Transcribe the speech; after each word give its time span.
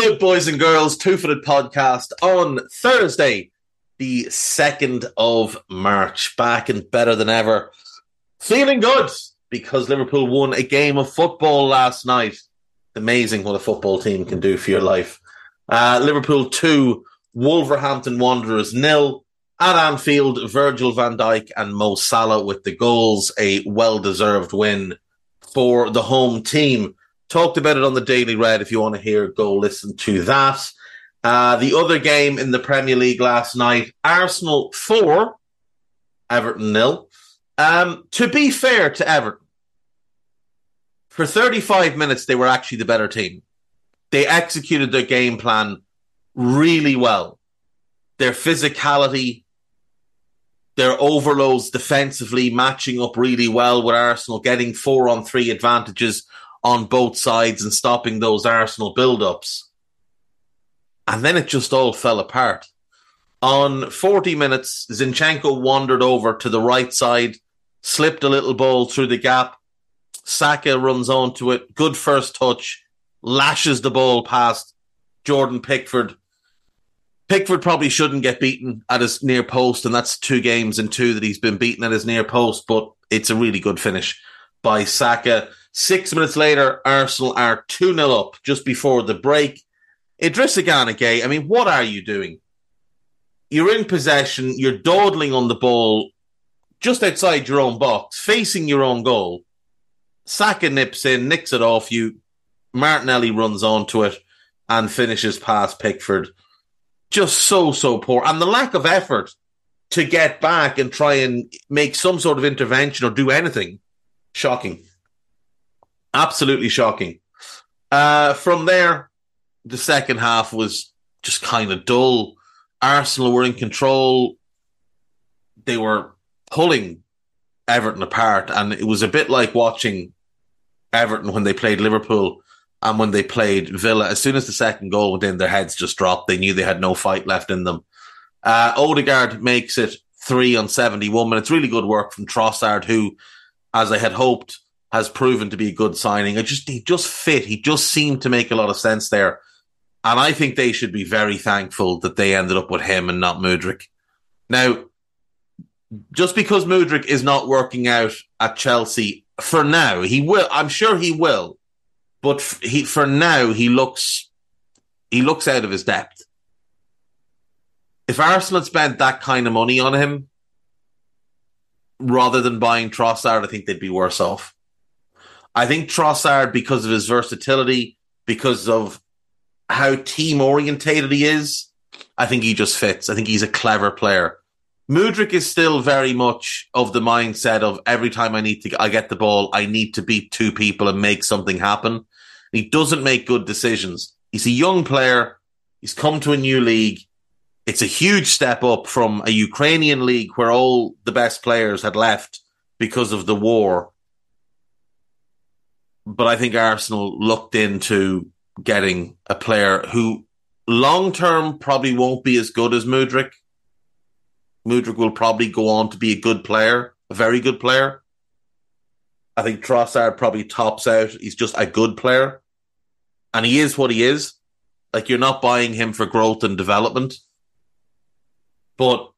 Good, 0.00 0.20
boys 0.20 0.46
and 0.46 0.60
girls? 0.60 0.96
Two 0.96 1.16
Footed 1.16 1.42
Podcast 1.42 2.12
on 2.22 2.60
Thursday, 2.68 3.50
the 3.98 4.26
2nd 4.26 5.06
of 5.16 5.60
March. 5.68 6.36
Back 6.36 6.68
and 6.68 6.88
better 6.88 7.16
than 7.16 7.28
ever. 7.28 7.72
Feeling 8.38 8.78
good 8.78 9.10
because 9.50 9.88
Liverpool 9.88 10.28
won 10.28 10.54
a 10.54 10.62
game 10.62 10.98
of 10.98 11.12
football 11.12 11.66
last 11.66 12.06
night. 12.06 12.38
Amazing 12.94 13.42
what 13.42 13.56
a 13.56 13.58
football 13.58 13.98
team 13.98 14.24
can 14.24 14.38
do 14.38 14.56
for 14.56 14.70
your 14.70 14.82
life. 14.82 15.20
Uh, 15.68 15.98
Liverpool 16.00 16.48
2, 16.48 17.04
Wolverhampton 17.34 18.20
Wanderers 18.20 18.72
nil. 18.72 19.24
At 19.58 19.74
Anfield, 19.74 20.48
Virgil 20.48 20.92
van 20.92 21.18
Dijk 21.18 21.50
and 21.56 21.74
Mo 21.74 21.96
Salah 21.96 22.44
with 22.44 22.62
the 22.62 22.76
goals. 22.76 23.32
A 23.36 23.64
well 23.66 23.98
deserved 23.98 24.52
win 24.52 24.94
for 25.40 25.90
the 25.90 26.02
home 26.02 26.44
team. 26.44 26.94
Talked 27.28 27.58
about 27.58 27.76
it 27.76 27.84
on 27.84 27.94
the 27.94 28.00
Daily 28.00 28.36
Red. 28.36 28.62
If 28.62 28.72
you 28.72 28.80
want 28.80 28.94
to 28.94 29.00
hear, 29.00 29.28
go 29.28 29.54
listen 29.54 29.96
to 29.98 30.22
that. 30.22 30.70
Uh, 31.22 31.56
the 31.56 31.76
other 31.76 31.98
game 31.98 32.38
in 32.38 32.52
the 32.52 32.58
Premier 32.58 32.96
League 32.96 33.20
last 33.20 33.54
night, 33.54 33.92
Arsenal 34.02 34.72
4, 34.72 35.36
Everton 36.30 36.72
nil. 36.72 37.08
Um, 37.58 38.04
to 38.12 38.28
be 38.28 38.50
fair 38.50 38.88
to 38.90 39.06
Everton, 39.06 39.46
for 41.08 41.26
35 41.26 41.96
minutes, 41.96 42.24
they 42.24 42.36
were 42.36 42.46
actually 42.46 42.78
the 42.78 42.84
better 42.84 43.08
team. 43.08 43.42
They 44.10 44.26
executed 44.26 44.92
their 44.92 45.04
game 45.04 45.36
plan 45.36 45.82
really 46.34 46.96
well. 46.96 47.38
Their 48.18 48.32
physicality, 48.32 49.44
their 50.76 50.96
overloads 51.00 51.70
defensively 51.70 52.50
matching 52.50 53.02
up 53.02 53.16
really 53.16 53.48
well 53.48 53.82
with 53.82 53.96
Arsenal, 53.96 54.38
getting 54.40 54.72
four 54.72 55.08
on 55.08 55.24
three 55.24 55.50
advantages 55.50 56.24
on 56.62 56.86
both 56.86 57.16
sides 57.16 57.62
and 57.62 57.72
stopping 57.72 58.18
those 58.18 58.44
Arsenal 58.44 58.92
build-ups. 58.94 59.70
And 61.06 61.24
then 61.24 61.36
it 61.36 61.48
just 61.48 61.72
all 61.72 61.92
fell 61.92 62.20
apart. 62.20 62.66
On 63.40 63.90
40 63.90 64.34
minutes, 64.34 64.86
Zinchenko 64.90 65.60
wandered 65.60 66.02
over 66.02 66.34
to 66.34 66.48
the 66.48 66.60
right 66.60 66.92
side, 66.92 67.36
slipped 67.82 68.24
a 68.24 68.28
little 68.28 68.54
ball 68.54 68.86
through 68.86 69.06
the 69.06 69.16
gap. 69.16 69.56
Saka 70.24 70.78
runs 70.78 71.08
onto 71.08 71.52
it. 71.52 71.74
Good 71.74 71.96
first 71.96 72.34
touch, 72.34 72.84
lashes 73.22 73.80
the 73.80 73.90
ball 73.90 74.24
past 74.24 74.74
Jordan 75.24 75.60
Pickford. 75.60 76.16
Pickford 77.28 77.62
probably 77.62 77.90
shouldn't 77.90 78.22
get 78.22 78.40
beaten 78.40 78.82
at 78.88 79.02
his 79.02 79.22
near 79.22 79.42
post, 79.42 79.84
and 79.84 79.94
that's 79.94 80.18
two 80.18 80.40
games 80.40 80.78
in 80.78 80.88
two 80.88 81.14
that 81.14 81.22
he's 81.22 81.38
been 81.38 81.58
beaten 81.58 81.84
at 81.84 81.92
his 81.92 82.06
near 82.06 82.24
post, 82.24 82.66
but 82.66 82.90
it's 83.10 83.30
a 83.30 83.36
really 83.36 83.60
good 83.60 83.78
finish 83.78 84.20
by 84.62 84.84
Saka. 84.84 85.48
Six 85.72 86.14
minutes 86.14 86.36
later, 86.36 86.80
Arsenal 86.84 87.34
are 87.36 87.64
2 87.68 87.94
0 87.94 88.10
up 88.10 88.42
just 88.42 88.64
before 88.64 89.02
the 89.02 89.14
break. 89.14 89.62
Idrissa 90.22 90.64
Gana 90.64 90.92
Gueye, 90.92 91.24
I 91.24 91.28
mean, 91.28 91.46
what 91.46 91.68
are 91.68 91.82
you 91.82 92.04
doing? 92.04 92.40
You're 93.50 93.74
in 93.74 93.84
possession, 93.84 94.58
you're 94.58 94.78
dawdling 94.78 95.32
on 95.32 95.48
the 95.48 95.54
ball 95.54 96.10
just 96.80 97.02
outside 97.02 97.48
your 97.48 97.60
own 97.60 97.78
box, 97.78 98.18
facing 98.18 98.68
your 98.68 98.82
own 98.82 99.02
goal. 99.02 99.42
Saka 100.26 100.70
nips 100.70 101.04
in, 101.04 101.28
nicks 101.28 101.52
it 101.52 101.62
off 101.62 101.90
you. 101.90 102.16
Martinelli 102.72 103.30
runs 103.30 103.62
onto 103.62 104.04
it, 104.04 104.18
and 104.68 104.90
finishes 104.90 105.38
past 105.38 105.80
Pickford. 105.80 106.28
Just 107.10 107.38
so, 107.38 107.72
so 107.72 107.98
poor. 107.98 108.22
And 108.24 108.40
the 108.40 108.46
lack 108.46 108.74
of 108.74 108.86
effort 108.86 109.34
to 109.90 110.04
get 110.04 110.40
back 110.40 110.78
and 110.78 110.92
try 110.92 111.14
and 111.14 111.52
make 111.70 111.94
some 111.94 112.20
sort 112.20 112.38
of 112.38 112.44
intervention 112.44 113.06
or 113.06 113.10
do 113.10 113.30
anything. 113.30 113.80
Shocking. 114.34 114.84
Absolutely 116.18 116.68
shocking. 116.68 117.20
Uh, 117.92 118.34
from 118.34 118.66
there, 118.66 119.08
the 119.64 119.76
second 119.76 120.18
half 120.18 120.52
was 120.52 120.92
just 121.22 121.42
kind 121.42 121.70
of 121.70 121.84
dull. 121.84 122.34
Arsenal 122.82 123.32
were 123.32 123.44
in 123.44 123.54
control. 123.54 124.36
They 125.64 125.76
were 125.76 126.16
pulling 126.50 127.04
Everton 127.68 128.02
apart, 128.02 128.50
and 128.50 128.72
it 128.72 128.82
was 128.82 129.02
a 129.02 129.08
bit 129.08 129.30
like 129.30 129.54
watching 129.54 130.12
Everton 130.92 131.32
when 131.32 131.44
they 131.44 131.52
played 131.52 131.80
Liverpool 131.80 132.42
and 132.82 132.98
when 132.98 133.12
they 133.12 133.22
played 133.22 133.68
Villa. 133.68 134.08
As 134.08 134.20
soon 134.20 134.34
as 134.34 134.46
the 134.46 134.52
second 134.52 134.90
goal 134.90 135.12
went 135.12 135.22
in, 135.22 135.38
their 135.38 135.46
heads 135.46 135.76
just 135.76 135.96
dropped. 135.96 136.26
They 136.26 136.38
knew 136.38 136.52
they 136.52 136.62
had 136.64 136.80
no 136.80 136.94
fight 136.94 137.28
left 137.28 137.52
in 137.52 137.62
them. 137.62 137.84
Uh, 138.42 138.72
Odegaard 138.76 139.40
makes 139.40 139.78
it 139.78 139.94
three 140.20 140.56
on 140.56 140.68
71 140.68 141.28
minutes. 141.28 141.50
Really 141.50 141.68
good 141.68 141.84
work 141.84 142.12
from 142.12 142.26
Trossard, 142.26 142.84
who, 142.84 143.16
as 143.72 143.92
I 143.92 143.98
had 143.98 144.12
hoped, 144.12 144.58
has 144.90 145.08
proven 145.08 145.50
to 145.50 145.56
be 145.56 145.68
a 145.68 145.74
good 145.74 145.96
signing. 145.96 146.38
I 146.38 146.42
just 146.42 146.68
he 146.68 146.80
just 146.82 147.08
fit. 147.08 147.44
He 147.44 147.60
just 147.60 147.88
seemed 147.88 148.22
to 148.22 148.28
make 148.28 148.50
a 148.50 148.56
lot 148.56 148.70
of 148.70 148.76
sense 148.76 149.08
there. 149.08 149.40
And 150.04 150.18
I 150.18 150.32
think 150.32 150.56
they 150.56 150.72
should 150.72 150.92
be 150.92 151.04
very 151.04 151.36
thankful 151.36 152.00
that 152.00 152.16
they 152.16 152.34
ended 152.34 152.56
up 152.56 152.70
with 152.70 152.80
him 152.80 153.10
and 153.10 153.20
not 153.20 153.38
Mudryk. 153.38 153.82
Now, 154.48 154.84
just 156.12 156.34
because 156.34 156.64
Mudryk 156.64 157.06
is 157.06 157.22
not 157.22 157.48
working 157.48 157.88
out 157.88 158.12
at 158.40 158.56
Chelsea 158.56 159.26
for 159.40 159.64
now, 159.64 160.02
he 160.02 160.22
will. 160.22 160.48
I'm 160.50 160.68
sure 160.68 160.96
he 160.96 161.12
will, 161.12 161.58
but 162.22 162.40
he 162.62 162.84
for 162.84 163.06
now 163.06 163.52
he 163.52 163.68
looks 163.68 164.30
he 165.10 165.22
looks 165.22 165.48
out 165.48 165.64
of 165.64 165.70
his 165.70 165.84
depth. 165.84 166.22
If 168.06 168.20
Arsenal 168.20 168.62
spent 168.62 168.98
that 168.98 169.20
kind 169.20 169.46
of 169.46 169.52
money 169.52 169.80
on 169.80 169.92
him 169.92 170.28
rather 171.98 172.40
than 172.40 172.58
buying 172.58 172.90
Trossard, 172.90 173.44
I 173.44 173.46
think 173.48 173.66
they'd 173.66 173.78
be 173.78 173.90
worse 173.90 174.20
off. 174.20 174.54
I 175.54 175.66
think 175.66 175.88
Trossard, 175.88 176.52
because 176.52 176.84
of 176.84 176.90
his 176.90 177.08
versatility, 177.08 177.98
because 178.26 178.68
of 178.68 179.00
how 179.68 179.96
team 179.96 180.40
orientated 180.40 181.10
he 181.10 181.24
is, 181.24 181.68
I 182.16 182.26
think 182.26 182.42
he 182.42 182.54
just 182.54 182.78
fits. 182.78 183.08
I 183.08 183.14
think 183.14 183.28
he's 183.28 183.42
a 183.42 183.48
clever 183.48 183.90
player. 183.90 184.38
Mudryk 184.90 185.34
is 185.34 185.50
still 185.50 185.80
very 185.80 186.14
much 186.14 186.68
of 186.72 186.92
the 186.92 187.00
mindset 187.00 187.60
of 187.60 187.80
every 187.84 188.08
time 188.08 188.34
I 188.34 188.40
need 188.40 188.62
to 188.62 188.82
I 188.82 188.88
get 188.88 189.10
the 189.10 189.16
ball, 189.16 189.50
I 189.52 189.66
need 189.66 189.94
to 189.94 190.02
beat 190.02 190.30
two 190.30 190.50
people 190.50 190.88
and 190.88 191.00
make 191.00 191.24
something 191.24 191.58
happen. 191.58 192.06
He 192.52 192.68
doesn't 192.68 193.02
make 193.02 193.26
good 193.26 193.44
decisions. 193.44 194.14
He's 194.32 194.46
a 194.46 194.50
young 194.50 194.84
player. 194.84 195.38
He's 195.82 195.92
come 195.92 196.20
to 196.20 196.32
a 196.32 196.36
new 196.38 196.60
league. 196.60 197.00
It's 197.66 197.82
a 197.82 197.86
huge 197.86 198.28
step 198.28 198.64
up 198.64 198.86
from 198.86 199.22
a 199.26 199.30
Ukrainian 199.30 200.06
league 200.06 200.30
where 200.36 200.50
all 200.50 200.94
the 201.04 201.12
best 201.12 201.42
players 201.42 201.82
had 201.82 201.94
left 201.94 202.40
because 202.78 203.12
of 203.12 203.26
the 203.26 203.34
war. 203.34 203.90
But 206.08 206.26
I 206.26 206.36
think 206.36 206.54
Arsenal 206.54 207.18
looked 207.18 207.54
into 207.54 208.30
getting 208.62 209.18
a 209.26 209.34
player 209.34 209.80
who 209.80 210.24
long 210.66 211.12
term 211.12 211.58
probably 211.58 211.94
won't 211.94 212.24
be 212.24 212.38
as 212.38 212.48
good 212.48 212.72
as 212.72 212.86
Mudryk. 212.86 213.32
Mudryk 214.66 214.96
will 214.96 215.10
probably 215.10 215.50
go 215.50 215.68
on 215.68 215.90
to 215.90 215.98
be 215.98 216.12
a 216.12 216.20
good 216.20 216.44
player, 216.44 216.94
a 217.10 217.14
very 217.14 217.40
good 217.40 217.60
player. 217.60 218.02
I 219.36 219.42
think 219.42 219.62
Trossard 219.62 220.16
probably 220.16 220.44
tops 220.44 220.86
out. 220.86 221.10
He's 221.10 221.34
just 221.34 221.54
a 221.58 221.66
good 221.66 221.98
player. 221.98 222.40
And 223.34 223.44
he 223.44 223.60
is 223.60 223.76
what 223.76 223.90
he 223.90 224.02
is. 224.02 224.32
Like 224.94 225.10
you're 225.10 225.18
not 225.18 225.42
buying 225.42 225.74
him 225.74 225.92
for 225.92 226.06
growth 226.06 226.42
and 226.42 226.56
development. 226.56 227.16
But 228.78 229.12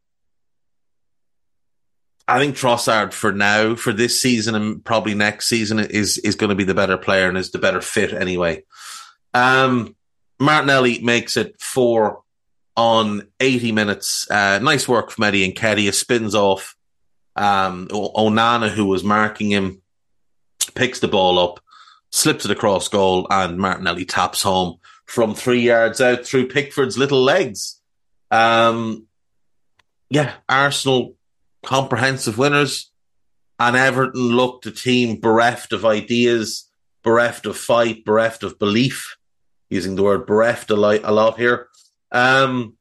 I 2.31 2.39
think 2.39 2.55
Trossard 2.55 3.13
for 3.13 3.33
now, 3.33 3.75
for 3.75 3.93
this 3.93 4.23
season 4.23 4.55
and 4.55 4.85
probably 4.85 5.15
next 5.15 5.49
season, 5.49 5.81
is 5.81 6.17
is 6.19 6.37
going 6.37 6.51
to 6.51 6.55
be 6.55 6.65
the 6.65 6.75
better 6.75 6.97
player 6.97 7.29
and 7.29 7.37
is 7.37 7.51
the 7.51 7.59
better 7.59 7.81
fit 7.81 8.13
anyway. 8.13 8.63
Um, 9.35 9.97
Martinelli 10.39 11.01
makes 11.01 11.37
it 11.37 11.61
four 11.61 12.23
on 12.77 13.27
80 13.41 13.73
minutes. 13.73 14.31
Uh, 14.31 14.61
nice 14.61 14.87
work 14.87 15.11
from 15.11 15.25
Eddie 15.25 15.45
and 15.45 15.55
Nketiah. 15.57 15.93
Spins 15.93 16.37
off 16.37 16.77
um, 17.35 17.89
Onana, 17.89 18.71
who 18.71 18.87
was 18.87 19.03
marking 19.03 19.51
him, 19.51 19.83
picks 20.77 21.01
the 21.01 21.09
ball 21.09 21.39
up, 21.39 21.61
slips 22.11 22.45
it 22.45 22.53
across 22.53 22.87
goal, 22.87 23.27
and 23.29 23.59
Martinelli 23.59 24.05
taps 24.05 24.43
home 24.43 24.79
from 25.05 25.35
three 25.35 25.63
yards 25.63 26.01
out 26.01 26.25
through 26.25 26.47
Pickford's 26.47 26.97
little 26.97 27.23
legs. 27.23 27.81
Um, 28.31 29.09
yeah, 30.09 30.35
Arsenal 30.49 31.17
comprehensive 31.63 32.39
winners, 32.39 32.91
and 33.59 33.77
Everton 33.77 34.21
looked 34.21 34.67
a 34.67 34.71
team 34.71 35.21
bereft 35.21 35.73
of 35.73 35.85
ideas, 35.85 36.71
bereft 37.03 37.47
of 37.47 37.57
fight, 37.57 38.05
bereft 38.05 38.43
of 38.43 38.59
belief 38.59 39.17
using 39.69 39.95
the 39.95 40.03
word 40.03 40.27
bereft 40.27 40.71
a 40.71 40.77
lot, 40.77 41.01
a 41.05 41.13
lot 41.13 41.39
here. 41.39 41.69
Um, 42.11 42.77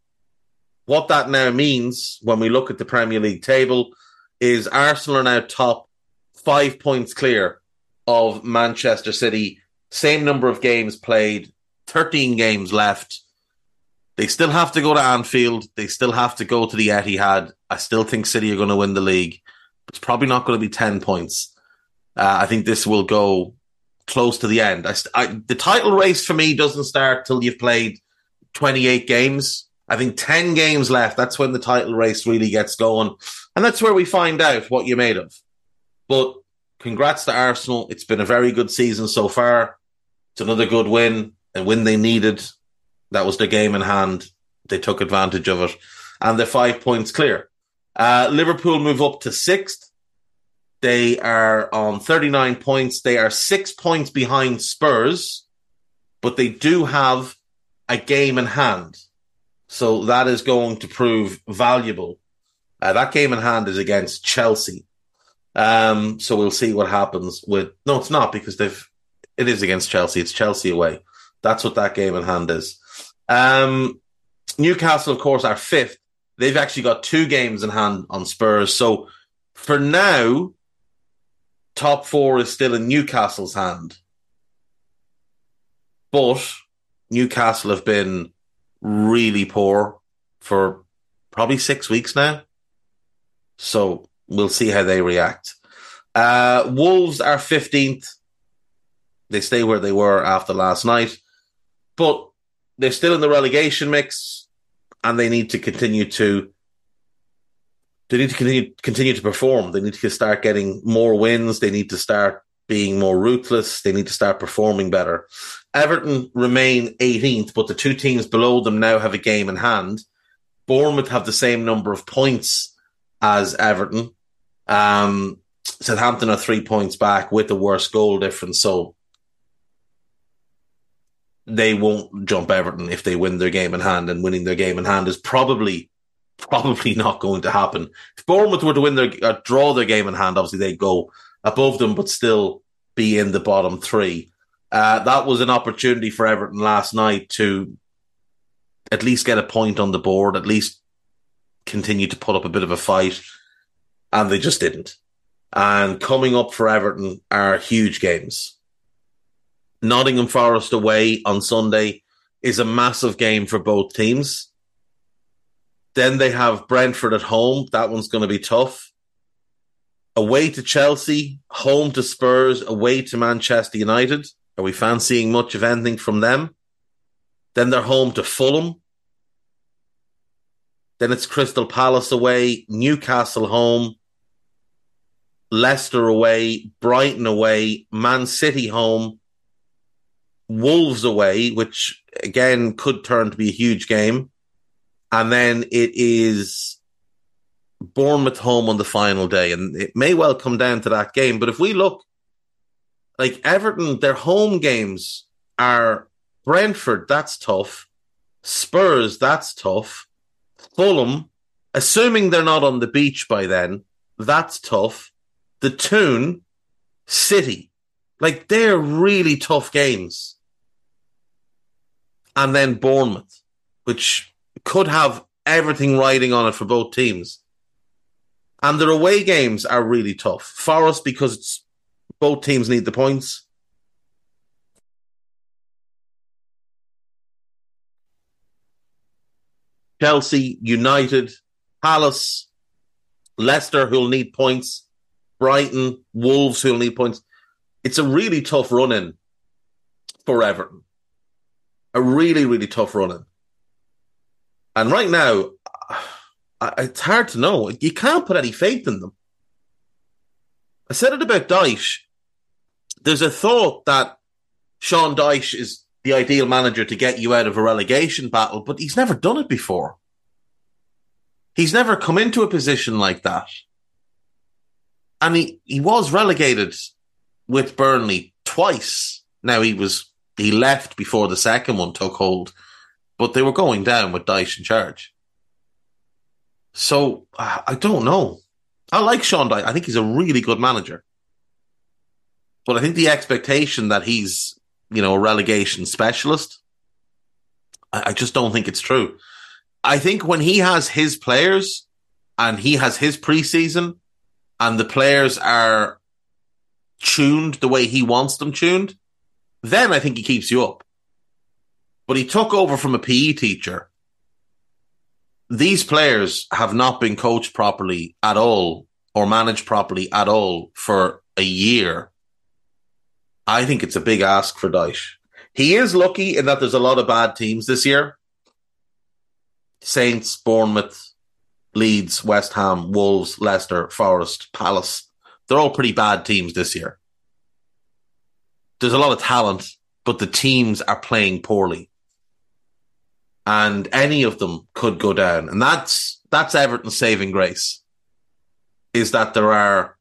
what 0.86 1.10
that 1.10 1.30
now 1.30 1.52
means 1.52 2.18
when 2.24 2.40
we 2.40 2.50
look 2.50 2.72
at 2.72 2.80
the 2.80 2.86
Premier 2.86 3.20
League 3.20 3.44
table 3.44 3.92
is 4.40 4.68
Arsenal 4.68 5.20
are 5.20 5.24
now 5.24 5.40
top 5.42 5.88
five 6.34 6.80
points 6.80 7.14
clear 7.14 7.62
of 8.08 8.44
Manchester 8.44 9.12
City. 9.12 9.60
Same 9.92 10.26
number 10.26 10.48
of 10.48 10.62
games 10.62 10.96
played, 10.96 11.54
13 11.88 12.38
games 12.38 12.74
left. 12.74 13.22
They 14.19 14.27
still 14.27 14.50
have 14.50 14.74
to 14.74 14.81
go 14.81 14.94
to 14.94 15.00
Anfield. 15.00 15.63
They 15.75 15.88
still 15.88 16.12
have 16.12 16.36
to 16.36 16.44
go 16.44 16.66
to 16.66 16.75
the 16.75 16.89
Etihad. 16.89 17.54
I 17.69 17.77
still 17.77 18.04
think 18.04 18.25
City 18.25 18.51
are 18.51 18.57
going 18.57 18.68
to 18.68 18.75
win 18.75 18.94
the 18.94 19.00
league. 19.00 19.39
It's 19.88 19.98
probably 19.98 20.27
not 20.27 20.44
going 20.44 20.60
to 20.60 20.62
be 20.62 20.68
10 20.68 21.00
points. 21.00 21.56
Uh, 22.18 22.39
I 22.42 22.45
think 22.45 22.66
this 22.66 22.86
will 22.86 23.04
go 23.04 23.54
close 24.07 24.39
to 24.39 24.48
the 24.48 24.60
end. 24.60 24.86
I, 24.86 24.95
I, 25.16 25.27
the 25.27 25.56
title 25.56 25.94
race 25.94 26.25
for 26.25 26.33
me 26.33 26.54
doesn't 26.54 26.83
start 26.83 27.27
till 27.27 27.42
you've 27.42 27.60
played 27.60 28.01
28 28.56 29.07
games. 29.07 29.69
I 29.88 29.95
think 29.95 30.18
10 30.18 30.54
games 30.54 30.92
left. 30.92 31.16
That's 31.16 31.39
when 31.39 31.54
the 31.54 31.57
title 31.57 31.94
race 31.94 32.27
really 32.27 32.50
gets 32.50 32.75
going. 32.75 33.16
And 33.56 33.63
that's 33.63 33.81
where 33.81 33.94
we 33.94 34.04
find 34.04 34.42
out 34.42 34.69
what 34.69 34.86
you're 34.86 34.98
made 34.98 35.16
of. 35.16 35.33
But 36.10 36.36
congrats 36.81 37.24
to 37.24 37.33
Arsenal. 37.33 37.88
It's 37.89 38.04
been 38.04 38.19
a 38.19 38.25
very 38.25 38.51
good 38.51 38.69
season 38.69 39.07
so 39.07 39.30
far. 39.30 39.77
It's 40.33 40.42
another 40.42 40.66
good 40.66 40.88
win, 40.88 41.36
a 41.56 41.63
win 41.63 41.86
they 41.86 41.95
needed. 41.95 42.44
That 43.12 43.26
was 43.26 43.38
the 43.38 43.48
game 43.48 43.76
in 43.76 43.82
hand. 43.82 44.30
They 44.68 44.80
took 44.80 45.02
advantage 45.02 45.48
of 45.48 45.62
it. 45.62 45.76
And 46.22 46.38
they're 46.38 46.45
five 46.45 46.81
points 46.81 47.12
clear. 47.12 47.50
Uh, 47.95 48.30
Liverpool 48.31 48.80
move 48.80 49.02
up 49.02 49.22
to 49.22 49.31
sixth. 49.31 49.92
They 50.81 51.19
are 51.19 51.74
on 51.74 52.00
39 52.00 52.56
points. 52.56 53.02
They 53.02 53.18
are 53.18 53.30
six 53.30 53.74
points 53.74 54.10
behind 54.10 54.62
Spurs, 54.62 55.45
but 56.22 56.38
they 56.38 56.48
do 56.50 56.86
have 56.86 57.36
a 57.90 57.98
game 57.98 58.38
in 58.38 58.45
hand. 58.45 58.98
So 59.68 60.06
that 60.06 60.28
is 60.28 60.42
going 60.42 60.78
to 60.78 60.88
prove 60.88 61.42
valuable. 61.48 62.19
Uh, 62.81 62.94
that 62.94 63.12
game 63.12 63.33
in 63.33 63.40
hand 63.40 63.68
is 63.68 63.78
against 63.78 64.24
Chelsea. 64.24 64.86
Um, 65.56 66.19
so 66.19 66.36
we'll 66.38 66.52
see 66.52 66.74
what 66.74 66.90
happens 66.90 67.44
with. 67.45 67.72
No, 67.86 67.98
it's 67.98 68.10
not 68.10 68.31
because 68.31 68.57
they've. 68.57 68.88
It 69.36 69.48
is 69.48 69.62
against 69.62 69.90
Chelsea. 69.90 70.22
It's 70.22 70.31
Chelsea 70.31 70.69
away. 70.69 71.00
That's 71.42 71.64
what 71.64 71.76
that 71.76 71.95
game 71.95 72.16
in 72.16 72.24
hand 72.24 72.52
is. 72.52 72.79
Um, 73.30 74.02
Newcastle, 74.57 75.14
of 75.14 75.19
course, 75.19 75.45
are 75.45 75.56
fifth. 75.56 75.98
They've 76.38 76.57
actually 76.57 76.83
got 76.83 77.04
two 77.04 77.28
games 77.28 77.64
in 77.64 77.69
hand 77.69 78.06
on 78.09 78.26
Spurs. 78.26 78.74
So 78.74 79.07
for 79.54 79.80
now, 79.80 80.54
top 81.76 82.06
four 82.06 82.40
is 82.40 82.52
still 82.52 82.74
in 82.74 82.88
Newcastle's 82.88 83.54
hand. 83.54 83.98
But 86.12 86.54
Newcastle 87.12 87.69
have 87.69 87.86
been 87.86 88.31
really 88.81 89.45
poor 89.45 90.00
for 90.42 90.83
probably 91.31 91.57
six 91.57 91.90
weeks 91.90 92.16
now. 92.16 92.42
So 93.57 94.09
we'll 94.28 94.50
see 94.50 94.69
how 94.69 94.83
they 94.83 95.02
react. 95.02 95.56
Uh, 96.16 96.71
Wolves 96.74 97.21
are 97.21 97.38
15th. 97.38 98.06
They 99.30 99.42
stay 99.42 99.64
where 99.64 99.80
they 99.80 99.92
were 99.92 100.24
after 100.24 100.54
last 100.54 100.86
night, 100.86 101.19
but 101.95 102.29
they're 102.80 102.92
still 102.92 103.14
in 103.14 103.21
the 103.21 103.30
relegation 103.30 103.92
mix 103.92 104.48
and 105.04 105.19
they 105.19 105.30
need 105.30 105.52
to 105.52 105.59
continue 105.59 106.06
to 106.06 106.52
they 108.09 108.18
need 108.18 108.31
to 108.31 108.36
continue 108.36 108.74
continue 108.81 109.14
to 109.14 109.21
perform. 109.21 109.71
They 109.71 109.81
need 109.81 109.94
to 109.94 110.09
start 110.09 110.42
getting 110.42 110.81
more 110.83 111.14
wins. 111.14 111.59
They 111.59 111.69
need 111.69 111.92
to 111.92 111.98
start 111.98 112.42
being 112.68 112.98
more 112.98 113.19
ruthless. 113.19 113.81
They 113.81 113.92
need 113.92 114.07
to 114.07 114.14
start 114.14 114.40
performing 114.40 114.90
better. 114.90 115.28
Everton 115.74 116.31
remain 116.33 116.98
18th, 116.98 117.54
but 117.54 117.68
the 117.68 117.76
two 117.76 117.94
teams 117.94 118.26
below 118.26 118.62
them 118.62 118.80
now 118.80 118.98
have 118.98 119.14
a 119.14 119.19
game 119.19 119.50
in 119.50 119.57
hand. 119.57 120.02
Bournemouth 120.66 121.09
have 121.09 121.26
the 121.26 121.33
same 121.33 121.66
number 121.66 121.92
of 121.92 122.07
points 122.07 122.76
as 123.21 123.54
Everton. 123.56 124.12
Um, 124.68 125.40
Southampton 125.66 126.30
are 126.30 126.38
three 126.38 126.62
points 126.62 126.95
back 126.95 127.31
with 127.31 127.48
the 127.48 127.56
worst 127.56 127.92
goal 127.92 128.19
difference. 128.19 128.59
So 128.59 128.95
they 131.50 131.74
won't 131.74 132.26
jump 132.26 132.52
Everton 132.52 132.90
if 132.90 133.04
they 133.04 133.16
win 133.16 133.38
their 133.38 133.50
game 133.50 133.74
in 133.74 133.80
hand, 133.80 134.10
and 134.10 134.24
winning 134.24 134.44
their 134.44 134.56
game 134.56 134.78
in 134.78 134.86
hand 134.86 135.08
is 135.08 135.18
probably 135.18 135.90
probably 136.38 136.96
not 136.96 137.20
going 137.20 137.42
to 137.42 137.52
happen. 137.52 137.90
If 138.18 138.26
Bournemouth 138.26 138.64
were 138.64 138.74
to 138.74 138.82
win 138.82 138.96
their 138.96 139.12
uh, 139.22 139.40
draw 139.44 139.74
their 139.74 139.86
game 139.86 140.08
in 140.08 140.14
hand, 140.14 140.38
obviously 140.38 140.60
they 140.60 140.76
go 140.76 141.12
above 141.44 141.78
them, 141.80 141.96
but 141.96 142.10
still 142.10 142.64
be 142.96 143.18
in 143.18 143.32
the 143.32 143.40
bottom 143.40 143.80
three. 143.80 144.32
Uh, 144.72 145.00
that 145.04 145.26
was 145.26 145.42
an 145.42 145.50
opportunity 145.50 146.10
for 146.10 146.28
Everton 146.28 146.60
last 146.60 146.94
night 146.94 147.30
to 147.30 147.78
at 148.92 149.04
least 149.04 149.26
get 149.26 149.38
a 149.38 149.44
point 149.44 149.80
on 149.80 149.92
the 149.92 150.00
board, 150.00 150.36
at 150.36 150.46
least 150.46 150.82
continue 151.66 152.08
to 152.08 152.16
put 152.16 152.36
up 152.36 152.46
a 152.46 152.50
bit 152.50 152.64
of 152.64 152.72
a 152.72 152.78
fight, 152.78 153.22
and 154.12 154.30
they 154.30 154.40
just 154.40 154.60
didn't. 154.60 154.96
And 155.54 156.00
coming 156.00 156.36
up 156.36 156.54
for 156.54 156.70
Everton 156.70 157.22
are 157.32 157.58
huge 157.58 158.00
games. 158.00 158.58
Nottingham 159.81 160.28
Forest 160.28 160.74
away 160.74 161.21
on 161.26 161.42
Sunday 161.42 162.04
is 162.42 162.59
a 162.59 162.66
massive 162.66 163.18
game 163.18 163.45
for 163.45 163.59
both 163.59 163.94
teams. 163.94 164.52
Then 165.95 166.18
they 166.18 166.31
have 166.31 166.68
Brentford 166.68 167.14
at 167.14 167.21
home. 167.21 167.68
That 167.71 167.90
one's 167.90 168.07
going 168.07 168.21
to 168.21 168.28
be 168.28 168.40
tough. 168.40 168.92
Away 170.16 170.50
to 170.52 170.62
Chelsea, 170.62 171.40
home 171.50 171.92
to 171.94 172.04
Spurs, 172.04 172.62
away 172.62 173.02
to 173.04 173.18
Manchester 173.18 173.78
United. 173.78 174.26
Are 174.57 174.64
we 174.64 174.71
fancying 174.71 175.31
much 175.31 175.56
of 175.56 175.64
anything 175.64 175.98
from 175.98 176.19
them? 176.19 176.56
Then 177.56 177.69
they're 177.69 177.81
home 177.81 178.12
to 178.14 178.24
Fulham. 178.24 178.81
Then 181.00 181.14
it's 181.14 181.26
Crystal 181.26 181.66
Palace 181.66 182.12
away, 182.12 182.66
Newcastle 182.68 183.48
home, 183.48 183.95
Leicester 185.50 186.07
away, 186.07 186.71
Brighton 186.81 187.26
away, 187.26 187.88
Man 187.92 188.28
City 188.28 188.68
home, 188.68 189.19
Wolves 190.50 191.04
away, 191.06 191.52
which 191.52 192.04
again 192.24 192.76
could 192.76 193.04
turn 193.06 193.32
to 193.32 193.38
be 193.38 193.48
a 193.50 193.54
huge 193.54 193.88
game. 193.88 194.32
And 195.12 195.32
then 195.32 195.64
it 195.64 195.92
is 195.94 196.80
Bournemouth 197.80 198.40
home 198.40 198.68
on 198.68 198.78
the 198.78 198.84
final 198.84 199.28
day. 199.28 199.52
And 199.52 199.76
it 199.76 199.96
may 199.96 200.14
well 200.14 200.36
come 200.36 200.58
down 200.58 200.82
to 200.82 200.90
that 200.90 201.14
game. 201.14 201.40
But 201.40 201.50
if 201.50 201.60
we 201.60 201.74
look, 201.74 202.04
like 203.18 203.42
Everton, 203.44 204.00
their 204.00 204.14
home 204.14 204.60
games 204.60 205.26
are 205.58 206.08
Brentford, 206.46 207.08
that's 207.08 207.38
tough. 207.38 207.88
Spurs, 208.44 209.20
that's 209.20 209.54
tough. 209.54 210.08
Fulham, 210.76 211.30
assuming 211.74 212.30
they're 212.30 212.44
not 212.44 212.64
on 212.64 212.80
the 212.80 212.88
beach 212.88 213.28
by 213.28 213.46
then, 213.46 213.84
that's 214.18 214.60
tough. 214.60 215.12
The 215.60 215.70
Toon, 215.70 216.42
City, 217.06 217.72
like 218.20 218.48
they're 218.48 218.78
really 218.78 219.38
tough 219.38 219.72
games. 219.72 220.38
And 222.40 222.56
then 222.56 222.76
Bournemouth, 222.76 223.42
which 223.84 224.34
could 224.64 224.88
have 224.88 225.26
everything 225.46 225.98
riding 225.98 226.31
on 226.31 226.48
it 226.48 226.56
for 226.56 226.64
both 226.64 226.94
teams. 226.96 227.40
And 228.64 228.80
their 228.80 228.92
away 228.92 229.26
games 229.26 229.66
are 229.66 229.84
really 229.84 230.14
tough. 230.14 230.44
Forest, 230.44 231.04
because 231.04 231.66
both 232.22 232.46
teams 232.46 232.69
need 232.69 232.86
the 232.86 232.94
points. 232.94 233.46
Chelsea, 240.02 240.60
United, 240.62 241.34
Palace, 241.84 242.48
Leicester, 243.38 243.86
who'll 243.88 244.08
need 244.08 244.31
points, 244.31 244.88
Brighton, 245.42 246.06
Wolves, 246.14 246.62
who'll 246.62 246.78
need 246.78 246.96
points. 246.96 247.22
It's 247.84 247.98
a 247.98 248.08
really 248.08 248.42
tough 248.42 248.72
run 248.72 248.94
in 248.94 249.16
for 250.26 250.42
Everton. 250.42 250.84
A 251.94 252.02
really, 252.02 252.46
really 252.46 252.68
tough 252.68 252.96
run 252.96 253.12
in. 253.12 253.26
And 254.76 254.92
right 254.92 255.10
now, 255.10 255.52
it's 256.78 257.02
hard 257.02 257.30
to 257.30 257.40
know. 257.40 257.69
You 257.69 257.92
can't 257.92 258.26
put 258.26 258.38
any 258.38 258.52
faith 258.52 258.88
in 258.88 259.00
them. 259.00 259.14
I 260.90 260.94
said 260.94 261.14
it 261.14 261.22
about 261.22 261.48
Dyche. 261.48 262.00
There's 263.02 263.22
a 263.22 263.30
thought 263.30 263.86
that 263.86 264.18
Sean 264.80 265.16
Dyche 265.16 265.56
is 265.56 265.86
the 266.04 266.14
ideal 266.14 266.46
manager 266.46 266.86
to 266.86 266.96
get 266.96 267.19
you 267.19 267.34
out 267.34 267.48
of 267.48 267.58
a 267.58 267.62
relegation 267.62 268.30
battle, 268.30 268.62
but 268.62 268.80
he's 268.80 268.98
never 268.98 269.14
done 269.14 269.38
it 269.38 269.50
before. 269.50 269.98
He's 271.56 271.74
never 271.74 271.96
come 271.96 272.18
into 272.18 272.44
a 272.44 272.48
position 272.48 273.00
like 273.00 273.24
that. 273.24 273.48
And 275.22 275.36
he, 275.36 275.60
he 275.66 275.81
was 275.81 276.12
relegated 276.12 276.74
with 277.48 277.76
Burnley 277.76 278.34
twice. 278.46 279.24
Now 279.44 279.62
he 279.62 279.74
was 279.74 280.08
he 280.40 280.52
left 280.52 280.96
before 280.96 281.28
the 281.28 281.38
second 281.38 281.78
one 281.78 281.94
took 281.94 282.14
hold, 282.14 282.54
but 283.18 283.34
they 283.34 283.42
were 283.42 283.52
going 283.52 283.84
down 283.84 284.12
with 284.12 284.26
Dyche 284.26 284.58
in 284.58 284.64
charge. 284.64 285.14
So 286.74 287.28
I 287.38 287.76
don't 287.80 288.06
know. 288.06 288.40
I 288.92 289.02
like 289.02 289.24
Sean 289.24 289.50
Dyche. 289.50 289.66
I 289.66 289.74
think 289.74 289.86
he's 289.86 289.96
a 289.96 290.04
really 290.04 290.42
good 290.42 290.60
manager. 290.60 291.04
But 292.66 292.78
I 292.78 292.81
think 292.81 292.96
the 292.96 293.10
expectation 293.10 293.90
that 293.90 294.04
he's 294.04 294.60
you 294.92 295.02
know, 295.02 295.16
a 295.16 295.19
relegation 295.19 295.86
specialist. 295.86 296.60
I, 297.94 298.04
I 298.08 298.14
just 298.14 298.34
don't 298.34 298.52
think 298.52 298.68
it's 298.68 298.81
true. 298.81 299.18
I 299.84 300.00
think 300.00 300.26
when 300.26 300.42
he 300.42 300.60
has 300.60 300.90
his 300.90 301.16
players 301.16 301.88
and 302.38 302.60
he 302.60 302.76
has 302.76 302.98
his 302.98 303.18
preseason 303.18 303.98
and 304.60 304.80
the 304.80 304.86
players 304.86 305.38
are 305.38 306.00
tuned 307.02 307.56
the 307.56 307.68
way 307.68 307.86
he 307.86 308.02
wants 308.02 308.38
them 308.38 308.52
tuned, 308.52 308.96
then 309.61 309.92
I 309.92 309.99
think 309.99 310.18
he 310.18 310.23
keeps 310.23 310.51
you 310.51 310.63
up. 310.63 310.83
But 312.07 312.18
he 312.18 312.25
took 312.25 312.54
over 312.54 312.78
from 312.78 312.95
a 312.95 312.99
PE 312.99 313.33
teacher. 313.33 313.89
These 315.49 315.83
players 315.83 316.47
have 316.51 316.73
not 316.73 317.01
been 317.01 317.16
coached 317.16 317.54
properly 317.54 318.16
at 318.21 318.37
all 318.37 318.87
or 319.16 319.25
managed 319.25 319.66
properly 319.66 320.11
at 320.11 320.28
all 320.28 320.71
for 320.73 321.21
a 321.37 321.42
year. 321.42 322.11
I 323.47 323.66
think 323.66 323.81
it's 323.81 323.95
a 323.95 324.01
big 324.01 324.21
ask 324.21 324.57
for 324.57 324.69
Dyche. 324.69 325.16
He 325.54 325.75
is 325.75 325.95
lucky 325.95 326.37
in 326.37 326.45
that 326.45 326.59
there's 326.59 326.75
a 326.75 326.80
lot 326.80 326.99
of 326.99 327.07
bad 327.07 327.35
teams 327.35 327.66
this 327.66 327.85
year. 327.85 328.18
Saints, 329.81 330.37
Bournemouth, 330.37 331.13
Leeds, 331.73 332.23
West 332.23 332.54
Ham, 332.54 332.92
Wolves, 332.92 333.39
Leicester, 333.39 333.89
Forest, 333.89 334.54
Palace. 334.54 335.09
They're 335.47 335.57
all 335.57 335.71
pretty 335.71 335.94
bad 335.94 336.25
teams 336.25 336.54
this 336.54 336.75
year. 336.75 336.99
There's 338.80 338.94
a 338.94 338.98
lot 338.98 339.12
of 339.12 339.19
talent, 339.19 339.69
but 340.06 340.19
the 340.19 340.28
teams 340.28 340.81
are 340.81 341.00
playing 341.00 341.42
poorly. 341.42 341.90
And 343.45 343.88
any 343.92 344.24
of 344.24 344.38
them 344.38 344.68
could 344.74 345.00
go 345.00 345.14
down. 345.14 345.50
And 345.50 345.62
that's 345.62 346.21
that's 346.30 346.56
Everton's 346.56 346.98
saving 346.98 347.31
grace. 347.31 347.81
Is 348.94 349.12
that 349.12 349.33
there 349.33 349.52
are 349.52 349.98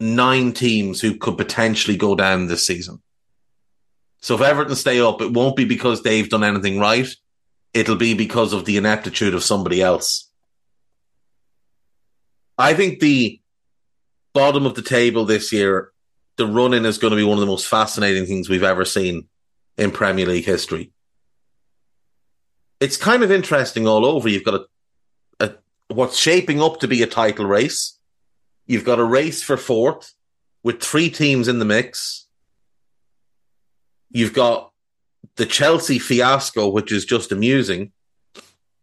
nine 0.00 0.52
teams 0.52 1.00
who 1.00 1.16
could 1.16 1.36
potentially 1.36 1.96
go 1.96 2.16
down 2.16 2.46
this 2.46 2.66
season. 2.66 3.00
So 4.22 4.34
if 4.34 4.40
Everton 4.40 4.74
stay 4.74 5.00
up, 5.00 5.20
it 5.20 5.32
won't 5.32 5.56
be 5.56 5.64
because 5.64 6.02
they've 6.02 6.28
done 6.28 6.44
anything 6.44 6.78
right. 6.78 7.08
It'll 7.72 7.96
be 7.96 8.14
because 8.14 8.52
of 8.52 8.64
the 8.64 8.76
ineptitude 8.76 9.34
of 9.34 9.44
somebody 9.44 9.80
else. 9.80 10.30
I 12.58 12.74
think 12.74 13.00
the 13.00 13.40
bottom 14.34 14.66
of 14.66 14.74
the 14.74 14.82
table 14.82 15.24
this 15.24 15.52
year, 15.52 15.92
the 16.36 16.46
running 16.46 16.84
is 16.84 16.98
going 16.98 17.10
to 17.10 17.16
be 17.16 17.24
one 17.24 17.36
of 17.36 17.40
the 17.40 17.46
most 17.46 17.66
fascinating 17.66 18.26
things 18.26 18.48
we've 18.48 18.62
ever 18.62 18.84
seen 18.84 19.28
in 19.76 19.90
Premier 19.90 20.26
League 20.26 20.44
history. 20.44 20.92
It's 22.80 22.96
kind 22.96 23.22
of 23.22 23.30
interesting 23.30 23.86
all 23.86 24.06
over. 24.06 24.28
You've 24.28 24.44
got 24.44 24.54
a, 25.40 25.44
a 25.44 25.54
what's 25.88 26.18
shaping 26.18 26.62
up 26.62 26.80
to 26.80 26.88
be 26.88 27.02
a 27.02 27.06
title 27.06 27.44
race 27.44 27.98
You've 28.70 28.84
got 28.84 29.00
a 29.00 29.04
race 29.04 29.42
for 29.42 29.56
fourth 29.56 30.14
with 30.62 30.80
three 30.80 31.10
teams 31.10 31.48
in 31.48 31.58
the 31.58 31.64
mix. 31.64 32.28
You've 34.12 34.32
got 34.32 34.70
the 35.34 35.44
Chelsea 35.44 35.98
fiasco, 35.98 36.68
which 36.68 36.92
is 36.92 37.04
just 37.04 37.32
amusing. 37.32 37.90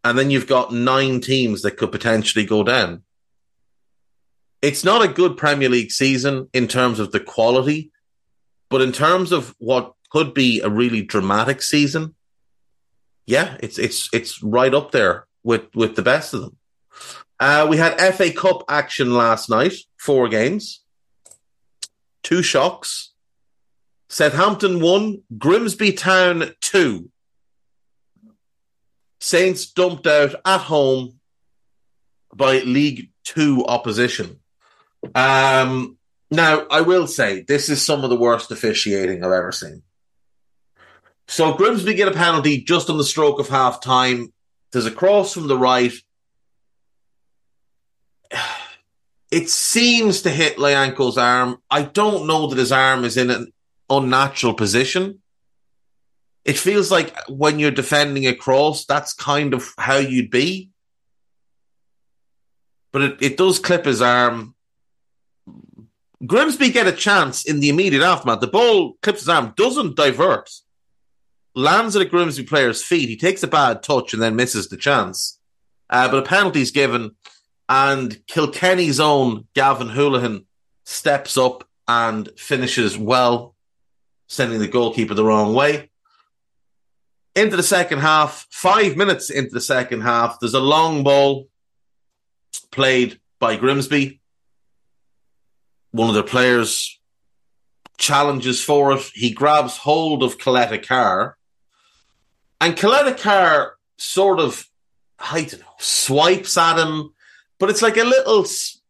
And 0.04 0.18
then 0.18 0.30
you've 0.30 0.46
got 0.46 0.74
nine 0.74 1.22
teams 1.22 1.62
that 1.62 1.78
could 1.78 1.90
potentially 1.90 2.44
go 2.44 2.62
down. 2.64 3.02
It's 4.60 4.82
not 4.82 5.04
a 5.04 5.12
good 5.12 5.36
Premier 5.36 5.68
League 5.68 5.92
season 5.92 6.48
in 6.52 6.66
terms 6.66 6.98
of 6.98 7.12
the 7.12 7.20
quality, 7.20 7.92
but 8.68 8.82
in 8.82 8.92
terms 8.92 9.30
of 9.30 9.54
what 9.58 9.94
could 10.10 10.34
be 10.34 10.60
a 10.60 10.68
really 10.68 11.02
dramatic 11.02 11.62
season, 11.62 12.14
yeah, 13.26 13.56
it's 13.60 13.78
it's 13.78 14.08
it's 14.12 14.42
right 14.42 14.74
up 14.74 14.90
there 14.90 15.26
with 15.44 15.74
with 15.74 15.94
the 15.96 16.02
best 16.02 16.34
of 16.34 16.40
them. 16.40 16.56
Uh, 17.38 17.66
we 17.68 17.76
had 17.76 18.00
FA 18.14 18.32
Cup 18.32 18.64
action 18.68 19.14
last 19.14 19.48
night, 19.48 19.74
four 19.96 20.28
games, 20.28 20.82
two 22.22 22.42
shocks. 22.42 23.12
Southampton 24.08 24.80
won, 24.80 25.22
Grimsby 25.36 25.92
Town 25.92 26.52
two. 26.60 27.10
Saints 29.20 29.66
dumped 29.66 30.06
out 30.06 30.34
at 30.44 30.60
home 30.62 31.20
by 32.34 32.60
League 32.60 33.10
Two 33.24 33.64
opposition. 33.66 34.40
Um, 35.14 35.98
now, 36.30 36.66
I 36.70 36.82
will 36.82 37.06
say 37.06 37.42
this 37.42 37.68
is 37.68 37.84
some 37.84 38.04
of 38.04 38.10
the 38.10 38.18
worst 38.18 38.50
officiating 38.50 39.24
I've 39.24 39.32
ever 39.32 39.52
seen. 39.52 39.82
So 41.26 41.52
Grimsby 41.52 41.94
get 41.94 42.08
a 42.08 42.12
penalty 42.12 42.62
just 42.62 42.88
on 42.88 42.96
the 42.96 43.04
stroke 43.04 43.38
of 43.38 43.48
half 43.48 43.82
time. 43.82 44.32
There's 44.72 44.86
a 44.86 44.90
cross 44.90 45.34
from 45.34 45.48
the 45.48 45.58
right. 45.58 45.92
It 49.30 49.50
seems 49.50 50.22
to 50.22 50.30
hit 50.30 50.56
Lyanco's 50.56 51.18
arm. 51.18 51.58
I 51.70 51.82
don't 51.82 52.26
know 52.26 52.46
that 52.46 52.56
his 52.56 52.72
arm 52.72 53.04
is 53.04 53.18
in 53.18 53.28
an 53.28 53.52
unnatural 53.90 54.54
position. 54.54 55.20
It 56.46 56.56
feels 56.56 56.90
like 56.90 57.14
when 57.28 57.58
you're 57.58 57.70
defending 57.70 58.26
a 58.26 58.34
cross, 58.34 58.86
that's 58.86 59.12
kind 59.12 59.52
of 59.52 59.68
how 59.76 59.98
you'd 59.98 60.30
be. 60.30 60.70
But 62.90 63.02
it, 63.02 63.16
it 63.20 63.36
does 63.36 63.58
clip 63.58 63.84
his 63.84 64.00
arm. 64.00 64.54
Grimsby 66.26 66.70
get 66.70 66.86
a 66.86 66.92
chance 66.92 67.44
in 67.44 67.60
the 67.60 67.68
immediate 67.68 68.02
aftermath. 68.02 68.40
The 68.40 68.48
ball 68.48 68.94
clips 69.02 69.20
his 69.20 69.28
arm, 69.28 69.54
doesn't 69.56 69.96
divert, 69.96 70.50
lands 71.54 71.94
at 71.94 72.02
a 72.02 72.06
Grimsby 72.06 72.44
player's 72.44 72.82
feet. 72.82 73.08
He 73.08 73.16
takes 73.16 73.42
a 73.42 73.48
bad 73.48 73.82
touch 73.82 74.12
and 74.12 74.22
then 74.22 74.36
misses 74.36 74.68
the 74.68 74.76
chance. 74.76 75.38
Uh, 75.90 76.08
but 76.10 76.18
a 76.18 76.22
penalty 76.22 76.60
is 76.60 76.70
given, 76.70 77.12
and 77.68 78.20
Kilkenny's 78.26 79.00
own 79.00 79.46
Gavin 79.54 79.88
Houlihan 79.88 80.46
steps 80.84 81.38
up 81.38 81.64
and 81.86 82.28
finishes 82.36 82.98
well, 82.98 83.54
sending 84.26 84.58
the 84.58 84.68
goalkeeper 84.68 85.14
the 85.14 85.24
wrong 85.24 85.54
way 85.54 85.88
into 87.38 87.56
the 87.56 87.62
second 87.62 88.00
half, 88.00 88.46
five 88.50 88.96
minutes 88.96 89.30
into 89.30 89.50
the 89.50 89.60
second 89.60 90.00
half, 90.00 90.40
there's 90.40 90.54
a 90.54 90.60
long 90.60 91.04
ball 91.04 91.48
played 92.70 93.20
by 93.38 93.56
Grimsby. 93.56 94.20
One 95.98 96.08
of 96.08 96.14
their 96.14 96.22
players 96.22 96.96
challenges 97.98 98.62
for 98.62 98.92
it. 98.92 99.02
He 99.14 99.32
grabs 99.32 99.76
hold 99.76 100.22
of 100.22 100.38
Caleta-Car. 100.38 101.36
And 102.60 102.76
Caleta-Car 102.76 103.74
sort 103.96 104.38
of, 104.38 104.64
I 105.18 105.42
don't 105.42 105.58
know, 105.60 105.66
swipes 105.80 106.56
at 106.56 106.78
him, 106.78 107.12
but 107.58 107.68
it's 107.68 107.82
like 107.82 107.96
a 107.96 108.04
little 108.04 108.44
s- 108.44 108.80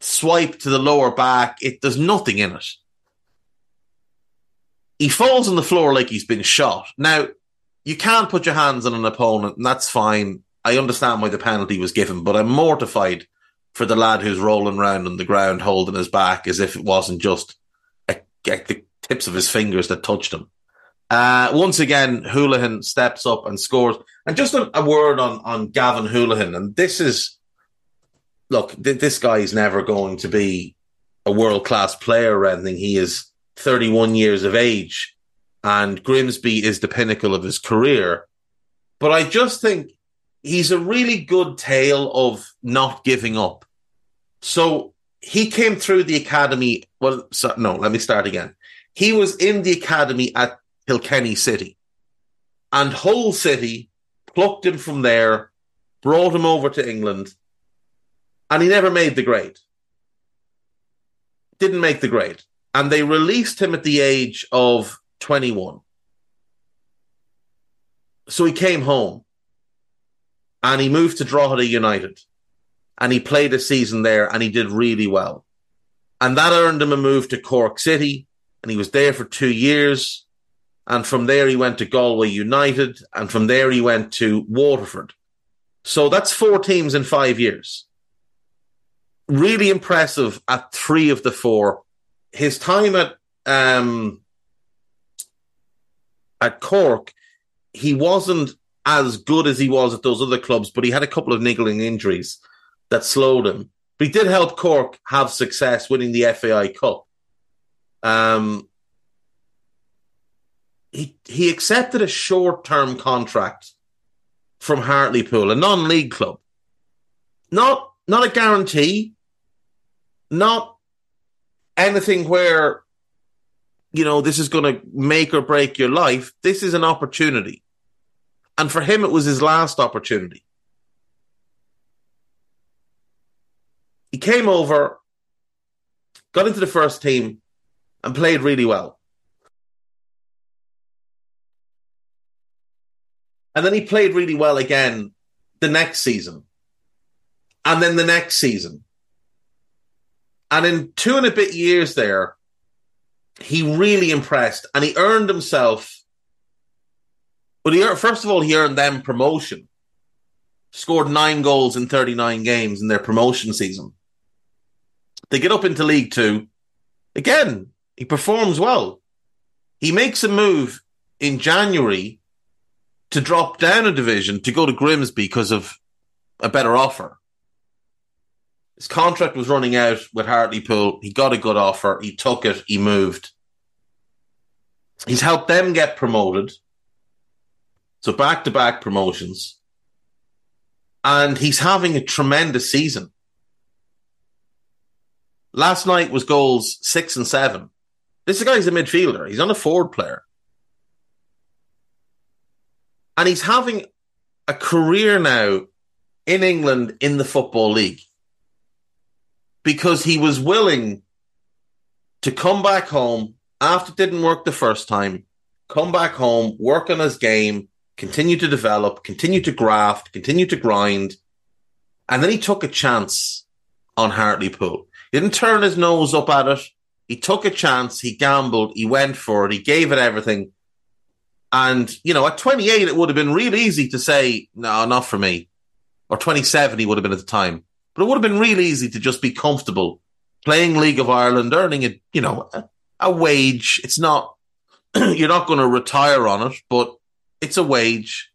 swipe 0.00 0.58
to 0.58 0.68
the 0.68 0.78
lower 0.78 1.10
back. 1.10 1.56
It 1.62 1.80
There's 1.80 1.98
nothing 1.98 2.36
in 2.36 2.52
it. 2.52 2.66
He 4.98 5.08
falls 5.08 5.48
on 5.48 5.56
the 5.56 5.62
floor 5.62 5.94
like 5.94 6.10
he's 6.10 6.26
been 6.26 6.42
shot. 6.42 6.88
Now, 6.98 7.28
you 7.86 7.96
can't 7.96 8.28
put 8.28 8.44
your 8.44 8.54
hands 8.54 8.84
on 8.84 8.92
an 8.92 9.06
opponent, 9.06 9.56
and 9.56 9.64
that's 9.64 9.88
fine. 9.88 10.42
I 10.62 10.76
understand 10.76 11.22
why 11.22 11.30
the 11.30 11.38
penalty 11.38 11.78
was 11.78 11.92
given, 11.92 12.22
but 12.22 12.36
I'm 12.36 12.50
mortified 12.50 13.26
for 13.74 13.86
the 13.86 13.96
lad 13.96 14.22
who's 14.22 14.38
rolling 14.38 14.78
around 14.78 15.06
on 15.06 15.16
the 15.16 15.24
ground 15.24 15.62
holding 15.62 15.94
his 15.94 16.08
back 16.08 16.46
as 16.46 16.60
if 16.60 16.76
it 16.76 16.84
wasn't 16.84 17.22
just 17.22 17.56
a, 18.08 18.16
a, 18.46 18.64
the 18.64 18.84
tips 19.02 19.26
of 19.26 19.34
his 19.34 19.48
fingers 19.48 19.88
that 19.88 20.02
touched 20.02 20.32
him. 20.32 20.50
Uh, 21.10 21.50
once 21.54 21.80
again, 21.80 22.24
Houlihan 22.24 22.82
steps 22.82 23.24
up 23.24 23.46
and 23.46 23.58
scores. 23.58 23.96
And 24.26 24.36
just 24.36 24.54
a, 24.54 24.70
a 24.78 24.84
word 24.84 25.18
on, 25.20 25.40
on 25.44 25.68
Gavin 25.68 26.06
Houlihan. 26.06 26.54
And 26.54 26.76
this 26.76 27.00
is, 27.00 27.38
look, 28.50 28.82
th- 28.82 29.00
this 29.00 29.18
guy 29.18 29.38
is 29.38 29.54
never 29.54 29.82
going 29.82 30.18
to 30.18 30.28
be 30.28 30.74
a 31.24 31.32
world 31.32 31.64
class 31.64 31.94
player 31.94 32.38
or 32.38 32.46
anything. 32.46 32.76
He 32.76 32.96
is 32.96 33.30
31 33.56 34.14
years 34.14 34.44
of 34.44 34.54
age 34.54 35.16
and 35.64 36.02
Grimsby 36.02 36.64
is 36.64 36.80
the 36.80 36.88
pinnacle 36.88 37.34
of 37.34 37.42
his 37.42 37.58
career. 37.58 38.26
But 38.98 39.12
I 39.12 39.24
just 39.24 39.60
think 39.60 39.92
he's 40.48 40.70
a 40.70 40.78
really 40.78 41.18
good 41.18 41.58
tale 41.58 42.10
of 42.12 42.50
not 42.62 43.04
giving 43.04 43.36
up. 43.36 43.64
So 44.40 44.94
he 45.20 45.50
came 45.50 45.76
through 45.76 46.04
the 46.04 46.16
academy. 46.16 46.84
Well, 47.00 47.28
so, 47.32 47.54
no, 47.56 47.76
let 47.76 47.92
me 47.92 47.98
start 47.98 48.26
again. 48.26 48.54
He 48.94 49.12
was 49.12 49.36
in 49.36 49.62
the 49.62 49.72
academy 49.72 50.34
at 50.34 50.58
Kilkenny 50.86 51.34
City, 51.34 51.76
and 52.72 52.92
Hull 52.92 53.32
City 53.32 53.90
plucked 54.34 54.64
him 54.66 54.78
from 54.78 55.02
there, 55.02 55.50
brought 56.02 56.34
him 56.34 56.46
over 56.46 56.70
to 56.70 56.88
England, 56.88 57.34
and 58.50 58.62
he 58.62 58.68
never 58.68 58.90
made 58.90 59.14
the 59.16 59.22
grade. 59.22 59.58
Didn't 61.58 61.80
make 61.80 62.00
the 62.00 62.08
grade. 62.08 62.42
And 62.74 62.90
they 62.90 63.02
released 63.02 63.60
him 63.60 63.74
at 63.74 63.82
the 63.82 64.00
age 64.00 64.46
of 64.52 64.98
21. 65.20 65.80
So 68.28 68.44
he 68.44 68.52
came 68.52 68.82
home 68.82 69.24
and 70.62 70.80
he 70.80 70.88
moved 70.88 71.18
to 71.18 71.24
Drogheda 71.24 71.66
United 71.66 72.20
and 72.98 73.12
he 73.12 73.20
played 73.20 73.54
a 73.54 73.58
season 73.58 74.02
there 74.02 74.32
and 74.32 74.42
he 74.42 74.50
did 74.50 74.70
really 74.70 75.06
well. 75.06 75.44
And 76.20 76.36
that 76.36 76.52
earned 76.52 76.82
him 76.82 76.92
a 76.92 76.96
move 76.96 77.28
to 77.28 77.40
Cork 77.40 77.78
City 77.78 78.26
and 78.62 78.70
he 78.70 78.76
was 78.76 78.90
there 78.90 79.12
for 79.12 79.24
two 79.24 79.52
years. 79.52 80.26
And 80.86 81.06
from 81.06 81.26
there, 81.26 81.46
he 81.46 81.54
went 81.54 81.78
to 81.78 81.84
Galway 81.84 82.28
United 82.28 82.98
and 83.14 83.30
from 83.30 83.46
there, 83.46 83.70
he 83.70 83.80
went 83.80 84.12
to 84.14 84.44
Waterford. 84.48 85.12
So 85.84 86.08
that's 86.08 86.32
four 86.32 86.58
teams 86.58 86.94
in 86.94 87.04
five 87.04 87.38
years. 87.38 87.86
Really 89.28 89.70
impressive 89.70 90.42
at 90.48 90.72
three 90.72 91.10
of 91.10 91.22
the 91.22 91.30
four. 91.30 91.82
His 92.32 92.58
time 92.58 92.96
at 92.96 93.16
um, 93.46 94.22
at 96.40 96.60
Cork, 96.60 97.12
he 97.72 97.94
wasn't 97.94 98.50
as 98.88 99.18
good 99.18 99.46
as 99.46 99.58
he 99.58 99.68
was 99.68 99.92
at 99.92 100.02
those 100.02 100.22
other 100.22 100.38
clubs, 100.38 100.70
but 100.70 100.84
he 100.84 100.90
had 100.90 101.02
a 101.02 101.08
couple 101.08 101.32
of 101.32 101.42
niggling 101.42 101.80
injuries 101.80 102.38
that 102.88 103.04
slowed 103.04 103.46
him. 103.46 103.70
But 103.98 104.06
he 104.06 104.12
did 104.12 104.26
help 104.26 104.56
Cork 104.56 104.98
have 105.06 105.30
success 105.30 105.90
winning 105.90 106.12
the 106.12 106.32
FAI 106.32 106.68
Cup. 106.68 107.06
Um, 108.02 108.68
he 110.92 111.18
he 111.26 111.50
accepted 111.50 112.00
a 112.00 112.06
short 112.06 112.64
term 112.64 112.96
contract 112.96 113.72
from 114.60 114.80
Hartlepool, 114.80 115.50
a 115.50 115.54
non 115.54 115.86
league 115.86 116.12
club. 116.12 116.38
Not 117.50 117.92
not 118.06 118.26
a 118.26 118.30
guarantee, 118.30 119.14
not 120.30 120.76
anything 121.76 122.28
where 122.28 122.84
you 123.92 124.04
know, 124.04 124.20
this 124.20 124.38
is 124.38 124.48
going 124.48 124.64
to 124.64 124.82
make 124.92 125.32
or 125.32 125.40
break 125.40 125.78
your 125.78 125.88
life. 125.88 126.32
This 126.42 126.62
is 126.62 126.74
an 126.74 126.84
opportunity. 126.84 127.62
And 128.58 128.70
for 128.70 128.80
him, 128.80 129.04
it 129.04 129.10
was 129.10 129.24
his 129.24 129.40
last 129.40 129.78
opportunity. 129.78 130.44
He 134.10 134.18
came 134.18 134.48
over, 134.48 134.98
got 136.32 136.48
into 136.48 136.60
the 136.60 136.66
first 136.66 137.00
team, 137.00 137.40
and 138.02 138.14
played 138.14 138.40
really 138.40 138.64
well. 138.64 138.98
And 143.54 143.64
then 143.64 143.74
he 143.74 143.80
played 143.80 144.14
really 144.14 144.34
well 144.34 144.56
again 144.56 145.12
the 145.60 145.68
next 145.68 146.00
season. 146.00 146.44
And 147.64 147.82
then 147.82 147.96
the 147.96 148.06
next 148.06 148.36
season. 148.36 148.84
And 150.50 150.64
in 150.64 150.92
two 150.96 151.16
and 151.16 151.26
a 151.26 151.30
bit 151.30 151.54
years 151.54 151.94
there, 151.94 152.36
he 153.40 153.76
really 153.76 154.10
impressed 154.10 154.66
and 154.74 154.84
he 154.84 154.96
earned 154.96 155.28
himself. 155.28 155.97
But 157.64 157.74
he 157.74 157.82
first 157.96 158.24
of 158.24 158.30
all, 158.30 158.40
he 158.40 158.56
earned 158.56 158.78
them 158.78 159.02
promotion. 159.02 159.68
Scored 160.72 161.08
nine 161.08 161.42
goals 161.42 161.76
in 161.76 161.88
39 161.88 162.42
games 162.42 162.82
in 162.82 162.88
their 162.88 162.98
promotion 162.98 163.52
season. 163.52 163.94
They 165.30 165.38
get 165.38 165.52
up 165.52 165.64
into 165.64 165.84
League 165.84 166.12
Two. 166.12 166.48
Again, 167.14 167.68
he 167.96 168.04
performs 168.04 168.60
well. 168.60 169.00
He 169.80 169.92
makes 169.92 170.24
a 170.24 170.28
move 170.28 170.80
in 171.20 171.38
January 171.38 172.20
to 173.10 173.20
drop 173.20 173.58
down 173.58 173.86
a 173.86 173.92
division 173.92 174.42
to 174.42 174.52
go 174.52 174.66
to 174.66 174.72
Grimsby 174.72 175.24
because 175.24 175.50
of 175.50 175.78
a 176.40 176.48
better 176.48 176.76
offer. 176.76 177.18
His 178.76 178.86
contract 178.86 179.34
was 179.34 179.48
running 179.48 179.74
out 179.74 179.98
with 180.14 180.26
Hartlepool. 180.26 181.00
He 181.02 181.12
got 181.12 181.32
a 181.32 181.38
good 181.38 181.56
offer. 181.56 181.98
He 182.00 182.14
took 182.14 182.44
it. 182.44 182.62
He 182.66 182.78
moved. 182.78 183.30
He's 185.06 185.20
helped 185.20 185.48
them 185.48 185.72
get 185.72 185.96
promoted. 185.96 186.52
So 188.00 188.12
back 188.12 188.44
to 188.44 188.50
back 188.50 188.80
promotions. 188.80 189.58
And 191.04 191.38
he's 191.38 191.58
having 191.58 191.96
a 191.96 192.04
tremendous 192.04 192.70
season. 192.70 193.12
Last 195.52 195.86
night 195.86 196.10
was 196.10 196.24
goals 196.24 196.78
six 196.82 197.16
and 197.16 197.26
seven. 197.26 197.70
This 198.26 198.42
guy's 198.42 198.66
a 198.66 198.70
midfielder. 198.70 199.28
He's 199.28 199.38
not 199.38 199.50
a 199.50 199.54
forward 199.54 199.88
player. 199.88 200.22
And 203.16 203.26
he's 203.26 203.42
having 203.42 203.86
a 204.46 204.54
career 204.54 205.18
now 205.18 205.62
in 206.26 206.42
England 206.42 206.98
in 207.00 207.16
the 207.16 207.24
Football 207.24 207.72
League 207.72 208.00
because 209.64 210.04
he 210.04 210.18
was 210.18 210.38
willing 210.38 211.02
to 212.22 212.30
come 212.30 212.62
back 212.62 212.88
home 212.88 213.34
after 213.60 213.92
it 213.92 213.96
didn't 213.96 214.22
work 214.22 214.44
the 214.44 214.52
first 214.52 214.88
time, 214.88 215.24
come 215.68 215.90
back 215.90 216.12
home, 216.12 216.56
work 216.60 216.90
on 216.90 217.00
his 217.00 217.16
game, 217.16 217.68
continue 217.98 218.36
to 218.38 218.48
develop, 218.48 219.04
continue 219.04 219.42
to 219.42 219.52
graft, 219.52 220.12
continue 220.12 220.46
to 220.46 220.56
grind. 220.56 221.16
And 222.08 222.22
then 222.22 222.30
he 222.30 222.38
took 222.38 222.64
a 222.64 222.68
chance 222.68 223.44
on 223.96 224.10
Hartlepool. 224.10 224.86
He 225.12 225.20
didn't 225.20 225.34
turn 225.34 225.62
his 225.62 225.76
nose 225.76 226.14
up 226.14 226.30
at 226.30 226.48
it. 226.48 226.60
He 227.08 227.16
took 227.16 227.44
a 227.44 227.50
chance. 227.50 228.00
He 228.00 228.14
gambled. 228.14 228.72
He 228.74 228.86
went 228.86 229.16
for 229.16 229.44
it. 229.44 229.52
He 229.52 229.58
gave 229.58 229.92
it 229.92 229.98
everything. 229.98 230.52
And, 231.52 231.94
you 232.04 232.14
know, 232.14 232.26
at 232.26 232.38
28, 232.38 232.88
it 232.88 232.96
would 232.96 233.08
have 233.08 233.16
been 233.16 233.32
real 233.32 233.54
easy 233.54 233.88
to 233.88 233.98
say, 233.98 234.48
no, 234.54 234.84
not 234.84 235.04
for 235.04 235.18
me. 235.18 235.48
Or 236.08 236.16
27, 236.16 236.78
he 236.78 236.86
would 236.86 236.98
have 236.98 237.02
been 237.02 237.12
at 237.12 237.18
the 237.18 237.24
time. 237.24 237.64
But 237.94 238.02
it 238.02 238.06
would 238.06 238.22
have 238.22 238.30
been 238.30 238.38
real 238.38 238.60
easy 238.60 238.88
to 238.90 239.00
just 239.00 239.20
be 239.20 239.32
comfortable 239.32 240.00
playing 240.44 240.76
League 240.76 241.00
of 241.00 241.10
Ireland, 241.10 241.52
earning 241.52 241.84
a, 241.84 242.00
you 242.12 242.20
know, 242.20 242.48
a, 242.52 242.68
a 243.00 243.10
wage. 243.10 243.80
It's 243.82 243.98
not, 243.98 244.36
you're 244.94 245.28
not 245.28 245.46
going 245.46 245.58
to 245.58 245.66
retire 245.66 246.28
on 246.28 246.52
it, 246.52 246.58
but 246.68 246.97
it's 247.40 247.56
a 247.56 247.62
wage. 247.62 248.30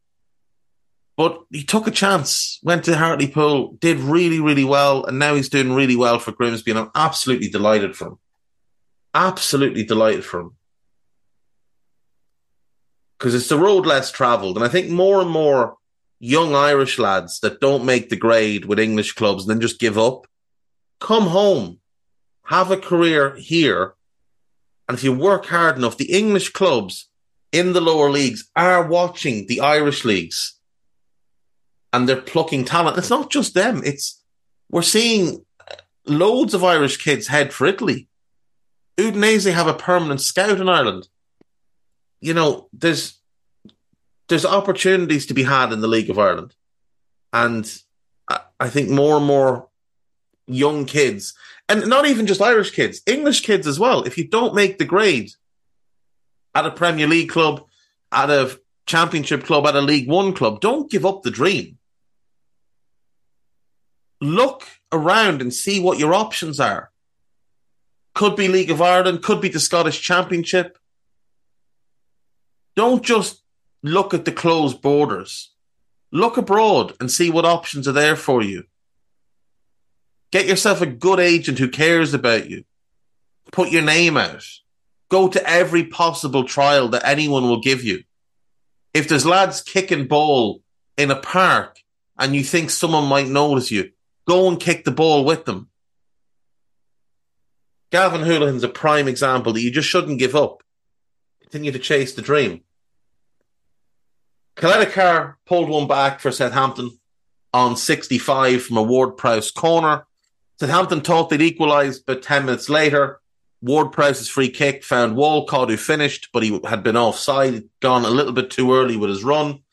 But 1.15 1.43
he 1.51 1.63
took 1.63 1.85
a 1.85 1.91
chance, 1.91 2.59
went 2.63 2.85
to 2.85 2.97
Hartlepool, 2.97 3.73
did 3.73 3.99
really, 3.99 4.39
really 4.39 4.63
well, 4.63 5.05
and 5.05 5.19
now 5.19 5.35
he's 5.35 5.49
doing 5.49 5.73
really 5.73 5.95
well 5.95 6.17
for 6.17 6.31
Grimsby, 6.31 6.71
and 6.71 6.79
I'm 6.79 6.91
absolutely 6.95 7.49
delighted 7.49 7.95
for 7.95 8.07
him. 8.07 8.17
Absolutely 9.13 9.83
delighted 9.83 10.25
for 10.25 10.39
him. 10.39 10.55
Because 13.19 13.35
it's 13.35 13.47
the 13.47 13.59
road 13.59 13.85
less 13.85 14.11
travelled, 14.11 14.57
and 14.57 14.65
I 14.65 14.69
think 14.69 14.89
more 14.89 15.21
and 15.21 15.29
more 15.29 15.77
young 16.19 16.55
Irish 16.55 16.97
lads 16.97 17.39
that 17.41 17.61
don't 17.61 17.85
make 17.85 18.09
the 18.09 18.15
grade 18.15 18.65
with 18.65 18.79
English 18.79 19.13
clubs 19.13 19.43
and 19.43 19.51
then 19.51 19.61
just 19.61 19.79
give 19.79 19.99
up, 19.99 20.25
come 20.99 21.27
home, 21.27 21.79
have 22.45 22.71
a 22.71 22.77
career 22.77 23.35
here, 23.35 23.93
and 24.87 24.97
if 24.97 25.03
you 25.03 25.13
work 25.13 25.45
hard 25.45 25.77
enough, 25.77 25.97
the 25.97 26.11
English 26.11 26.49
clubs 26.49 27.09
in 27.53 27.71
the 27.71 27.79
lower 27.81 28.09
leagues 28.09 28.49
are 28.55 28.85
watching 28.85 29.47
the 29.47 29.61
Irish 29.61 30.03
leagues 30.03 30.59
and 31.93 32.09
they're 32.09 32.19
plucking 32.19 32.65
talent. 32.65 32.97
It's 32.97 33.11
not 33.11 33.29
just 33.29 33.53
them. 33.53 33.83
It's 33.85 34.21
we're 34.69 34.81
seeing 34.81 35.45
loads 36.05 36.55
of 36.55 36.63
Irish 36.63 36.97
kids 36.97 37.27
head 37.27 37.53
for 37.53 37.67
Italy. 37.67 38.07
Udinese 38.97 39.53
have 39.53 39.67
a 39.67 39.73
permanent 39.73 40.19
scout 40.19 40.59
in 40.59 40.67
Ireland. 40.67 41.07
You 42.19 42.33
know, 42.33 42.67
there's 42.73 43.19
there's 44.27 44.45
opportunities 44.45 45.27
to 45.27 45.33
be 45.33 45.43
had 45.43 45.71
in 45.71 45.81
the 45.81 45.87
League 45.87 46.09
of 46.09 46.17
Ireland, 46.17 46.55
and 47.31 47.71
I, 48.27 48.39
I 48.59 48.69
think 48.69 48.89
more 48.89 49.17
and 49.17 49.25
more 49.25 49.67
young 50.47 50.85
kids, 50.85 51.35
and 51.69 51.87
not 51.87 52.07
even 52.07 52.25
just 52.25 52.41
Irish 52.41 52.71
kids, 52.71 53.01
English 53.05 53.41
kids 53.41 53.67
as 53.67 53.79
well. 53.79 54.03
If 54.03 54.17
you 54.17 54.27
don't 54.27 54.55
make 54.55 54.77
the 54.77 54.85
grade 54.85 55.31
at 56.55 56.65
a 56.65 56.71
Premier 56.71 57.07
League 57.07 57.29
club, 57.29 57.65
at 58.11 58.29
a 58.29 58.59
Championship 58.85 59.43
club, 59.43 59.65
at 59.65 59.75
a 59.75 59.81
League 59.81 60.07
One 60.07 60.33
club, 60.33 60.61
don't 60.61 60.91
give 60.91 61.05
up 61.05 61.23
the 61.23 61.31
dream 61.31 61.77
look 64.23 64.65
around 64.91 65.41
and 65.41 65.53
see 65.53 65.79
what 65.79 65.99
your 65.99 66.13
options 66.13 66.59
are. 66.59 66.91
Could 68.15 68.35
be 68.35 68.47
League 68.47 68.71
of 68.71 68.81
Ireland, 68.81 69.23
could 69.23 69.41
be 69.41 69.49
the 69.49 69.59
Scottish 69.59 70.01
Championship. 70.01 70.77
Don't 72.75 73.03
just 73.03 73.41
look 73.81 74.13
at 74.13 74.25
the 74.25 74.31
closed 74.31 74.81
borders. 74.81 75.51
Look 76.11 76.37
abroad 76.37 76.93
and 76.99 77.11
see 77.11 77.29
what 77.29 77.45
options 77.45 77.87
are 77.87 77.93
there 77.93 78.15
for 78.15 78.41
you. 78.41 78.65
Get 80.31 80.47
yourself 80.47 80.81
a 80.81 80.85
good 80.85 81.19
agent 81.19 81.59
who 81.59 81.69
cares 81.69 82.13
about 82.13 82.49
you. 82.49 82.63
Put 83.51 83.71
your 83.71 83.81
name 83.81 84.17
out. 84.17 84.45
Go 85.13 85.29
to 85.29 85.49
every 85.49 85.83
possible 85.85 86.43
trial 86.43 86.89
that 86.89 87.07
anyone 87.07 87.43
will 87.43 87.61
give 87.61 87.83
you. 87.83 88.03
If 88.93 89.07
there's 89.07 89.25
lads 89.25 89.61
kicking 89.61 90.07
ball 90.07 90.61
in 90.97 91.11
a 91.11 91.15
park 91.15 91.79
and 92.17 92.35
you 92.35 92.43
think 92.43 92.69
someone 92.69 93.07
might 93.07 93.27
notice 93.27 93.69
you, 93.71 93.91
Go 94.25 94.47
and 94.47 94.59
kick 94.59 94.85
the 94.85 94.91
ball 94.91 95.25
with 95.25 95.45
them. 95.45 95.69
Gavin 97.91 98.21
Houlihan's 98.21 98.63
a 98.63 98.69
prime 98.69 99.07
example 99.07 99.53
that 99.53 99.61
you 99.61 99.69
just 99.69 99.89
shouldn't 99.89 100.19
give 100.19 100.35
up. 100.35 100.63
Continue 101.41 101.71
to 101.71 101.79
chase 101.79 102.13
the 102.13 102.21
dream. 102.21 102.61
Caleta 104.55 105.35
pulled 105.45 105.69
one 105.69 105.87
back 105.87 106.19
for 106.19 106.31
Southampton 106.31 106.97
on 107.53 107.75
65 107.75 108.63
from 108.63 108.77
a 108.77 108.83
Ward 108.83 109.17
Prowse 109.17 109.51
corner. 109.51 110.05
Southampton 110.59 111.01
thought 111.01 111.29
they'd 111.29 111.41
equalised, 111.41 112.05
but 112.05 112.23
10 112.23 112.45
minutes 112.45 112.69
later, 112.69 113.19
Ward 113.63 113.93
Prowse's 113.93 114.27
free 114.27 114.49
kick 114.49 114.83
found 114.83 115.15
Walcott, 115.15 115.69
who 115.69 115.77
finished, 115.77 116.29
but 116.33 116.43
he 116.43 116.59
had 116.65 116.83
been 116.83 116.97
offside, 116.97 117.63
gone 117.79 118.03
a 118.03 118.09
little 118.09 118.33
bit 118.33 118.51
too 118.51 118.73
early 118.73 118.97
with 118.97 119.09
his 119.09 119.23
run. 119.23 119.63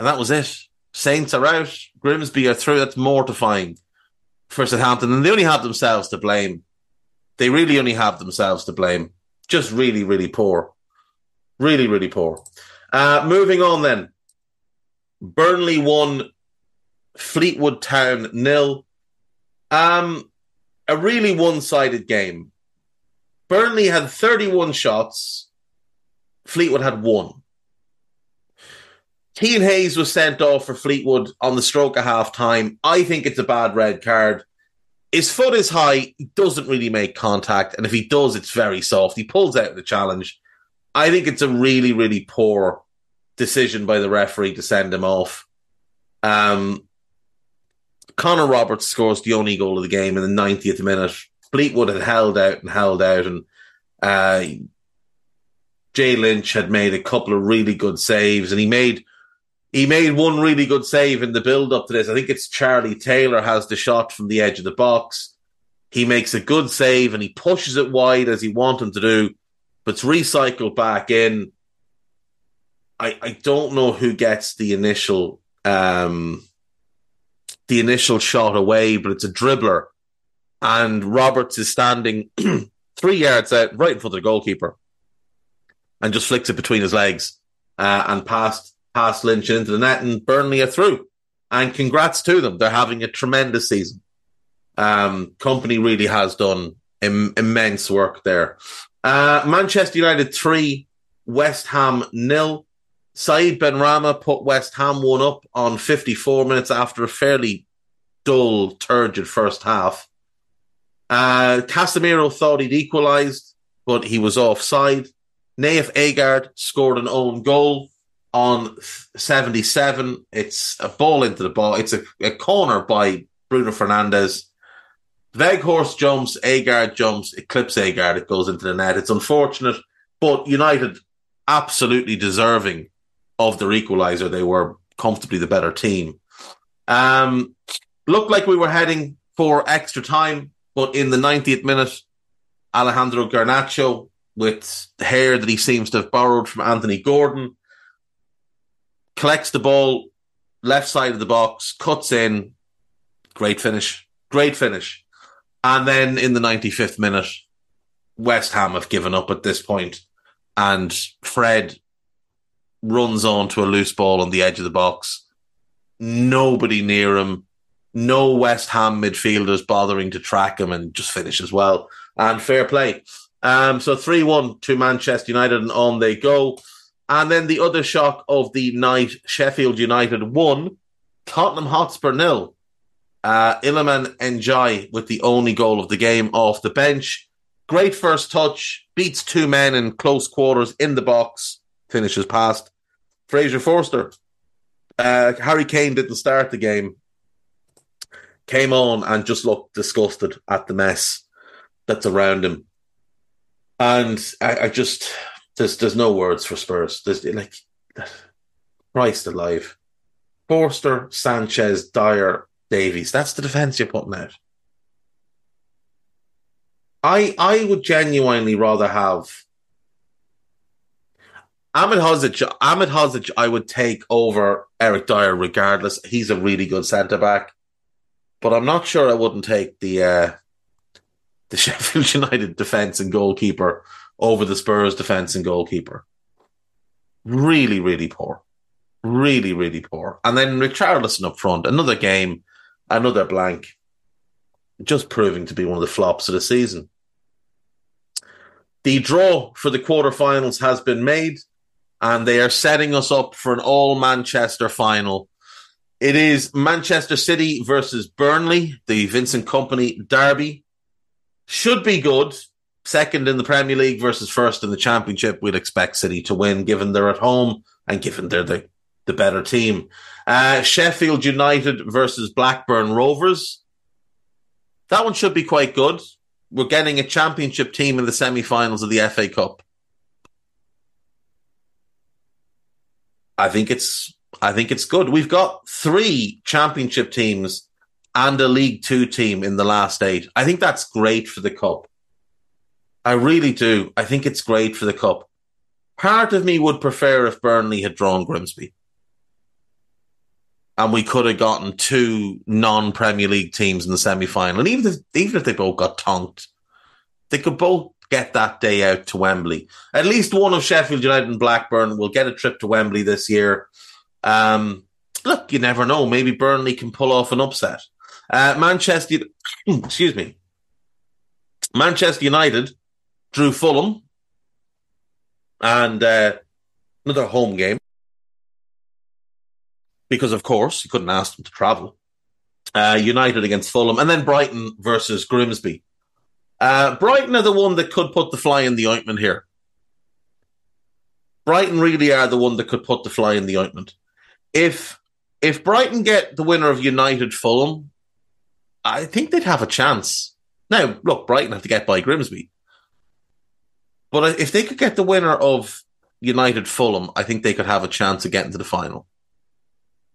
And 0.00 0.08
that 0.08 0.18
was 0.18 0.32
it. 0.32 0.58
Saints 0.92 1.32
are 1.32 1.46
out. 1.46 1.72
Grimsby 2.00 2.48
are 2.48 2.54
through. 2.54 2.80
That's 2.80 2.96
mortifying 2.96 3.78
for 4.48 4.66
Southampton. 4.66 5.12
And 5.12 5.24
they 5.24 5.30
only 5.30 5.44
have 5.44 5.62
themselves 5.62 6.08
to 6.08 6.18
blame. 6.18 6.64
They 7.36 7.50
really 7.50 7.78
only 7.78 7.92
have 7.92 8.18
themselves 8.18 8.64
to 8.64 8.72
blame. 8.72 9.10
Just 9.46 9.70
really, 9.70 10.02
really 10.02 10.28
poor. 10.28 10.72
Really, 11.60 11.86
really 11.86 12.08
poor. 12.08 12.42
Uh, 12.92 13.24
moving 13.28 13.62
on 13.62 13.82
then. 13.82 14.08
Burnley 15.22 15.78
won 15.78 16.30
Fleetwood 17.16 17.80
Town 17.80 18.30
nil. 18.32 18.84
Um, 19.70 20.28
a 20.88 20.96
really 20.96 21.36
one 21.36 21.60
sided 21.60 22.08
game. 22.08 22.50
Burnley 23.48 23.86
had 23.86 24.08
31 24.08 24.72
shots. 24.72 25.48
Fleetwood 26.46 26.82
had 26.82 27.02
one. 27.02 27.42
Keane 29.36 29.62
Hayes 29.62 29.96
was 29.96 30.12
sent 30.12 30.40
off 30.40 30.66
for 30.66 30.74
Fleetwood 30.74 31.30
on 31.40 31.56
the 31.56 31.62
stroke 31.62 31.96
of 31.96 32.04
half 32.04 32.32
time. 32.32 32.78
I 32.84 33.02
think 33.02 33.26
it's 33.26 33.38
a 33.38 33.44
bad 33.44 33.74
red 33.74 34.02
card. 34.02 34.44
His 35.10 35.32
foot 35.32 35.54
is 35.54 35.70
high. 35.70 36.14
He 36.16 36.30
doesn't 36.34 36.68
really 36.68 36.90
make 36.90 37.14
contact. 37.14 37.74
And 37.76 37.86
if 37.86 37.92
he 37.92 38.06
does, 38.06 38.36
it's 38.36 38.52
very 38.52 38.80
soft. 38.80 39.16
He 39.16 39.24
pulls 39.24 39.56
out 39.56 39.74
the 39.74 39.82
challenge. 39.82 40.40
I 40.94 41.10
think 41.10 41.26
it's 41.26 41.42
a 41.42 41.48
really, 41.48 41.92
really 41.92 42.20
poor 42.20 42.82
decision 43.36 43.86
by 43.86 43.98
the 43.98 44.10
referee 44.10 44.54
to 44.54 44.62
send 44.62 44.94
him 44.94 45.04
off. 45.04 45.46
Um, 46.22 46.86
Connor 48.16 48.46
Roberts 48.46 48.86
scores 48.86 49.22
the 49.22 49.34
only 49.34 49.56
goal 49.56 49.76
of 49.76 49.82
the 49.82 49.88
game 49.88 50.16
in 50.16 50.22
the 50.22 50.42
90th 50.42 50.82
minute. 50.82 51.16
Fleetwood 51.54 51.88
had 51.88 52.02
held 52.02 52.36
out 52.36 52.62
and 52.62 52.68
held 52.68 53.00
out, 53.00 53.26
and 53.26 53.44
uh, 54.02 54.44
Jay 55.94 56.16
Lynch 56.16 56.52
had 56.52 56.68
made 56.68 56.94
a 56.94 57.02
couple 57.02 57.32
of 57.32 57.44
really 57.44 57.76
good 57.76 58.00
saves, 58.00 58.50
and 58.50 58.58
he 58.58 58.66
made 58.66 59.04
he 59.72 59.86
made 59.86 60.10
one 60.10 60.40
really 60.40 60.66
good 60.66 60.84
save 60.84 61.22
in 61.22 61.30
the 61.32 61.40
build 61.40 61.72
up 61.72 61.86
to 61.86 61.92
this. 61.92 62.08
I 62.08 62.14
think 62.14 62.28
it's 62.28 62.48
Charlie 62.48 62.96
Taylor 62.96 63.40
has 63.40 63.68
the 63.68 63.76
shot 63.76 64.10
from 64.10 64.26
the 64.26 64.40
edge 64.40 64.58
of 64.58 64.64
the 64.64 64.72
box. 64.72 65.36
He 65.92 66.04
makes 66.04 66.34
a 66.34 66.40
good 66.40 66.70
save 66.70 67.14
and 67.14 67.22
he 67.22 67.28
pushes 67.28 67.76
it 67.76 67.92
wide 67.92 68.28
as 68.28 68.42
he 68.42 68.48
wanted 68.48 68.92
to 68.94 69.00
do, 69.00 69.34
but 69.84 69.94
it's 69.94 70.02
recycled 70.02 70.74
back 70.74 71.12
in. 71.12 71.52
I, 72.98 73.16
I 73.22 73.38
don't 73.44 73.74
know 73.74 73.92
who 73.92 74.12
gets 74.12 74.56
the 74.56 74.72
initial 74.72 75.40
um, 75.64 76.42
the 77.68 77.78
initial 77.78 78.18
shot 78.18 78.56
away, 78.56 78.96
but 78.96 79.12
it's 79.12 79.24
a 79.24 79.32
dribbler. 79.32 79.84
And 80.64 81.04
Roberts 81.04 81.58
is 81.58 81.70
standing 81.70 82.30
three 82.96 83.16
yards 83.16 83.52
out, 83.52 83.78
right 83.78 83.92
in 83.92 83.98
front 84.00 84.14
of 84.14 84.22
the 84.22 84.22
goalkeeper, 84.22 84.76
and 86.00 86.14
just 86.14 86.26
flicks 86.26 86.48
it 86.48 86.56
between 86.56 86.80
his 86.80 86.94
legs 86.94 87.38
uh, 87.78 88.04
and 88.08 88.24
past 88.24 88.74
past 88.94 89.24
Lynch 89.24 89.50
into 89.50 89.72
the 89.72 89.78
net, 89.78 90.02
and 90.02 90.24
Burnley 90.24 90.62
are 90.62 90.66
through. 90.66 91.06
And 91.50 91.74
congrats 91.74 92.22
to 92.22 92.40
them; 92.40 92.56
they're 92.56 92.70
having 92.70 93.02
a 93.02 93.08
tremendous 93.08 93.68
season. 93.68 94.00
Um, 94.78 95.34
Kompany 95.38 95.84
really 95.84 96.06
has 96.06 96.34
done 96.34 96.76
Im- 97.02 97.34
immense 97.36 97.90
work 97.90 98.24
there. 98.24 98.56
Uh, 99.04 99.44
Manchester 99.46 99.98
United 99.98 100.34
three, 100.34 100.88
West 101.26 101.66
Ham 101.68 102.04
nil. 102.12 102.64
Said 103.16 103.60
Benrahma 103.60 104.20
put 104.20 104.42
West 104.42 104.74
Ham 104.76 105.02
one 105.02 105.20
up 105.20 105.44
on 105.54 105.78
54 105.78 106.46
minutes 106.46 106.70
after 106.70 107.04
a 107.04 107.08
fairly 107.08 107.66
dull, 108.24 108.72
turgid 108.72 109.28
first 109.28 109.62
half. 109.62 110.08
Uh, 111.10 111.62
Casemiro 111.66 112.32
thought 112.32 112.60
he'd 112.60 112.72
equalised, 112.72 113.54
but 113.86 114.04
he 114.04 114.18
was 114.18 114.38
offside. 114.38 115.06
Nayef 115.60 115.92
Aguerd 115.92 116.48
scored 116.54 116.98
an 116.98 117.08
own 117.08 117.42
goal 117.42 117.90
on 118.32 118.76
77. 119.16 120.26
It's 120.32 120.76
a 120.80 120.88
ball 120.88 121.22
into 121.22 121.42
the 121.42 121.50
ball. 121.50 121.74
It's 121.74 121.92
a, 121.92 122.02
a 122.20 122.32
corner 122.32 122.80
by 122.80 123.26
Bruno 123.48 123.70
Fernandes. 123.70 124.46
Weghorst 125.34 125.98
jumps, 125.98 126.38
Aguerd 126.42 126.94
jumps, 126.94 127.34
it 127.34 127.48
clips 127.48 127.76
Aguerd, 127.76 128.16
it 128.16 128.28
goes 128.28 128.48
into 128.48 128.64
the 128.64 128.74
net. 128.74 128.96
It's 128.96 129.10
unfortunate, 129.10 129.76
but 130.20 130.46
United 130.46 130.98
absolutely 131.48 132.16
deserving 132.16 132.88
of 133.38 133.58
their 133.58 133.68
equaliser. 133.68 134.30
They 134.30 134.42
were 134.42 134.76
comfortably 134.96 135.38
the 135.38 135.46
better 135.46 135.72
team. 135.72 136.20
Um, 136.86 137.54
looked 138.06 138.30
like 138.30 138.46
we 138.46 138.56
were 138.56 138.70
heading 138.70 139.16
for 139.36 139.68
extra 139.68 140.02
time, 140.02 140.52
but 140.74 140.94
in 140.94 141.10
the 141.10 141.16
90th 141.16 141.64
minute, 141.64 142.00
Alejandro 142.74 143.28
Garnacho, 143.28 144.08
with 144.36 144.88
hair 144.98 145.38
that 145.38 145.48
he 145.48 145.56
seems 145.56 145.90
to 145.90 145.98
have 145.98 146.10
borrowed 146.10 146.48
from 146.48 146.66
Anthony 146.66 147.00
Gordon, 147.00 147.56
collects 149.16 149.50
the 149.50 149.60
ball 149.60 150.06
left 150.62 150.88
side 150.88 151.12
of 151.12 151.20
the 151.20 151.26
box, 151.26 151.72
cuts 151.72 152.10
in, 152.10 152.52
great 153.34 153.60
finish, 153.60 154.08
great 154.30 154.56
finish. 154.56 155.04
And 155.62 155.86
then 155.86 156.18
in 156.18 156.32
the 156.32 156.40
95th 156.40 156.98
minute, 156.98 157.28
West 158.16 158.52
Ham 158.52 158.72
have 158.72 158.88
given 158.88 159.14
up 159.14 159.30
at 159.30 159.42
this 159.42 159.62
point, 159.62 160.00
and 160.56 160.92
Fred 161.22 161.78
runs 162.82 163.24
onto 163.24 163.62
a 163.62 163.66
loose 163.66 163.92
ball 163.92 164.20
on 164.20 164.30
the 164.30 164.42
edge 164.42 164.58
of 164.58 164.64
the 164.64 164.70
box. 164.70 165.26
Nobody 165.98 166.82
near 166.82 167.16
him. 167.16 167.46
No 167.94 168.32
West 168.32 168.70
Ham 168.70 169.00
midfielders 169.00 169.66
bothering 169.66 170.10
to 170.10 170.18
track 170.18 170.60
him 170.60 170.72
and 170.72 170.92
just 170.92 171.12
finishes 171.12 171.52
well. 171.52 171.88
And 172.16 172.42
fair 172.42 172.64
play. 172.64 173.04
Um, 173.42 173.80
so 173.80 173.94
3 173.94 174.22
1 174.22 174.58
to 174.60 174.76
Manchester 174.76 175.30
United, 175.30 175.62
and 175.62 175.70
on 175.70 176.00
they 176.00 176.16
go. 176.16 176.58
And 177.08 177.30
then 177.30 177.46
the 177.46 177.60
other 177.60 177.82
shock 177.82 178.24
of 178.28 178.52
the 178.52 178.74
night 178.76 179.12
Sheffield 179.26 179.78
United 179.78 180.22
won, 180.22 180.78
Tottenham 181.26 181.66
Hotspur 181.66 182.12
nil. 182.12 182.54
Uh, 183.22 183.60
Iliman 183.60 184.16
Ndiaye 184.16 184.92
with 184.92 185.06
the 185.06 185.22
only 185.22 185.54
goal 185.54 185.80
of 185.80 185.88
the 185.88 185.96
game 185.96 186.30
off 186.32 186.62
the 186.62 186.70
bench. 186.70 187.28
Great 187.66 187.94
first 187.94 188.30
touch, 188.30 188.86
beats 188.94 189.22
two 189.22 189.46
men 189.48 189.74
in 189.74 189.92
close 189.92 190.28
quarters 190.28 190.74
in 190.78 190.94
the 190.94 191.02
box, 191.02 191.60
finishes 191.88 192.26
past. 192.26 192.70
Fraser 193.28 193.60
Forster. 193.60 194.12
Uh, 194.98 195.32
Harry 195.34 195.64
Kane 195.64 195.94
didn't 195.94 196.16
start 196.16 196.50
the 196.50 196.58
game, 196.58 196.96
came 198.46 198.72
on 198.72 199.04
and 199.04 199.26
just 199.26 199.44
looked 199.44 199.74
disgusted 199.74 200.36
at 200.48 200.66
the 200.66 200.74
mess 200.74 201.22
that's 201.86 202.06
around 202.06 202.44
him. 202.44 202.66
And 203.78 204.24
I, 204.40 204.58
I 204.60 204.68
just 204.68 205.10
there's 205.56 205.76
there's 205.78 205.96
no 205.96 206.12
words 206.12 206.44
for 206.44 206.56
Spurs. 206.56 207.02
There's 207.04 207.24
like 207.24 207.54
Christ 208.94 209.26
alive. 209.26 209.76
Forster, 210.48 211.08
Sanchez, 211.10 211.88
Dier, 211.88 212.46
Davies. 212.70 213.10
That's 213.10 213.32
the 213.32 213.42
defence 213.42 213.78
you're 213.78 213.88
putting 213.88 214.14
out. 214.14 214.34
I 217.02 217.34
I 217.38 217.64
would 217.64 217.82
genuinely 217.82 218.54
rather 218.54 218.88
have 218.88 219.28
Ahmedhodzic. 221.74 222.48
Ahmed 222.60 222.88
Hozic, 222.90 223.30
I 223.36 223.48
would 223.48 223.66
take 223.66 224.04
over 224.08 224.68
Eric 224.78 225.06
Dier 225.06 225.34
regardless. 225.34 225.98
He's 226.04 226.30
a 226.30 226.36
really 226.36 226.66
good 226.66 226.86
centre 226.86 227.18
back, 227.18 227.52
but 228.44 228.52
I'm 228.52 228.66
not 228.66 228.86
sure 228.86 229.10
I 229.10 229.14
wouldn't 229.14 229.46
take 229.46 229.80
the 229.80 230.02
uh, 230.02 230.30
the 231.48 231.56
Sheffield 231.64 232.12
United 232.12 232.56
defence 232.56 233.00
and 233.00 233.10
goalkeeper 233.10 233.82
over 234.18 234.44
the 234.44 234.54
Spurs 234.54 234.94
defence 234.94 235.34
and 235.34 235.42
goalkeeper. 235.42 236.04
Really, 237.24 237.80
really 237.80 238.06
poor. 238.06 238.42
Really, 239.02 239.54
really 239.54 239.80
poor. 239.80 240.20
And 240.24 240.36
then 240.36 240.58
Richarlison 240.58 241.24
up 241.24 241.38
front, 241.38 241.66
another 241.66 241.96
game, 241.96 242.44
another 242.90 243.24
blank. 243.24 243.68
Just 244.82 245.08
proving 245.08 245.46
to 245.46 245.54
be 245.54 245.64
one 245.64 245.76
of 245.76 245.80
the 245.80 245.86
flops 245.86 246.28
of 246.28 246.34
the 246.34 246.40
season. 246.42 246.90
The 248.82 248.98
draw 248.98 249.54
for 249.54 249.70
the 249.70 249.78
quarterfinals 249.78 250.60
has 250.60 250.82
been 250.82 251.02
made, 251.02 251.38
and 252.02 252.28
they 252.28 252.42
are 252.42 252.50
setting 252.50 252.94
us 252.94 253.10
up 253.10 253.34
for 253.34 253.54
an 253.54 253.60
all 253.60 253.94
Manchester 253.94 254.68
final. 254.68 255.30
It 256.00 256.16
is 256.16 256.54
Manchester 256.54 257.16
City 257.16 257.62
versus 257.62 258.06
Burnley, 258.08 258.80
the 258.86 259.06
Vincent 259.06 259.46
Kompany 259.46 260.06
derby. 260.06 260.64
Should 261.46 261.84
be 261.84 262.00
good. 262.00 262.36
Second 262.84 263.28
in 263.28 263.38
the 263.38 263.44
Premier 263.44 263.76
League 263.76 264.00
versus 264.00 264.28
first 264.28 264.62
in 264.62 264.70
the 264.70 264.76
Championship. 264.76 265.40
We'd 265.40 265.54
expect 265.54 265.96
City 265.96 266.20
to 266.22 266.34
win, 266.34 266.64
given 266.64 266.92
they're 266.92 267.08
at 267.08 267.18
home 267.18 267.64
and 267.86 268.02
given 268.02 268.28
they're 268.28 268.42
the, 268.42 268.68
the 269.06 269.12
better 269.12 269.42
team. 269.42 269.88
Uh, 270.26 270.62
Sheffield 270.62 271.24
United 271.24 271.90
versus 271.90 272.30
Blackburn 272.30 272.92
Rovers. 272.92 273.62
That 274.88 275.04
one 275.04 275.14
should 275.14 275.32
be 275.32 275.44
quite 275.44 275.74
good. 275.74 276.00
We're 276.50 276.66
getting 276.66 277.00
a 277.00 277.04
championship 277.04 277.72
team 277.72 277.98
in 277.98 278.06
the 278.06 278.12
semi-finals 278.12 278.82
of 278.82 278.90
the 278.90 279.00
FA 279.08 279.28
Cup. 279.28 279.62
I 283.36 283.48
think 283.48 283.70
it's 283.70 284.14
I 284.44 284.52
think 284.52 284.70
it's 284.70 284.84
good. 284.84 285.08
We've 285.08 285.28
got 285.28 285.66
three 285.66 286.42
championship 286.44 287.10
teams 287.10 287.66
and 288.14 288.38
a 288.38 288.46
League 288.46 288.82
Two 288.82 289.06
team 289.06 289.42
in 289.42 289.56
the 289.56 289.64
last 289.64 290.02
eight. 290.02 290.28
I 290.36 290.44
think 290.44 290.60
that's 290.60 290.84
great 290.84 291.28
for 291.28 291.40
the 291.40 291.50
cup. 291.50 291.88
I 293.06 293.12
really 293.12 293.54
do. 293.54 293.94
I 293.96 294.04
think 294.04 294.26
it's 294.26 294.42
great 294.42 294.76
for 294.76 294.84
the 294.84 294.92
cup. 294.92 295.30
Part 295.96 296.34
of 296.34 296.44
me 296.44 296.58
would 296.58 296.82
prefer 296.82 297.26
if 297.26 297.40
Burnley 297.40 297.80
had 297.80 297.94
drawn 297.94 298.24
Grimsby. 298.24 298.74
And 300.76 300.92
we 300.92 301.04
could 301.04 301.24
have 301.24 301.38
gotten 301.38 301.78
two 301.78 302.40
non 302.46 302.92
Premier 302.92 303.28
League 303.28 303.54
teams 303.54 303.86
in 303.86 303.92
the 303.92 303.98
semi 303.98 304.26
final. 304.26 304.60
And 304.60 304.68
even 304.68 304.92
if, 304.92 304.98
even 305.14 305.36
if 305.36 305.44
they 305.44 305.54
both 305.54 305.76
got 305.76 305.96
tonked, 305.96 306.48
they 307.30 307.38
could 307.38 307.56
both 307.56 307.92
get 308.10 308.34
that 308.34 308.60
day 308.60 308.90
out 308.90 309.06
to 309.06 309.16
Wembley. 309.16 309.68
At 309.94 310.04
least 310.04 310.34
one 310.34 310.52
of 310.52 310.62
Sheffield 310.62 311.02
United 311.02 311.30
and 311.30 311.38
Blackburn 311.38 311.96
will 311.96 312.10
get 312.10 312.26
a 312.26 312.34
trip 312.34 312.58
to 312.58 312.66
Wembley 312.66 313.02
this 313.02 313.30
year. 313.30 313.68
Um, 314.24 314.84
look, 315.24 315.52
you 315.52 315.60
never 315.60 315.86
know. 315.86 316.06
Maybe 316.06 316.32
Burnley 316.32 316.74
can 316.74 316.90
pull 316.90 317.12
off 317.12 317.30
an 317.30 317.40
upset. 317.40 317.80
Uh, 318.28 318.56
Manchester, 318.58 319.18
excuse 319.66 320.16
me, 320.16 320.36
Manchester 321.74 322.24
United 322.24 322.70
drew 323.32 323.52
Fulham 323.52 324.02
and 325.60 326.02
uh, 326.02 326.36
another 327.04 327.26
home 327.26 327.56
game 327.56 327.78
because, 330.08 330.32
of 330.32 330.42
course, 330.42 330.84
you 330.84 330.90
couldn't 330.90 331.10
ask 331.10 331.36
them 331.36 331.44
to 331.44 331.50
travel. 331.50 331.96
Uh, 332.74 332.98
United 333.00 333.44
against 333.44 333.70
Fulham, 333.70 333.98
and 333.98 334.10
then 334.10 334.24
Brighton 334.24 334.72
versus 334.80 335.24
Grimsby. 335.26 335.84
Uh, 336.60 336.96
Brighton 336.96 337.36
are 337.36 337.42
the 337.42 337.52
one 337.52 337.76
that 337.76 337.92
could 337.92 338.12
put 338.12 338.30
the 338.32 338.36
fly 338.36 338.62
in 338.62 338.74
the 338.74 338.88
ointment 338.88 339.20
here. 339.20 339.44
Brighton 341.44 341.78
really 341.78 342.12
are 342.12 342.26
the 342.26 342.38
one 342.38 342.56
that 342.56 342.68
could 342.68 342.82
put 342.82 343.04
the 343.04 343.10
fly 343.10 343.34
in 343.34 343.46
the 343.46 343.58
ointment. 343.58 343.94
If 344.54 344.98
if 345.42 345.62
Brighton 345.62 346.04
get 346.04 346.36
the 346.36 346.42
winner 346.42 346.70
of 346.70 346.82
United 346.82 347.34
Fulham, 347.34 347.90
I 348.82 349.04
think 349.04 349.30
they'd 349.30 349.42
have 349.42 349.60
a 349.60 349.66
chance. 349.66 350.34
Now, 350.70 350.98
look, 351.04 351.26
Brighton 351.26 351.52
have 351.52 351.62
to 351.62 351.68
get 351.68 351.86
by 351.86 352.00
Grimsby, 352.00 352.50
but 354.10 354.40
if 354.40 354.52
they 354.52 354.62
could 354.62 354.78
get 354.78 354.96
the 354.96 355.02
winner 355.02 355.34
of 355.34 355.82
United 356.20 356.68
Fulham, 356.68 357.10
I 357.16 357.22
think 357.24 357.42
they 357.42 357.52
could 357.52 357.66
have 357.66 357.84
a 357.84 357.88
chance 357.88 358.24
of 358.24 358.30
getting 358.30 358.52
to 358.52 358.58
the 358.58 358.64
final. 358.64 359.06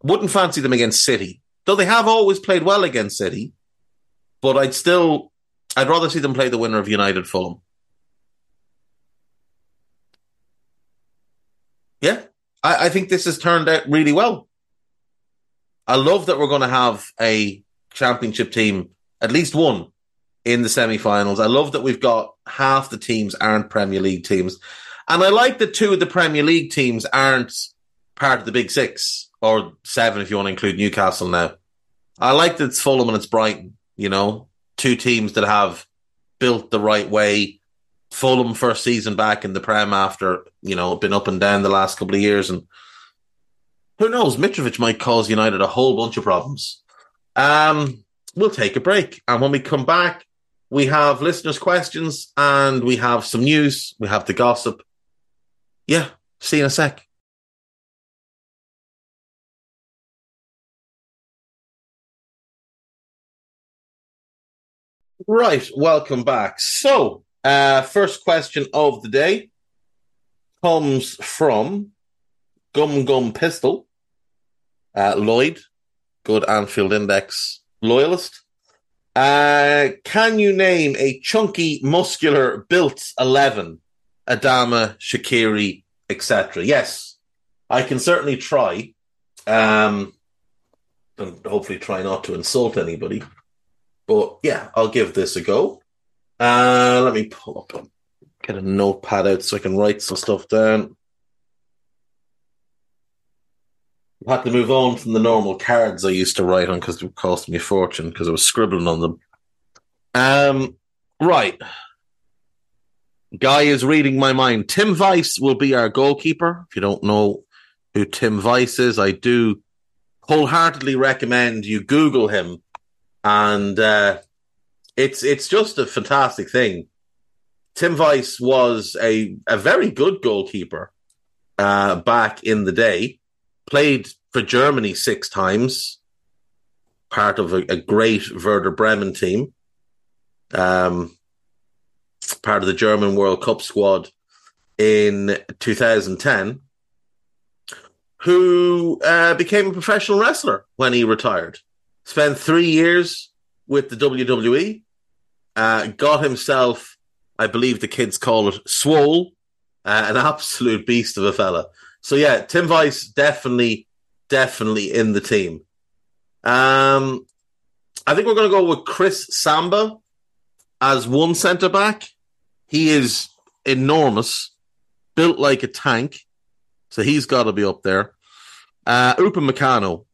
Wouldn't 0.02 0.32
fancy 0.32 0.62
them 0.62 0.74
against 0.74 1.04
City, 1.04 1.42
though 1.66 1.76
they 1.76 1.86
have 1.86 2.08
always 2.08 2.40
played 2.40 2.64
well 2.64 2.84
against 2.84 3.18
City. 3.18 3.54
But 4.42 4.58
I'd 4.58 4.74
still, 4.74 5.34
I'd 5.76 5.90
rather 5.90 6.10
see 6.10 6.20
them 6.20 6.34
play 6.34 6.48
the 6.48 6.58
winner 6.58 6.80
of 6.80 6.88
United 6.88 7.28
Fulham. 7.28 7.62
Yeah, 12.02 12.22
I, 12.64 12.86
I 12.86 12.90
think 12.90 13.10
this 13.10 13.26
has 13.26 13.38
turned 13.38 13.70
out 13.70 13.90
really 13.90 14.12
well. 14.12 14.48
I 15.88 15.96
love 15.96 16.28
that 16.28 16.38
we're 16.38 16.48
going 16.48 16.62
to 16.62 16.68
have 16.68 17.06
a 17.20 17.64
championship 17.92 18.52
team, 18.52 18.90
at 19.22 19.32
least 19.32 19.56
one, 19.56 19.88
in 20.46 20.62
the 20.62 20.70
semi-finals. 20.70 21.40
I 21.40 21.48
love 21.48 21.72
that 21.72 21.84
we've 21.84 22.00
got 22.00 22.34
half 22.48 22.90
the 22.90 22.98
teams 22.98 23.36
aren't 23.36 23.70
Premier 23.70 24.00
League 24.00 24.24
teams. 24.24 24.60
And 25.08 25.24
I 25.24 25.30
like 25.30 25.58
that 25.58 25.74
two 25.74 25.94
of 25.94 26.00
the 26.00 26.06
Premier 26.06 26.44
League 26.44 26.72
teams 26.72 27.06
aren't 27.06 27.54
part 28.16 28.40
of 28.40 28.46
the 28.46 28.52
big 28.52 28.70
six 28.70 29.30
or 29.42 29.74
seven 29.84 30.22
if 30.22 30.30
you 30.30 30.36
want 30.36 30.48
to 30.48 30.52
include 30.52 30.78
Newcastle 30.78 31.28
now. 31.28 31.54
I 32.20 32.32
like 32.32 32.58
that 32.58 32.66
it's 32.66 32.82
Fulham 32.82 33.08
and 33.08 33.18
it's 33.18 33.26
Brighton, 33.26 33.78
you 33.96 34.10
know, 34.10 34.50
two 34.78 34.96
teams 34.96 35.34
that 35.34 35.46
have 35.46 35.86
built 36.40 36.70
the 36.70 36.80
right 36.80 37.10
way. 37.10 37.59
Fulham 38.12 38.54
first 38.54 38.84
season 38.84 39.16
back 39.16 39.46
in 39.46 39.54
the 39.54 39.60
Prem 39.60 39.94
after, 39.94 40.46
you 40.62 40.76
know, 40.76 40.96
been 40.96 41.14
up 41.14 41.28
and 41.28 41.40
down 41.40 41.62
the 41.64 41.70
last 41.70 41.98
couple 41.98 42.16
of 42.16 42.22
years. 42.22 42.50
And 42.50 42.68
who 44.00 44.10
knows, 44.10 44.38
Mitrovic 44.38 44.80
might 44.80 45.00
cause 45.00 45.30
United 45.30 45.62
a 45.62 45.68
whole 45.68 45.96
bunch 45.96 46.18
of 46.18 46.24
problems. 46.24 46.84
Um, 47.36 48.04
we'll 48.36 48.50
take 48.50 48.76
a 48.76 48.82
break. 48.82 49.22
And 49.28 49.42
when 49.42 49.52
we 49.52 49.60
come 49.60 49.86
back, 49.86 50.26
we 50.70 50.88
have 50.88 51.22
listeners' 51.22 51.60
questions 51.60 52.32
and 52.38 52.84
we 52.84 52.98
have 52.98 53.26
some 53.26 53.44
news. 53.44 53.96
We 54.00 54.08
have 54.08 54.26
the 54.26 54.34
gossip. 54.34 54.82
Yeah, 55.88 56.08
see 56.40 56.58
you 56.58 56.64
in 56.64 56.68
a 56.68 56.70
sec. 56.70 57.06
Right, 65.28 65.70
welcome 65.76 66.24
back. 66.24 66.60
So, 66.60 67.24
uh, 67.44 67.82
first 67.84 68.24
question 68.24 68.66
of 68.74 69.02
the 69.02 69.10
day 69.10 69.50
comes 70.64 71.16
from 71.16 71.92
Gum 72.74 73.06
Gum 73.06 73.34
Pistol, 73.34 73.88
uh, 74.96 75.16
Lloyd, 75.18 75.60
good 76.24 76.48
Anfield 76.50 76.94
Index 76.94 77.62
loyalist. 77.82 78.44
Uh, 79.16 79.90
can 80.04 80.40
you 80.40 80.54
name 80.54 80.96
a 80.98 81.20
chunky, 81.20 81.80
muscular, 81.84 82.66
built 82.70 83.04
11? 83.20 83.80
Adama, 84.28 84.96
Shaqiri, 85.00 85.84
etc. 86.10 86.64
Yes, 86.64 87.18
I 87.70 87.82
can 87.82 88.00
certainly 88.00 88.38
try. 88.38 88.94
Um, 89.48 90.14
and 91.18 91.46
hopefully 91.46 91.80
try 91.80 92.04
not 92.04 92.24
to 92.26 92.36
insult 92.36 92.78
anybody. 92.78 93.24
But 94.08 94.40
yeah, 94.44 94.70
I'll 94.76 94.90
give 94.90 95.14
this 95.14 95.36
a 95.36 95.42
go. 95.42 95.79
Uh, 96.40 97.02
let 97.04 97.14
me 97.14 97.26
pull 97.26 97.68
up, 97.74 97.88
get 98.42 98.56
a 98.56 98.62
notepad 98.62 99.28
out 99.28 99.44
so 99.44 99.58
I 99.58 99.60
can 99.60 99.76
write 99.76 100.02
some 100.02 100.18
stuff 100.18 100.48
down. 100.48 100.96
I 104.28 104.36
had 104.36 104.46
to 104.46 104.52
move 104.52 104.70
on 104.70 104.98
from 104.98 105.14
the 105.14 105.20
normal 105.20 105.56
cards 105.56 106.04
I 106.06 106.10
used 106.10 106.38
to 106.38 106.44
write 106.44 106.70
on 106.70 106.80
because 106.80 107.02
it 107.02 107.16
cost 107.16 107.50
me 107.50 107.58
a 107.58 107.60
fortune 107.60 108.10
because 108.10 108.28
I 108.28 108.32
was 108.32 108.46
scribbling 108.46 108.88
on 108.88 109.00
them. 109.00 109.20
Um, 110.14 110.76
right. 111.22 111.60
Guy 113.38 113.62
is 113.64 113.86
reading 113.86 114.18
my 114.18 114.34
mind. 114.34 114.68
Tim 114.68 114.96
Wiese 114.98 115.40
will 115.40 115.56
be 115.56 115.74
our 115.74 115.90
goalkeeper. 115.90 116.66
If 116.70 116.76
you 116.76 116.82
don't 116.82 117.04
know 117.04 117.44
who 117.94 118.06
Tim 118.06 118.42
Wiese 118.42 118.80
is, 118.80 119.00
I 119.00 119.12
do 119.12 119.62
wholeheartedly 120.22 120.96
recommend 120.96 121.66
you 121.66 121.82
Google 121.82 122.28
him, 122.28 122.62
and 123.24 123.80
uh, 123.80 124.20
it's 125.00 125.24
it's 125.24 125.48
just 125.48 125.78
a 125.78 125.86
fantastic 125.86 126.50
thing. 126.50 126.88
Tim 127.74 127.98
Wiese 127.98 128.38
was 128.40 128.98
a 129.02 129.38
a 129.48 129.56
very 129.56 129.92
good 129.92 130.22
goalkeeper 130.22 130.92
uh, 131.58 131.96
back 131.96 132.44
in 132.44 132.66
the 132.66 132.74
day. 132.74 133.20
Played 133.66 134.10
for 134.32 134.42
Germany 134.42 134.94
six 134.94 135.30
times, 135.30 136.00
part 137.10 137.40
of 137.40 137.54
a, 137.54 137.64
a 137.70 137.78
great 137.78 138.44
Werder 138.44 138.72
Bremen 138.72 139.14
team. 139.14 139.54
Um, 140.54 141.18
part 142.42 142.62
of 142.62 142.68
the 142.68 142.74
German 142.74 143.16
World 143.16 143.42
Cup 143.42 143.62
squad 143.62 144.10
in 144.78 145.38
2010, 145.60 146.60
who 148.24 149.00
uh, 149.06 149.36
became 149.36 149.68
a 149.68 149.74
professional 149.74 150.20
wrestler 150.20 150.66
when 150.76 150.92
he 150.92 151.06
retired. 151.06 151.60
Spent 152.06 152.38
three 152.38 152.70
years 152.70 153.32
with 153.68 153.90
the 153.90 153.96
WWE, 153.96 154.82
uh, 155.60 155.88
got 155.88 156.24
himself, 156.24 156.98
I 157.38 157.48
believe 157.48 157.82
the 157.82 157.88
kids 157.90 158.18
call 158.18 158.48
it 158.48 158.62
swole, 158.66 159.34
uh, 159.84 160.06
an 160.08 160.16
absolute 160.16 160.88
beast 160.88 161.18
of 161.18 161.26
a 161.26 161.34
fella. 161.34 161.68
So 162.00 162.16
yeah, 162.16 162.40
Tim 162.42 162.70
Wiese 162.70 163.10
definitely, 163.10 163.86
definitely 164.30 164.94
in 164.94 165.12
the 165.12 165.20
team. 165.20 165.62
Um, 166.46 167.26
I 168.08 168.16
think 168.16 168.26
we're 168.26 168.36
going 168.36 168.50
to 168.50 168.58
go 168.58 168.64
with 168.64 168.86
Chris 168.86 169.28
Samba 169.32 169.98
as 170.80 171.10
one 171.10 171.36
centre 171.36 171.68
back. 171.68 172.08
He 172.68 172.92
is 172.92 173.28
enormous, 173.66 174.52
built 175.16 175.40
like 175.40 175.64
a 175.64 175.68
tank. 175.68 176.22
So 176.90 177.02
he's 177.02 177.26
got 177.26 177.44
to 177.44 177.52
be 177.52 177.66
up 177.66 177.84
there. 177.84 178.14
Uh, 178.88 179.14
Upamecano. 179.16 180.06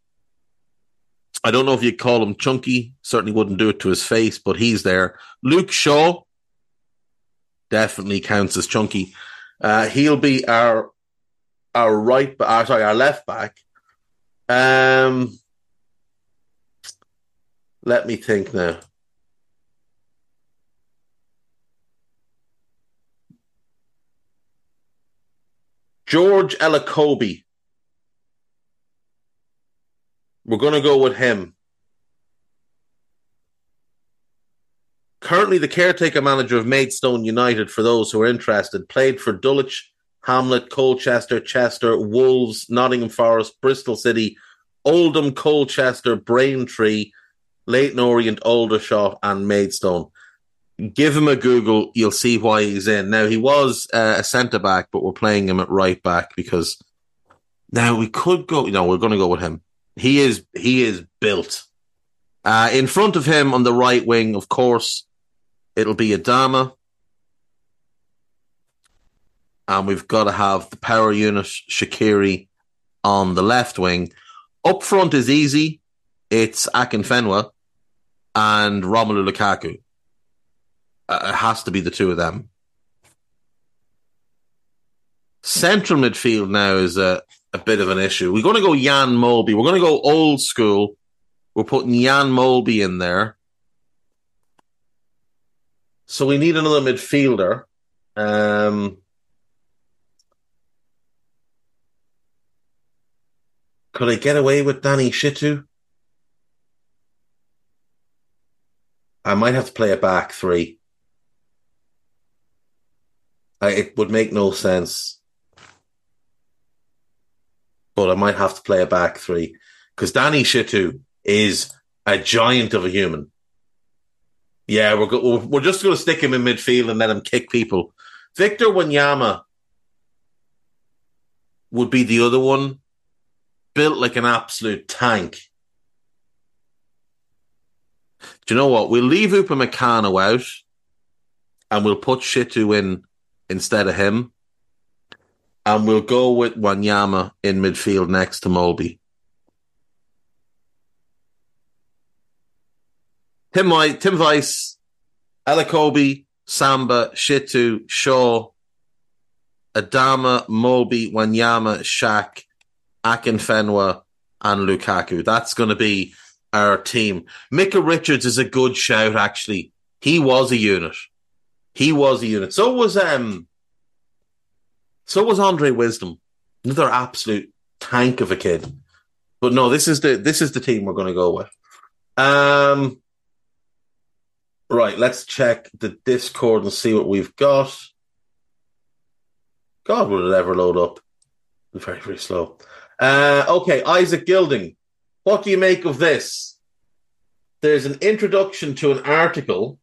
I 1.45 1.51
don't 1.51 1.67
know 1.67 1.75
if 1.75 1.83
you'd 1.83 1.99
call 1.99 2.23
him 2.23 2.33
chunky. 2.33 2.95
Certainly 3.03 3.33
wouldn't 3.33 3.59
do 3.59 3.69
it 3.69 3.79
to 3.81 3.89
his 3.89 4.03
face, 4.03 4.39
but 4.39 4.57
he's 4.57 4.81
there. 4.81 5.19
Luke 5.43 5.71
Shaw 5.71 6.23
definitely 7.69 8.19
counts 8.19 8.57
as 8.57 8.65
chunky. 8.65 9.13
Uh, 9.61 9.87
he'll 9.87 10.17
be 10.17 10.47
our 10.47 10.89
our 11.75 11.95
right, 11.95 12.35
uh, 12.39 12.65
sorry, 12.65 12.81
our 12.81 12.95
left 12.95 13.27
back. 13.27 13.57
Um, 14.49 15.37
let 17.83 18.07
me 18.07 18.15
think 18.15 18.51
now. 18.51 18.79
George 26.07 26.57
Elokobi. 26.57 27.44
We're 30.45 30.57
going 30.57 30.73
to 30.73 30.81
go 30.81 30.97
with 30.97 31.17
him. 31.17 31.55
Currently, 35.21 35.57
the 35.57 35.67
caretaker 35.67 36.21
manager 36.21 36.57
of 36.57 36.67
Maidstone 36.67 37.25
United, 37.25 37.71
for 37.71 37.81
those 37.81 38.11
who 38.11 38.21
are 38.21 38.27
interested, 38.27 38.87
played 38.87 39.19
for 39.19 39.33
Dulwich, 39.33 39.91
Hamlet, 40.21 40.69
Colchester, 40.69 41.39
Chester, 41.39 41.97
Wolves, 41.97 42.69
Nottingham 42.69 43.09
Forest, 43.09 43.59
Bristol 43.59 43.95
City, 43.95 44.37
Oldham, 44.83 45.33
Colchester, 45.33 46.15
Braintree, 46.15 47.11
Leyton 47.65 47.99
Orient, 47.99 48.39
Aldershot, 48.43 49.17
and 49.23 49.47
Maidstone 49.47 50.11
give 50.93 51.15
him 51.15 51.27
a 51.27 51.35
Google. 51.35 51.91
You'll 51.93 52.11
see 52.11 52.37
why 52.37 52.63
he's 52.63 52.87
in. 52.87 53.09
Now 53.09 53.27
he 53.27 53.37
was 53.37 53.87
uh, 53.93 54.15
a 54.17 54.23
centre 54.23 54.59
back, 54.59 54.89
but 54.91 55.03
we're 55.03 55.13
playing 55.13 55.47
him 55.47 55.59
at 55.59 55.69
right 55.69 56.01
back 56.01 56.35
because 56.35 56.81
now 57.71 57.95
we 57.95 58.09
could 58.09 58.47
go. 58.47 58.65
No, 58.65 58.85
we're 58.85 58.97
going 58.97 59.11
to 59.11 59.17
go 59.17 59.27
with 59.27 59.41
him. 59.41 59.61
He 59.95 60.19
is 60.19 60.45
he 60.53 60.83
is 60.83 61.03
built. 61.19 61.65
Uh, 62.43 62.69
in 62.71 62.87
front 62.87 63.15
of 63.15 63.25
him 63.25 63.53
on 63.53 63.63
the 63.63 63.73
right 63.73 64.05
wing, 64.05 64.35
of 64.35 64.47
course, 64.49 65.05
it'll 65.75 65.95
be 65.95 66.09
Adama. 66.09 66.73
And 69.67 69.87
we've 69.87 70.07
got 70.07 70.25
to 70.25 70.31
have 70.31 70.69
the 70.69 70.77
power 70.77 71.11
unit 71.11 71.45
Shaqiri 71.45 72.47
on 73.03 73.33
the 73.33 73.41
left 73.41 73.79
wing. 73.79 74.11
Up 74.63 74.83
front 74.83 75.15
is 75.15 75.29
easy. 75.29 75.79
It's 76.29 76.67
Akinfenwa 76.67 77.49
and 78.35 78.83
Romelu 78.83 79.27
Lukaku. 79.27 79.81
Uh, 81.07 81.19
it 81.29 81.35
has 81.35 81.63
to 81.63 81.71
be 81.71 81.81
the 81.81 81.91
two 81.91 82.11
of 82.11 82.17
them. 82.17 82.49
Central 85.43 85.99
midfield 85.99 86.49
now 86.49 86.75
is 86.75 86.97
a, 86.97 87.21
a 87.55 87.63
bit 87.63 87.79
of 87.79 87.89
an 87.89 87.99
issue. 87.99 88.33
We're 88.33 88.43
going 88.43 88.55
to 88.55 88.61
go 88.61 88.75
Jan 88.75 89.09
Molby. 89.09 89.55
We're 89.55 89.63
going 89.63 89.81
to 89.81 89.87
go 89.87 90.01
old 90.01 90.41
school. 90.41 90.97
We're 91.53 91.63
putting 91.63 91.93
Jan 91.93 92.27
Molby 92.27 92.83
in 92.83 92.97
there. 92.97 93.37
So 96.05 96.27
we 96.27 96.37
need 96.37 96.57
another 96.57 96.81
midfielder. 96.81 97.63
Um, 98.15 98.97
could 103.93 104.09
I 104.09 104.15
get 104.15 104.35
away 104.35 104.61
with 104.61 104.83
Danny 104.83 105.09
Shittu? 105.09 105.65
I 109.23 109.33
might 109.33 109.55
have 109.55 109.67
to 109.67 109.73
play 109.73 109.91
a 109.91 109.97
back 109.97 110.33
three. 110.33 110.77
I, 113.61 113.69
it 113.71 113.97
would 113.97 114.11
make 114.11 114.31
no 114.31 114.51
sense. 114.51 115.19
But 117.95 118.11
I 118.11 118.15
might 118.15 118.35
have 118.35 118.55
to 118.55 118.61
play 118.61 118.81
a 118.81 118.85
back 118.85 119.17
three 119.17 119.55
because 119.95 120.11
Danny 120.11 120.43
Shittu 120.43 120.99
is 121.23 121.71
a 122.05 122.17
giant 122.17 122.73
of 122.73 122.85
a 122.85 122.89
human. 122.89 123.31
Yeah, 124.67 124.95
we're 124.95 125.07
go- 125.07 125.37
we're 125.37 125.61
just 125.61 125.83
going 125.83 125.95
to 125.95 126.01
stick 126.01 126.19
him 126.19 126.33
in 126.33 126.43
midfield 126.43 126.89
and 126.89 126.99
let 126.99 127.09
him 127.09 127.21
kick 127.21 127.49
people. 127.49 127.93
Victor 128.35 128.65
Wanyama 128.65 129.43
would 131.71 131.89
be 131.89 132.03
the 132.03 132.21
other 132.21 132.39
one, 132.39 132.79
built 133.73 133.97
like 133.97 134.15
an 134.15 134.25
absolute 134.25 134.87
tank. 134.87 135.39
Do 138.45 138.53
you 138.53 138.57
know 138.57 138.67
what? 138.67 138.89
We'll 138.89 139.03
leave 139.03 139.31
Upamecano 139.31 140.21
out 140.21 140.45
and 141.71 141.85
we'll 141.85 141.95
put 141.95 142.19
Shittu 142.19 142.77
in 142.77 143.03
instead 143.49 143.87
of 143.87 143.95
him. 143.95 144.31
And 145.65 145.87
we'll 145.87 146.01
go 146.01 146.33
with 146.33 146.55
Wanyama 146.55 147.31
in 147.41 147.59
midfield 147.59 148.09
next 148.09 148.41
to 148.41 148.49
Molby. 148.49 148.99
Tim 153.53 153.69
White, 153.69 154.01
Tim 154.01 154.19
Wiese, 154.19 154.77
Elokobi, 155.47 156.25
Samba, 156.45 157.11
Shittu, 157.13 157.89
Shaw, 157.89 158.49
Adama, 159.73 160.45
Molby, 160.47 161.11
Wanyama, 161.11 161.79
Shaq, 161.79 162.43
Akinfenwa, 163.03 164.03
and 164.41 164.67
Lukaku. 164.67 165.23
That's 165.23 165.53
going 165.53 165.69
to 165.69 165.75
be 165.75 166.13
our 166.53 166.77
team. 166.77 167.25
Micah 167.49 167.81
Richards 167.81 168.25
is 168.25 168.37
a 168.37 168.45
good 168.45 168.77
shout, 168.77 169.15
actually. 169.15 169.71
He 170.01 170.19
was 170.19 170.51
a 170.51 170.57
unit. 170.57 170.95
He 171.73 171.91
was 171.91 172.21
a 172.23 172.27
unit. 172.27 172.53
So 172.53 172.73
was 172.73 172.95
um 172.95 173.47
so 175.05 175.23
was 175.23 175.39
Andre 175.39 175.71
Wisdom. 175.71 176.19
Another 176.63 176.89
absolute 176.89 177.51
tank 177.79 178.21
of 178.21 178.31
a 178.31 178.35
kid. 178.35 178.65
But 179.41 179.53
no, 179.53 179.69
this 179.69 179.87
is 179.87 180.01
the 180.01 180.17
this 180.17 180.41
is 180.41 180.51
the 180.51 180.59
team 180.59 180.85
we're 180.85 180.93
gonna 180.93 181.13
go 181.13 181.33
with. 181.33 181.49
Um 182.17 183.01
Right, 184.69 184.97
let's 184.97 185.25
check 185.25 185.69
the 185.77 185.89
Discord 186.05 186.63
and 186.63 186.73
see 186.73 186.93
what 186.93 187.07
we've 187.07 187.35
got. 187.35 187.77
God, 189.85 190.09
will 190.09 190.33
it 190.33 190.35
ever 190.35 190.55
load 190.55 190.75
up? 190.75 190.99
Very, 191.73 191.99
very 191.99 192.17
slow. 192.17 192.57
Uh, 192.99 193.45
okay, 193.47 193.83
Isaac 193.83 194.25
Gilding. 194.25 194.75
What 195.23 195.43
do 195.43 195.51
you 195.51 195.57
make 195.57 195.85
of 195.85 195.99
this? 195.99 196.57
There's 197.61 197.85
an 197.85 197.99
introduction 198.01 198.73
to 198.75 198.91
an 198.91 199.05
article 199.05 199.77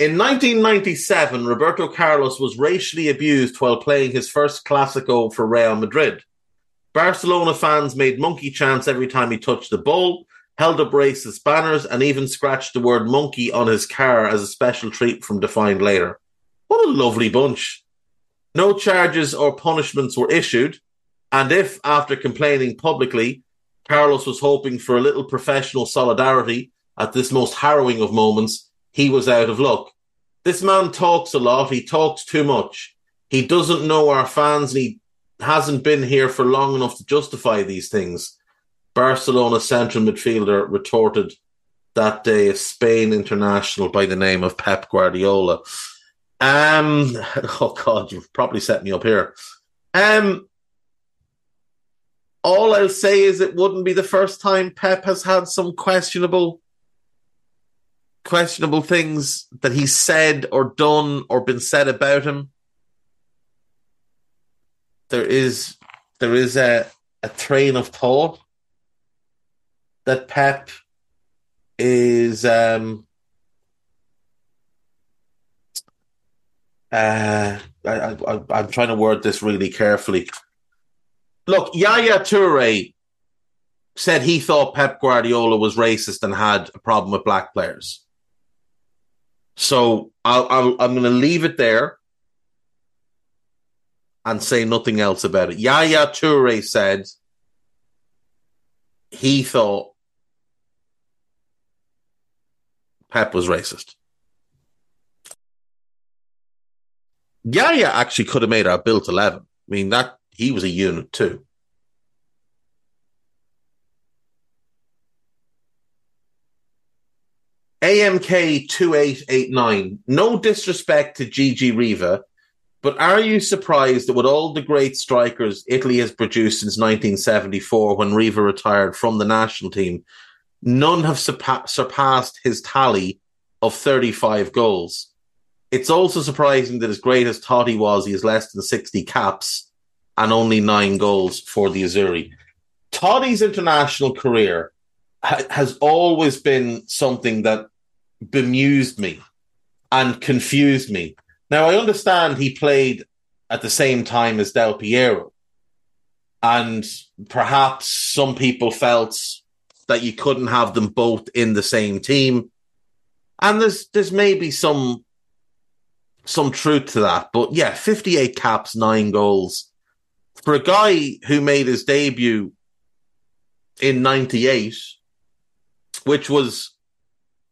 in 0.00 0.16
1997, 0.16 1.44
Roberto 1.44 1.86
Carlos 1.86 2.40
was 2.40 2.58
racially 2.58 3.10
abused 3.10 3.60
while 3.60 3.76
playing 3.76 4.12
his 4.12 4.30
first 4.30 4.64
Clásico 4.64 5.30
for 5.30 5.46
Real 5.46 5.76
Madrid. 5.76 6.22
Barcelona 6.94 7.52
fans 7.52 7.94
made 7.94 8.18
monkey 8.18 8.50
chants 8.50 8.88
every 8.88 9.06
time 9.06 9.30
he 9.30 9.36
touched 9.36 9.68
the 9.68 9.76
ball, 9.76 10.26
held 10.56 10.80
up 10.80 10.92
racist 10.92 11.44
banners, 11.44 11.84
and 11.84 12.02
even 12.02 12.26
scratched 12.26 12.72
the 12.72 12.80
word 12.80 13.08
monkey 13.08 13.52
on 13.52 13.66
his 13.66 13.84
car 13.86 14.26
as 14.26 14.40
a 14.40 14.46
special 14.46 14.90
treat 14.90 15.22
from 15.22 15.38
Defined 15.38 15.82
later. 15.82 16.18
What 16.68 16.88
a 16.88 16.92
lovely 16.92 17.28
bunch. 17.28 17.84
No 18.54 18.72
charges 18.72 19.34
or 19.34 19.54
punishments 19.54 20.16
were 20.16 20.30
issued, 20.30 20.78
and 21.30 21.52
if, 21.52 21.78
after 21.84 22.16
complaining 22.16 22.78
publicly, 22.78 23.42
Carlos 23.86 24.26
was 24.26 24.40
hoping 24.40 24.78
for 24.78 24.96
a 24.96 25.02
little 25.02 25.24
professional 25.24 25.84
solidarity 25.84 26.72
at 26.98 27.12
this 27.12 27.30
most 27.30 27.52
harrowing 27.52 28.00
of 28.00 28.14
moments. 28.14 28.69
He 28.92 29.10
was 29.10 29.28
out 29.28 29.50
of 29.50 29.60
luck. 29.60 29.90
This 30.44 30.62
man 30.62 30.90
talks 30.90 31.34
a 31.34 31.38
lot. 31.38 31.70
He 31.70 31.84
talks 31.84 32.24
too 32.24 32.44
much. 32.44 32.96
He 33.28 33.46
doesn't 33.46 33.86
know 33.86 34.10
our 34.10 34.26
fans 34.26 34.74
and 34.74 34.82
he 34.82 35.00
hasn't 35.38 35.84
been 35.84 36.02
here 36.02 36.28
for 36.28 36.44
long 36.44 36.74
enough 36.74 36.96
to 36.96 37.04
justify 37.04 37.62
these 37.62 37.88
things. 37.88 38.36
Barcelona 38.94 39.60
central 39.60 40.04
midfielder 40.04 40.66
retorted 40.68 41.32
that 41.94 42.24
day 42.24 42.48
a 42.48 42.56
Spain 42.56 43.12
international 43.12 43.88
by 43.88 44.06
the 44.06 44.16
name 44.16 44.42
of 44.42 44.56
Pep 44.56 44.90
Guardiola. 44.90 45.60
Um, 46.40 47.16
oh 47.60 47.74
God, 47.84 48.12
you've 48.12 48.32
probably 48.32 48.60
set 48.60 48.82
me 48.82 48.92
up 48.92 49.02
here. 49.02 49.34
Um, 49.94 50.48
all 52.42 52.74
I'll 52.74 52.88
say 52.88 53.20
is 53.20 53.40
it 53.40 53.54
wouldn't 53.54 53.84
be 53.84 53.92
the 53.92 54.02
first 54.02 54.40
time 54.40 54.70
Pep 54.70 55.04
has 55.04 55.22
had 55.22 55.46
some 55.46 55.74
questionable, 55.74 56.59
questionable 58.24 58.82
things 58.82 59.46
that 59.60 59.72
he's 59.72 59.94
said 59.94 60.46
or 60.52 60.74
done 60.76 61.24
or 61.28 61.40
been 61.40 61.60
said 61.60 61.88
about 61.88 62.24
him. 62.24 62.50
There 65.08 65.24
is, 65.24 65.76
there 66.20 66.34
is 66.34 66.56
a 66.56 66.86
a 67.22 67.28
train 67.28 67.76
of 67.76 67.88
thought 67.88 68.40
that 70.06 70.28
Pep 70.28 70.70
is 71.78 72.44
um 72.44 73.06
uh 76.92 77.58
I, 77.86 77.90
I 77.90 78.40
I'm 78.50 78.68
trying 78.70 78.88
to 78.88 78.94
word 78.94 79.22
this 79.22 79.42
really 79.42 79.70
carefully. 79.70 80.28
Look, 81.46 81.74
Yaya 81.74 82.20
Toure 82.20 82.94
said 83.96 84.22
he 84.22 84.40
thought 84.40 84.74
Pep 84.74 85.00
Guardiola 85.00 85.56
was 85.56 85.76
racist 85.76 86.22
and 86.22 86.34
had 86.34 86.70
a 86.74 86.78
problem 86.78 87.12
with 87.12 87.24
black 87.24 87.52
players. 87.52 88.04
So 89.56 90.12
I'll, 90.24 90.46
I'll, 90.48 90.76
I'm 90.80 90.92
going 90.92 91.02
to 91.04 91.10
leave 91.10 91.44
it 91.44 91.56
there 91.56 91.98
and 94.24 94.42
say 94.42 94.64
nothing 94.64 95.00
else 95.00 95.24
about 95.24 95.50
it. 95.50 95.58
Yaya 95.58 96.06
Toure 96.06 96.62
said 96.62 97.06
he 99.10 99.42
thought 99.42 99.92
Pep 103.10 103.34
was 103.34 103.48
racist. 103.48 103.94
Yaya 107.42 107.90
actually 107.92 108.26
could 108.26 108.42
have 108.42 108.50
made 108.50 108.66
our 108.66 108.78
built 108.78 109.08
11. 109.08 109.40
I 109.40 109.44
mean, 109.68 109.88
that 109.90 110.18
he 110.30 110.52
was 110.52 110.64
a 110.64 110.68
unit 110.68 111.12
too. 111.12 111.44
AMK 117.82 118.68
2889. 118.68 120.00
No 120.06 120.38
disrespect 120.38 121.16
to 121.16 121.24
Gigi 121.24 121.72
Riva, 121.72 122.22
but 122.82 122.98
are 123.00 123.20
you 123.20 123.40
surprised 123.40 124.08
that 124.08 124.14
with 124.14 124.26
all 124.26 124.52
the 124.52 124.62
great 124.62 124.96
strikers 124.96 125.64
Italy 125.66 125.98
has 125.98 126.12
produced 126.12 126.60
since 126.60 126.78
1974 126.78 127.96
when 127.96 128.14
Riva 128.14 128.42
retired 128.42 128.96
from 128.96 129.18
the 129.18 129.24
national 129.24 129.70
team, 129.70 130.04
none 130.62 131.04
have 131.04 131.16
surpa- 131.16 131.68
surpassed 131.68 132.40
his 132.44 132.60
tally 132.62 133.20
of 133.62 133.74
35 133.74 134.52
goals? 134.52 135.08
It's 135.70 135.90
also 135.90 136.20
surprising 136.20 136.80
that 136.80 136.90
as 136.90 136.98
great 136.98 137.26
as 137.26 137.40
Totti 137.40 137.78
was, 137.78 138.04
he 138.04 138.12
has 138.12 138.24
less 138.24 138.52
than 138.52 138.62
60 138.62 139.04
caps 139.04 139.70
and 140.18 140.32
only 140.32 140.60
nine 140.60 140.98
goals 140.98 141.40
for 141.40 141.70
the 141.70 141.82
Azzurri. 141.82 142.32
Totti's 142.92 143.40
international 143.40 144.14
career 144.14 144.72
ha- 145.22 145.44
has 145.50 145.78
always 145.78 146.40
been 146.40 146.86
something 146.86 147.42
that 147.42 147.66
bemused 148.28 148.98
me 148.98 149.20
and 149.92 150.20
confused 150.20 150.90
me. 150.90 151.16
Now, 151.50 151.68
I 151.68 151.76
understand 151.76 152.38
he 152.38 152.54
played 152.54 153.04
at 153.48 153.62
the 153.62 153.70
same 153.70 154.04
time 154.04 154.38
as 154.40 154.52
Del 154.52 154.74
Piero. 154.74 155.32
And 156.42 156.86
perhaps 157.28 157.88
some 157.88 158.34
people 158.34 158.70
felt 158.70 159.20
that 159.88 160.02
you 160.02 160.12
couldn't 160.12 160.46
have 160.46 160.72
them 160.72 160.86
both 160.86 161.28
in 161.34 161.52
the 161.52 161.62
same 161.62 162.00
team. 162.00 162.50
And 163.42 163.60
there's 163.60 163.88
there's 163.88 164.12
maybe 164.12 164.50
some 164.50 165.04
some 166.24 166.50
truth 166.50 166.92
to 166.92 167.00
that. 167.00 167.30
But 167.32 167.52
yeah, 167.52 167.74
58 167.74 168.36
caps, 168.36 168.76
nine 168.76 169.10
goals. 169.10 169.70
For 170.44 170.54
a 170.54 170.62
guy 170.62 171.18
who 171.26 171.40
made 171.40 171.66
his 171.66 171.84
debut 171.84 172.52
in 173.82 174.02
98, 174.02 174.74
which 176.04 176.30
was 176.30 176.74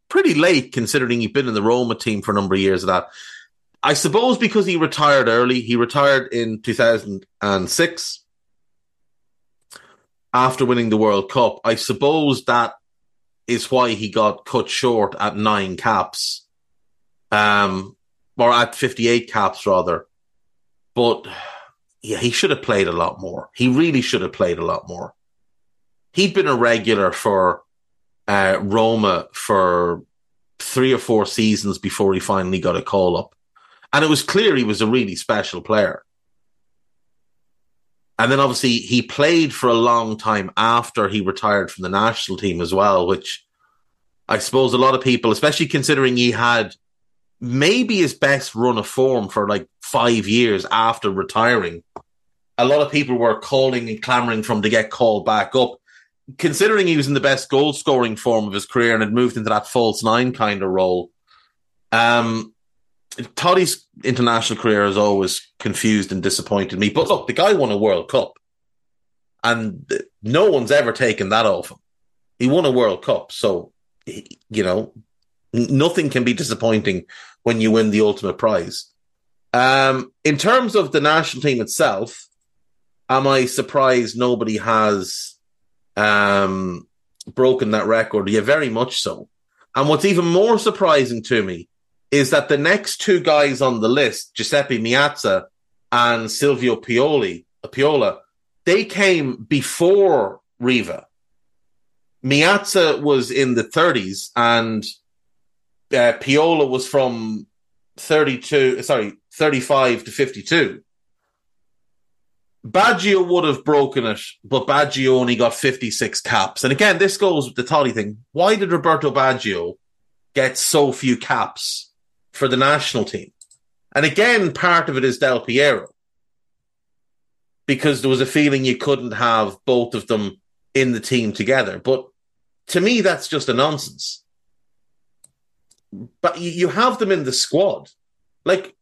pretty 0.09 0.35
late 0.35 0.73
considering 0.73 1.21
he'd 1.21 1.33
been 1.33 1.49
in 1.49 1.55
the 1.55 1.63
Roma 1.63 1.95
team 1.95 2.23
for 2.23 2.33
a 2.33 2.35
number 2.35 2.55
of 2.55 2.61
years 2.61 2.83
of 2.83 2.89
that. 2.89 3.09
I 3.83 3.95
suppose 3.95 4.39
because 4.39 4.67
he 4.67 4.77
retired 4.77 5.29
early, 5.29 5.61
he 5.61 5.77
retired 5.77 6.33
in 6.33 6.63
2006 6.63 8.25
after 10.33 10.65
winning 10.65 10.89
the 10.89 10.97
World 10.97 11.31
Cup. 11.31 11.61
I 11.65 11.77
suppose 11.77 12.45
that 12.45 12.75
is 13.47 13.71
why 13.71 13.91
he 13.91 14.11
got 14.11 14.45
cut 14.45 14.69
short 14.69 15.15
at 15.19 15.37
nine 15.37 15.77
caps. 15.77 16.47
Um, 17.31 17.97
or 18.39 18.53
at 18.53 18.75
58 18.75 19.31
caps 19.31 19.67
rather. 19.67 20.07
But 20.95 21.27
yeah, 22.03 22.19
he 22.19 22.31
should 22.31 22.51
have 22.51 22.63
played 22.63 22.89
a 22.89 22.93
lot 22.93 23.21
more. 23.21 23.51
He 23.55 23.69
really 23.69 24.01
should 24.01 24.23
have 24.23 24.33
played 24.33 24.59
a 24.59 24.65
lot 24.65 24.89
more. 24.89 25.15
He'd 26.13 26.35
been 26.35 26.49
a 26.49 26.55
regular 26.55 27.13
for 27.13 27.63
uh, 28.29 28.59
Roma 28.61 29.27
for 29.33 30.03
three 30.59 30.93
or 30.93 30.99
four 30.99 31.27
seasons 31.27 31.79
before 31.79 32.15
he 32.15 32.21
finally 32.21 32.61
got 32.61 32.77
a 32.77 32.83
call 32.83 33.17
up. 33.17 33.35
And 33.93 34.05
it 34.05 34.11
was 34.11 34.23
clear 34.23 34.55
he 34.55 34.65
was 34.65 34.83
a 34.83 34.87
really 34.87 35.17
special 35.17 35.63
player. 35.63 36.05
And 38.19 38.31
then 38.31 38.41
obviously 38.41 38.77
he 38.79 39.03
played 39.03 39.55
for 39.55 39.69
a 39.69 39.75
long 39.75 40.19
time 40.19 40.51
after 40.57 41.09
he 41.09 41.21
retired 41.21 41.71
from 41.71 41.83
the 41.83 41.89
national 41.89 42.37
team 42.37 42.61
as 42.61 42.75
well, 42.75 43.07
which 43.07 43.47
I 44.29 44.39
suppose 44.39 44.75
a 44.75 44.79
lot 44.79 44.95
of 44.95 45.01
people, 45.01 45.31
especially 45.31 45.67
considering 45.67 46.17
he 46.17 46.33
had 46.33 46.75
maybe 47.41 47.99
his 47.99 48.15
best 48.15 48.55
run 48.55 48.77
of 48.77 48.87
form 48.87 49.29
for 49.29 49.49
like 49.49 49.69
five 49.81 50.27
years 50.27 50.67
after 50.71 51.11
retiring. 51.11 51.83
A 52.59 52.65
lot 52.65 52.83
of 52.83 52.93
people 52.93 53.17
were 53.17 53.41
calling 53.41 53.89
and 53.89 54.03
clamoring 54.03 54.43
for 54.43 54.55
him 54.55 54.63
to 54.63 54.69
get 54.69 54.91
called 54.91 55.25
back 55.25 55.55
up. 55.55 55.77
Considering 56.37 56.87
he 56.87 56.97
was 56.97 57.09
in 57.09 57.15
the 57.15 57.21
best 57.21 57.49
goal 57.49 57.73
scoring 57.73 58.17
form 58.17 58.47
of 58.47 58.53
his 58.53 58.67
career 58.67 58.93
and 58.93 59.03
had 59.03 59.13
moved 59.13 59.37
into 59.37 59.49
that 59.49 59.67
false 59.67 60.05
nine 60.05 60.33
kind 60.33 60.63
of 60.63 60.69
role, 60.69 61.11
um, 61.91 62.53
Totti's 63.35 63.87
international 64.05 64.61
career 64.61 64.85
has 64.85 64.97
always 64.97 65.51
confused 65.59 66.13
and 66.13 66.23
disappointed 66.23 66.79
me. 66.79 66.91
But 66.91 67.09
look, 67.09 67.27
the 67.27 67.33
guy 67.33 67.55
won 67.55 67.73
a 67.73 67.77
World 67.77 68.09
Cup, 68.09 68.35
and 69.43 69.91
no 70.23 70.51
one's 70.51 70.71
ever 70.71 70.93
taken 70.93 71.31
that 71.31 71.47
off 71.47 71.71
him. 71.71 71.79
He 72.39 72.47
won 72.47 72.67
a 72.67 72.71
World 72.71 73.03
Cup, 73.03 73.33
so 73.33 73.73
you 74.07 74.63
know 74.63 74.93
nothing 75.53 76.11
can 76.11 76.25
be 76.25 76.35
disappointing 76.35 77.05
when 77.43 77.61
you 77.61 77.71
win 77.71 77.91
the 77.91 78.03
ultimate 78.03 78.39
prize. 78.39 78.93
Um, 79.53 80.13
in 80.25 80.37
terms 80.37 80.75
of 80.75 80.93
the 80.93 81.01
national 81.01 81.43
team 81.43 81.61
itself, 81.61 82.29
am 83.09 83.27
I 83.27 83.47
surprised 83.47 84.19
nobody 84.19 84.59
has 84.59 85.38
um, 85.99 86.87
broken 87.27 87.73
that 87.73 87.87
record? 87.87 88.29
Yeah, 88.29 88.41
very 88.41 88.71
much 88.71 89.01
so. 89.01 89.29
And 89.75 89.89
what's 89.89 90.05
even 90.05 90.25
more 90.25 90.59
surprising 90.59 91.23
to 91.25 91.43
me 91.43 91.69
is 92.11 92.31
that 92.31 92.49
the 92.49 92.59
next 92.59 93.01
two 93.01 93.21
guys 93.21 93.61
on 93.61 93.81
the 93.81 93.89
list, 93.89 94.35
Giuseppe 94.35 94.79
Meazza 94.79 95.45
and 95.93 96.31
Silvio 96.31 96.77
Pioli, 96.77 97.45
Piola, 97.71 98.21
they 98.65 98.85
came 98.85 99.45
before 99.45 100.41
Riva. 100.59 101.07
Meazza 102.25 103.01
was 103.01 103.31
in 103.31 103.55
the 103.55 103.65
30s 103.65 104.31
and 104.35 104.85
uh, 105.95 106.13
Piola 106.21 106.67
was 106.67 106.87
from 106.87 107.47
32, 107.97 108.83
sorry, 108.83 109.15
35 109.35 110.05
to 110.05 110.11
52. 110.11 110.83
Baggio 112.69 113.27
would 113.27 113.45
have 113.45 113.65
broken 113.65 114.05
it, 114.05 114.21
but 114.45 114.67
Baggio 114.67 115.15
only 115.15 115.37
got 115.37 115.55
56 115.55 116.21
caps. 116.21 116.65
And 116.65 116.73
again, 116.73 116.99
this 116.99 117.17
goes 117.17 117.47
with 117.47 117.55
the 117.55 117.63
Totti 117.63 117.93
thing. 117.93 118.25
Why 118.33 118.57
did 118.57 118.73
Roberto 118.73 119.11
Baggio 119.11 119.75
get 120.35 120.59
so 120.59 120.93
few 120.93 121.17
caps 121.17 121.93
for 122.33 122.49
the 122.49 122.57
national 122.57 123.05
team? 123.05 123.33
And 123.95 124.05
again, 124.05 124.53
part 124.53 124.89
of 124.89 124.97
it 124.97 125.05
is 125.05 125.19
Del 125.19 125.41
Piero. 125.41 125.89
Because 127.67 128.01
there 128.01 128.11
was 128.11 128.21
a 128.21 128.27
feeling 128.27 128.65
you 128.65 128.77
couldn't 128.77 129.13
have 129.13 129.57
both 129.65 129.95
of 129.95 130.07
them 130.07 130.41
in 130.75 130.93
the 130.93 131.01
team 131.01 131.33
together. 131.33 131.79
But 131.79 132.07
to 132.69 132.81
me, 132.81 133.01
that's 133.01 133.29
just 133.29 133.49
a 133.49 133.55
nonsense 133.55 134.25
but 136.21 136.39
you 136.41 136.69
have 136.69 136.99
them 136.99 137.11
in 137.11 137.25
the 137.25 137.33
squad. 137.33 137.91
Like, 138.45 138.77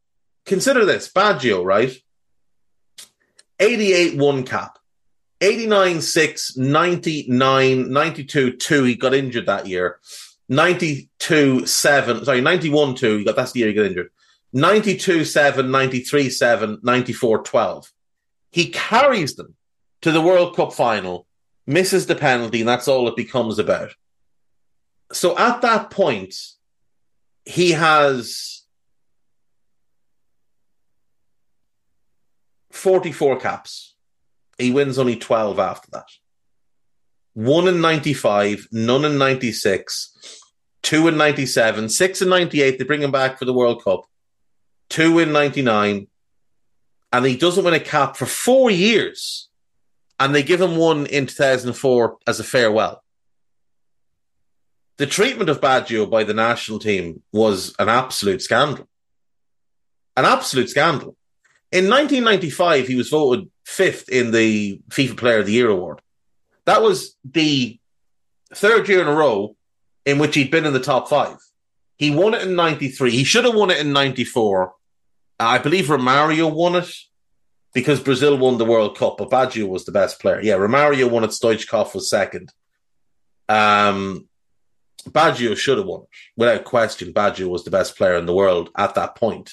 consider 0.44 0.84
this 0.84 1.10
Baggio, 1.12 1.64
right? 1.64 1.96
88 3.58 4.18
one 4.18 4.44
cap, 4.44 4.78
89 5.40 6.00
6, 6.00 6.56
99, 6.56 7.92
92 7.92 8.56
2. 8.56 8.84
He 8.84 8.94
got 8.94 9.14
injured 9.14 9.46
that 9.46 9.66
year. 9.66 10.00
92 10.48 11.66
7, 11.66 12.24
sorry, 12.24 12.40
91 12.40 12.94
2. 12.94 13.18
He 13.18 13.24
got, 13.24 13.36
that's 13.36 13.52
the 13.52 13.60
year 13.60 13.68
he 13.68 13.74
got 13.74 13.86
injured. 13.86 14.10
92 14.52 15.24
7, 15.24 15.70
93 15.70 16.30
7, 16.30 16.78
94 16.82 17.42
12. 17.42 17.92
He 18.50 18.70
carries 18.70 19.34
them 19.36 19.54
to 20.02 20.12
the 20.12 20.20
World 20.20 20.56
Cup 20.56 20.72
final, 20.72 21.26
misses 21.66 22.06
the 22.06 22.14
penalty, 22.14 22.60
and 22.60 22.68
that's 22.68 22.88
all 22.88 23.08
it 23.08 23.16
becomes 23.16 23.58
about. 23.58 23.94
So 25.12 25.36
at 25.36 25.62
that 25.62 25.90
point, 25.90 26.34
he 27.44 27.72
has 27.72 28.55
44 32.76 33.40
caps. 33.40 33.94
He 34.58 34.70
wins 34.70 34.98
only 34.98 35.16
12 35.16 35.58
after 35.58 35.90
that. 35.92 36.08
One 37.34 37.68
in 37.68 37.80
95, 37.80 38.68
none 38.72 39.04
in 39.04 39.18
96, 39.18 40.40
two 40.82 41.08
in 41.08 41.16
97, 41.16 41.88
six 41.88 42.22
in 42.22 42.28
98. 42.28 42.78
They 42.78 42.84
bring 42.84 43.02
him 43.02 43.10
back 43.10 43.38
for 43.38 43.44
the 43.44 43.52
World 43.52 43.84
Cup, 43.84 44.04
two 44.88 45.18
in 45.18 45.32
99. 45.32 46.06
And 47.12 47.26
he 47.26 47.36
doesn't 47.36 47.64
win 47.64 47.74
a 47.74 47.80
cap 47.80 48.16
for 48.16 48.26
four 48.26 48.70
years. 48.70 49.48
And 50.18 50.34
they 50.34 50.42
give 50.42 50.60
him 50.60 50.76
one 50.76 51.04
in 51.06 51.26
2004 51.26 52.16
as 52.26 52.40
a 52.40 52.44
farewell. 52.44 53.02
The 54.96 55.06
treatment 55.06 55.50
of 55.50 55.60
Baggio 55.60 56.10
by 56.10 56.24
the 56.24 56.32
national 56.32 56.78
team 56.78 57.22
was 57.32 57.74
an 57.78 57.90
absolute 57.90 58.40
scandal. 58.40 58.88
An 60.16 60.24
absolute 60.24 60.70
scandal. 60.70 61.16
In 61.76 61.90
1995, 61.90 62.88
he 62.88 62.94
was 62.94 63.10
voted 63.10 63.50
fifth 63.66 64.08
in 64.08 64.30
the 64.30 64.80
FIFA 64.88 65.16
Player 65.18 65.38
of 65.40 65.46
the 65.46 65.52
Year 65.52 65.68
award. 65.68 66.00
That 66.64 66.80
was 66.80 67.18
the 67.22 67.78
third 68.54 68.88
year 68.88 69.02
in 69.02 69.08
a 69.08 69.14
row 69.14 69.54
in 70.06 70.18
which 70.18 70.34
he'd 70.36 70.50
been 70.50 70.64
in 70.64 70.72
the 70.72 70.80
top 70.80 71.06
five. 71.10 71.36
He 71.98 72.10
won 72.10 72.32
it 72.32 72.40
in 72.40 72.56
93. 72.56 73.10
He 73.10 73.24
should 73.24 73.44
have 73.44 73.54
won 73.54 73.70
it 73.70 73.78
in 73.78 73.92
94. 73.92 74.72
I 75.38 75.58
believe 75.58 75.88
Romario 75.88 76.50
won 76.50 76.76
it 76.76 76.90
because 77.74 78.00
Brazil 78.00 78.38
won 78.38 78.56
the 78.56 78.64
World 78.64 78.96
Cup, 78.96 79.18
but 79.18 79.28
Baggio 79.28 79.68
was 79.68 79.84
the 79.84 79.92
best 79.92 80.18
player. 80.18 80.40
Yeah, 80.40 80.54
Romario 80.54 81.10
won 81.10 81.24
it. 81.24 81.30
Stoichkov 81.30 81.94
was 81.94 82.08
second. 82.08 82.54
Um, 83.50 84.28
Baggio 85.06 85.54
should 85.54 85.76
have 85.76 85.86
won 85.86 86.04
it. 86.04 86.08
Without 86.38 86.64
question, 86.64 87.12
Baggio 87.12 87.48
was 87.48 87.64
the 87.64 87.70
best 87.70 87.98
player 87.98 88.16
in 88.16 88.24
the 88.24 88.32
world 88.32 88.70
at 88.78 88.94
that 88.94 89.14
point. 89.14 89.52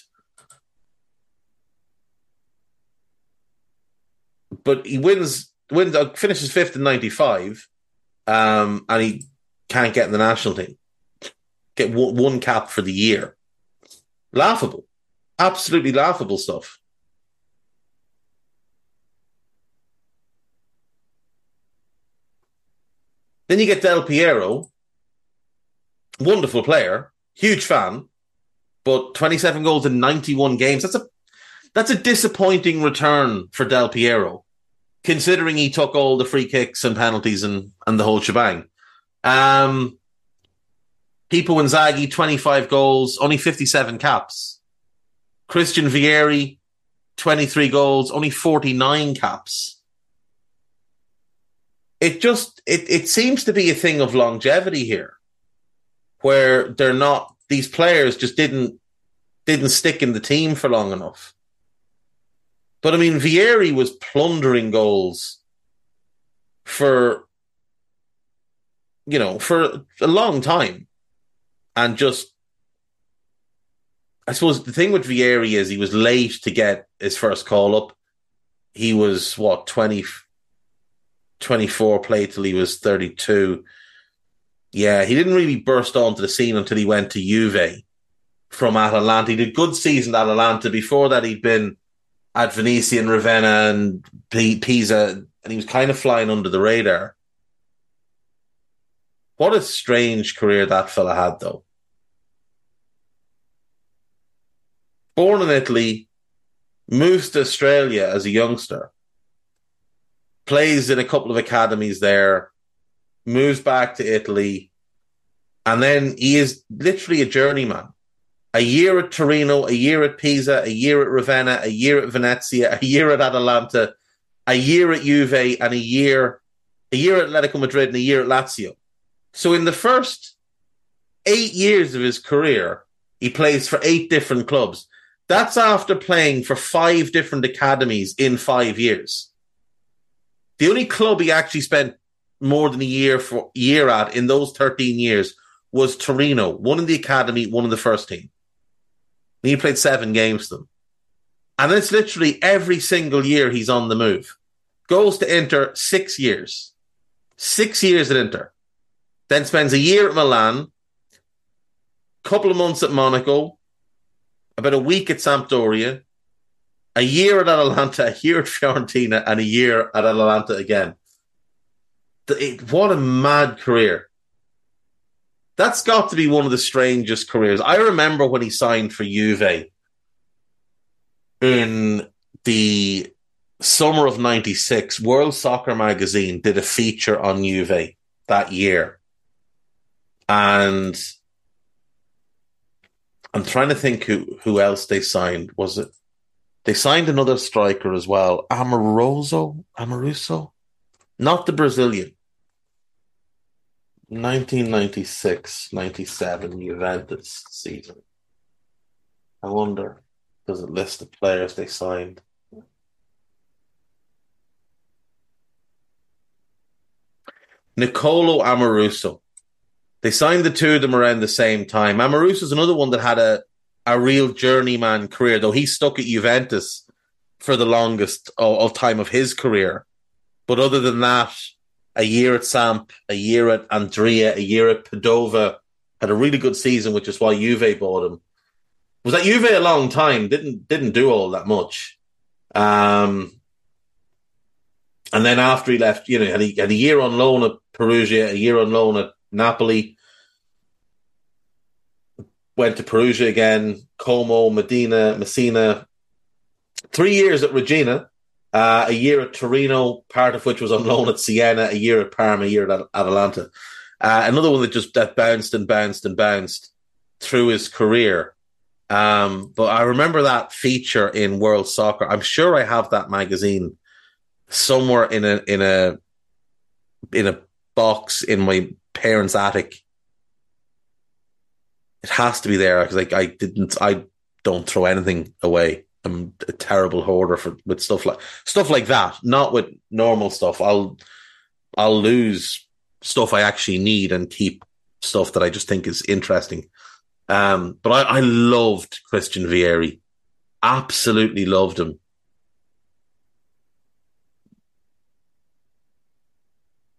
But 4.64 4.86
he 4.86 4.98
wins 4.98 5.52
wins 5.72 5.96
uh, 5.96 6.10
finishes 6.12 6.52
fifth 6.52 6.76
in 6.76 6.84
'95, 6.84 7.68
um, 8.28 8.86
and 8.90 9.02
he 9.02 9.26
can't 9.70 9.94
get 9.94 10.06
in 10.06 10.12
the 10.12 10.18
national 10.18 10.56
team. 10.56 10.78
Get 11.76 11.92
one, 11.92 12.16
one 12.16 12.40
cap 12.40 12.70
for 12.70 12.82
the 12.82 12.94
year. 12.94 13.36
Laughable, 14.32 14.86
absolutely 15.40 15.92
laughable 15.92 16.38
stuff. 16.38 16.80
Then 23.48 23.60
you 23.60 23.66
get 23.66 23.82
Del 23.82 24.04
Piero, 24.04 24.72
wonderful 26.20 26.64
player, 26.64 27.12
huge 27.36 27.66
fan, 27.66 28.08
but 28.84 29.16
27 29.16 29.64
goals 29.64 29.86
in 29.86 30.00
91 30.00 30.58
games. 30.58 30.84
That's 30.84 30.96
a 30.96 31.08
that's 31.74 31.90
a 31.90 31.96
disappointing 31.96 32.82
return 32.82 33.48
for 33.52 33.66
Del 33.66 33.90
Piero, 33.90 34.46
considering 35.04 35.58
he 35.58 35.70
took 35.70 35.96
all 35.96 36.18
the 36.18 36.26
free 36.26 36.46
kicks 36.46 36.84
and 36.84 36.96
penalties 36.96 37.44
and, 37.44 37.72
and 37.88 38.00
the 38.00 38.04
whole 38.04 38.20
shebang. 38.20 38.66
Um, 39.24 39.98
Pippo 41.30 41.56
Inzaghi, 41.56 42.12
25 42.12 42.70
goals, 42.70 43.18
only 43.18 43.38
57 43.38 43.98
caps. 43.98 44.60
Christian 45.48 45.86
Vieri, 45.86 46.60
23 47.18 47.70
goals, 47.70 48.12
only 48.12 48.30
49 48.30 49.16
caps. 49.16 49.82
It 52.00 52.22
just, 52.22 52.62
it, 52.66 52.90
it 52.90 53.08
seems 53.08 53.46
to 53.46 53.54
be 53.54 53.70
a 53.70 53.76
thing 53.76 54.02
of 54.02 54.14
longevity 54.14 54.84
here, 54.86 55.14
where 56.22 56.70
they're 56.70 56.94
not, 56.94 57.34
these 57.50 57.68
players 57.68 58.18
just 58.18 58.36
didn't, 58.36 58.80
didn't 59.46 59.70
stick 59.70 60.04
in 60.04 60.14
the 60.14 60.20
team 60.20 60.54
for 60.54 60.70
long 60.70 60.92
enough. 60.92 61.33
But 62.84 62.94
I 62.94 62.98
mean, 62.98 63.14
Vieri 63.14 63.74
was 63.74 63.92
plundering 63.92 64.70
goals 64.70 65.40
for, 66.66 67.26
you 69.08 69.18
know, 69.18 69.40
for 69.40 69.86
a 70.02 70.08
long 70.08 70.42
time. 70.42 70.88
And 71.78 71.98
just, 71.98 72.28
I 74.28 74.34
suppose 74.34 74.64
the 74.64 74.74
thing 74.74 74.92
with 74.92 75.08
Vieri 75.08 75.54
is 75.54 75.70
he 75.70 75.78
was 75.78 75.94
late 75.94 76.42
to 76.44 76.52
get 76.52 76.88
his 77.00 77.16
first 77.18 77.46
call 77.46 77.74
up. 77.74 77.98
He 78.74 78.94
was, 78.94 79.38
what, 79.38 79.66
20, 79.66 80.04
24, 81.40 82.00
played 82.02 82.32
till 82.32 82.44
he 82.44 82.54
was 82.54 82.80
32. 82.80 83.64
Yeah, 84.74 85.06
he 85.06 85.16
didn't 85.16 85.36
really 85.36 85.56
burst 85.56 85.96
onto 85.96 86.22
the 86.22 86.28
scene 86.28 86.58
until 86.58 86.78
he 86.78 86.86
went 86.86 87.12
to 87.12 87.22
Juve 87.22 87.82
from 88.50 88.76
Atalanta. 88.76 89.32
He 89.32 89.38
did 89.38 89.56
good 89.56 89.74
season 89.74 90.16
at 90.16 90.24
Atalanta. 90.24 90.70
Before 90.70 91.08
that, 91.10 91.24
he'd 91.24 91.42
been 91.42 91.78
at 92.36 92.54
Venezia 92.54 93.00
and 93.00 93.10
Ravenna 93.10 93.70
and 93.70 94.06
P- 94.32 94.60
Pisa, 94.60 95.26
and 95.44 95.52
he 95.52 95.56
was 95.56 95.66
kind 95.66 95.92
of 95.92 96.00
flying 96.00 96.30
under 96.30 96.50
the 96.50 96.60
radar. 96.60 97.16
What 99.38 99.56
a 99.56 99.62
strange 99.62 100.36
career 100.36 100.66
that 100.66 100.90
fella 100.90 101.16
had, 101.16 101.40
though. 101.40 101.64
Born 105.16 105.42
in 105.44 105.50
Italy, 105.50 106.08
moves 106.90 107.30
to 107.30 107.42
Australia 107.42 108.10
as 108.12 108.26
a 108.26 108.32
youngster, 108.32 108.92
plays 110.46 110.90
in 110.90 111.00
a 111.00 111.06
couple 111.06 111.32
of 111.32 111.38
academies 111.38 112.00
there, 112.00 112.52
moves 113.26 113.60
back 113.60 113.96
to 113.96 114.06
Italy, 114.06 114.72
and 115.66 115.82
then 115.82 116.16
he 116.18 116.38
is 116.38 116.64
literally 116.70 117.22
a 117.22 117.28
journeyman 117.28 117.90
a 118.54 118.62
year 118.62 119.00
at 119.00 119.12
Torino, 119.12 119.66
a 119.66 119.72
year 119.72 120.04
at 120.04 120.18
Pisa, 120.18 120.64
a 120.64 120.70
year 120.70 121.02
at 121.02 121.10
Ravenna, 121.10 121.62
a 121.64 121.70
year 121.70 122.00
at 122.00 122.10
Venezia, 122.10 122.78
a 122.80 122.86
year 122.86 123.10
at 123.10 123.22
Atalanta, 123.22 123.96
a 124.46 124.54
year 124.54 124.92
at 124.92 125.02
Juve, 125.02 125.58
and 125.60 125.74
a 125.74 125.78
year, 125.78 126.42
a 126.92 126.98
year 126.98 127.18
at 127.18 127.30
Atletico 127.30 127.60
Madrid, 127.60 127.88
and 127.88 127.96
a 127.96 128.00
year 128.00 128.22
at 128.22 128.28
Lazio. 128.28 128.76
So 129.34 129.54
in 129.54 129.66
the 129.66 129.72
first 129.72 130.36
eight 131.26 131.54
years 131.54 131.96
of 131.96 132.02
his 132.02 132.20
career, 132.20 132.84
he 133.20 133.30
plays 133.30 133.68
for 133.68 133.80
eight 133.82 134.10
different 134.10 134.48
clubs. 134.48 134.88
That's 135.28 135.58
after 135.58 135.96
playing 135.96 136.44
for 136.44 136.56
five 136.56 137.12
different 137.12 137.46
academies 137.46 138.14
in 138.18 138.38
five 138.38 138.78
years. 138.78 139.32
The 140.60 140.70
only 140.70 140.86
club 140.86 141.22
he 141.22 141.32
actually 141.32 141.62
spent 141.62 141.96
more 142.40 142.70
than 142.70 142.82
a 142.82 142.86
year 142.86 143.20
for 143.20 143.50
year 143.56 143.90
at 143.90 144.16
in 144.16 144.28
those 144.28 144.52
13 144.52 145.00
years 145.00 145.34
was 145.72 145.98
Torino, 145.98 146.52
one 146.52 146.78
in 146.78 146.86
the 146.86 146.96
academy, 146.96 147.48
one 147.48 147.64
in 147.64 147.70
the 147.70 147.78
first 147.78 148.10
team. 148.10 148.30
He 149.44 149.58
played 149.58 149.78
seven 149.78 150.14
games 150.14 150.50
them. 150.50 150.70
And 151.60 151.72
it's 151.72 151.92
literally 151.92 152.42
every 152.42 152.80
single 152.80 153.26
year 153.26 153.52
he's 153.52 153.70
on 153.70 153.90
the 153.90 153.96
move. 153.96 154.38
Goes 154.88 155.18
to 155.20 155.38
Inter 155.38 155.72
six 155.76 156.18
years. 156.18 156.74
Six 157.38 157.84
years 157.84 158.10
at 158.10 158.18
Inter. 158.18 158.52
Then 159.30 159.46
spends 159.46 159.74
a 159.74 159.78
year 159.78 160.10
at 160.10 160.16
Milan, 160.16 160.72
couple 162.24 162.52
of 162.52 162.58
months 162.58 162.84
at 162.84 162.92
Monaco, 162.92 163.58
about 164.58 164.74
a 164.74 164.80
week 164.80 165.10
at 165.10 165.18
Sampdoria, 165.18 166.04
a 166.96 167.02
year 167.02 167.42
at 167.42 167.50
Atalanta, 167.50 168.08
a 168.16 168.20
year 168.20 168.40
at 168.40 168.46
Fiorentina, 168.46 169.24
and 169.26 169.40
a 169.40 169.44
year 169.44 169.90
at 169.94 170.06
Atalanta 170.06 170.56
again. 170.56 170.96
What 172.70 172.92
a 172.92 172.96
mad 172.96 173.60
career 173.60 174.10
that's 175.56 175.84
got 175.84 176.10
to 176.10 176.16
be 176.16 176.28
one 176.28 176.46
of 176.46 176.52
the 176.52 176.58
strangest 176.58 177.30
careers. 177.30 177.62
I 177.62 177.76
remember 177.76 178.26
when 178.26 178.42
he 178.42 178.50
signed 178.50 178.94
for 178.94 179.04
Juve 179.04 179.66
in 181.42 182.08
the 182.44 183.14
summer 183.62 184.08
of 184.08 184.20
96, 184.20 185.00
World 185.00 185.34
Soccer 185.34 185.76
Magazine 185.76 186.42
did 186.42 186.58
a 186.58 186.62
feature 186.62 187.20
on 187.20 187.44
Juve 187.44 187.96
that 188.28 188.52
year. 188.52 189.00
And 190.28 190.96
I'm 193.34 193.44
trying 193.44 193.70
to 193.70 193.76
think 193.76 194.06
who, 194.06 194.40
who 194.44 194.60
else 194.60 194.86
they 194.86 195.02
signed. 195.02 195.52
Was 195.58 195.78
it? 195.78 195.90
They 196.66 196.74
signed 196.74 197.10
another 197.10 197.38
striker 197.38 197.94
as 197.94 198.08
well, 198.08 198.46
Amoroso, 198.50 199.66
Amoruso, 199.78 200.52
not 201.20 201.46
the 201.46 201.52
Brazilian. 201.52 202.13
1996 204.22 205.74
97 205.74 206.62
Juventus 206.62 207.44
season. 207.50 208.02
I 209.42 209.48
wonder, 209.48 210.02
does 210.48 210.62
it 210.62 210.70
list 210.70 211.00
the 211.00 211.06
players 211.06 211.56
they 211.56 211.68
signed? 211.68 212.22
Nicolo 217.76 218.44
Amoruso. 218.44 219.20
They 220.02 220.12
signed 220.12 220.44
the 220.44 220.52
two 220.52 220.76
of 220.76 220.82
them 220.82 220.96
around 220.96 221.20
the 221.20 221.28
same 221.28 221.66
time. 221.66 221.98
Amoruso 221.98 222.44
is 222.44 222.52
another 222.52 222.74
one 222.74 222.92
that 222.92 223.02
had 223.02 223.20
a, 223.20 223.44
a 223.86 224.00
real 224.00 224.34
journeyman 224.34 225.08
career, 225.08 225.40
though 225.40 225.52
he 225.52 225.66
stuck 225.66 225.98
at 225.98 226.06
Juventus 226.06 226.86
for 227.40 227.56
the 227.56 227.66
longest 227.66 228.30
of, 228.38 228.58
of 228.60 228.74
time 228.74 229.00
of 229.00 229.10
his 229.10 229.34
career. 229.34 229.86
But 230.46 230.60
other 230.60 230.80
than 230.80 231.00
that, 231.00 231.34
a 231.96 232.04
year 232.04 232.36
at 232.36 232.46
Samp, 232.46 232.92
a 233.10 233.14
year 233.14 233.50
at 233.50 233.68
Andria, 233.70 234.36
a 234.36 234.42
year 234.42 234.70
at 234.70 234.86
Padova, 234.86 235.58
had 236.02 236.10
a 236.10 236.16
really 236.16 236.38
good 236.38 236.56
season, 236.56 236.94
which 236.94 237.08
is 237.08 237.20
why 237.20 237.36
Juve 237.36 237.80
bought 237.80 238.12
him. 238.12 238.22
Was 239.06 239.14
at 239.14 239.24
Juve 239.24 239.52
a 239.52 239.60
long 239.60 239.90
time, 239.90 240.30
didn't 240.30 240.68
didn't 240.68 240.92
do 240.92 241.12
all 241.12 241.32
that 241.32 241.48
much. 241.48 242.00
Um, 242.56 243.32
and 245.12 245.26
then 245.26 245.40
after 245.40 245.72
he 245.72 245.78
left, 245.78 246.08
you 246.10 246.20
know, 246.20 246.26
had, 246.26 246.42
he, 246.42 246.56
had 246.56 246.72
a 246.72 246.76
year 246.76 247.00
on 247.00 247.18
loan 247.18 247.44
at 247.44 247.58
Perugia, 247.74 248.32
a 248.32 248.34
year 248.34 248.58
on 248.60 248.72
loan 248.72 248.98
at 248.98 249.12
Napoli, 249.32 249.98
went 252.56 252.78
to 252.78 252.84
Perugia 252.84 253.28
again, 253.28 253.82
Como, 253.98 254.50
Medina, 254.50 255.18
Messina, 255.18 255.88
three 256.92 257.16
years 257.16 257.44
at 257.44 257.52
Reggina, 257.52 258.08
uh, 258.54 258.86
a 258.88 258.94
year 258.94 259.22
at 259.22 259.34
Torino, 259.34 260.04
part 260.10 260.36
of 260.36 260.46
which 260.46 260.62
was 260.62 260.72
on 260.72 260.86
loan 260.86 261.10
at 261.10 261.20
Siena, 261.20 261.70
a 261.72 261.76
year 261.76 262.00
at 262.02 262.16
Parma, 262.16 262.46
a 262.46 262.48
year 262.48 262.70
at 262.70 262.88
Atalanta. 262.94 263.50
Uh, 264.00 264.24
another 264.26 264.52
one 264.52 264.62
that 264.62 264.72
just 264.72 264.94
that 264.94 265.16
bounced 265.16 265.54
and 265.54 265.68
bounced 265.68 266.06
and 266.06 266.16
bounced 266.16 266.72
through 267.20 267.48
his 267.48 267.68
career. 267.68 268.36
Um, 268.90 269.52
but 269.56 269.70
I 269.70 269.84
remember 269.84 270.24
that 270.24 270.52
feature 270.52 271.08
in 271.08 271.40
World 271.40 271.68
Soccer. 271.68 272.08
I'm 272.08 272.22
sure 272.22 272.56
I 272.56 272.64
have 272.64 272.92
that 272.92 273.10
magazine 273.10 273.78
somewhere 274.50 275.06
in 275.06 275.26
a 275.26 275.42
in 275.48 275.62
a 275.62 275.98
in 277.12 277.28
a 277.28 277.40
box 277.76 278.24
in 278.24 278.42
my 278.42 278.70
parents' 278.94 279.36
attic. 279.36 279.78
It 282.04 282.10
has 282.10 282.42
to 282.42 282.50
be 282.50 282.58
there 282.58 282.82
because 282.82 282.98
like 282.98 283.14
I 283.14 283.26
didn't 283.26 283.82
I 283.82 284.04
don't 284.44 284.68
throw 284.68 284.86
anything 284.86 285.34
away. 285.42 285.86
I'm 286.06 286.34
a 286.48 286.52
terrible 286.52 287.04
hoarder 287.04 287.38
for 287.38 287.58
with 287.66 287.82
stuff 287.82 288.06
like 288.06 288.20
stuff 288.46 288.70
like 288.70 288.88
that. 288.88 289.18
Not 289.24 289.54
with 289.54 289.68
normal 289.90 290.30
stuff. 290.30 290.62
I'll 290.62 290.98
I'll 291.78 292.00
lose 292.02 292.68
stuff 293.02 293.34
I 293.34 293.42
actually 293.42 293.80
need 293.80 294.12
and 294.12 294.30
keep 294.30 294.64
stuff 295.02 295.34
that 295.34 295.44
I 295.44 295.50
just 295.50 295.68
think 295.68 295.88
is 295.88 296.04
interesting. 296.08 296.70
Um, 297.30 297.78
but 297.82 297.92
I, 297.92 298.18
I 298.18 298.20
loved 298.20 299.00
Christian 299.10 299.44
Vieri. 299.46 300.00
Absolutely 300.62 301.46
loved 301.46 301.80
him. 301.80 302.00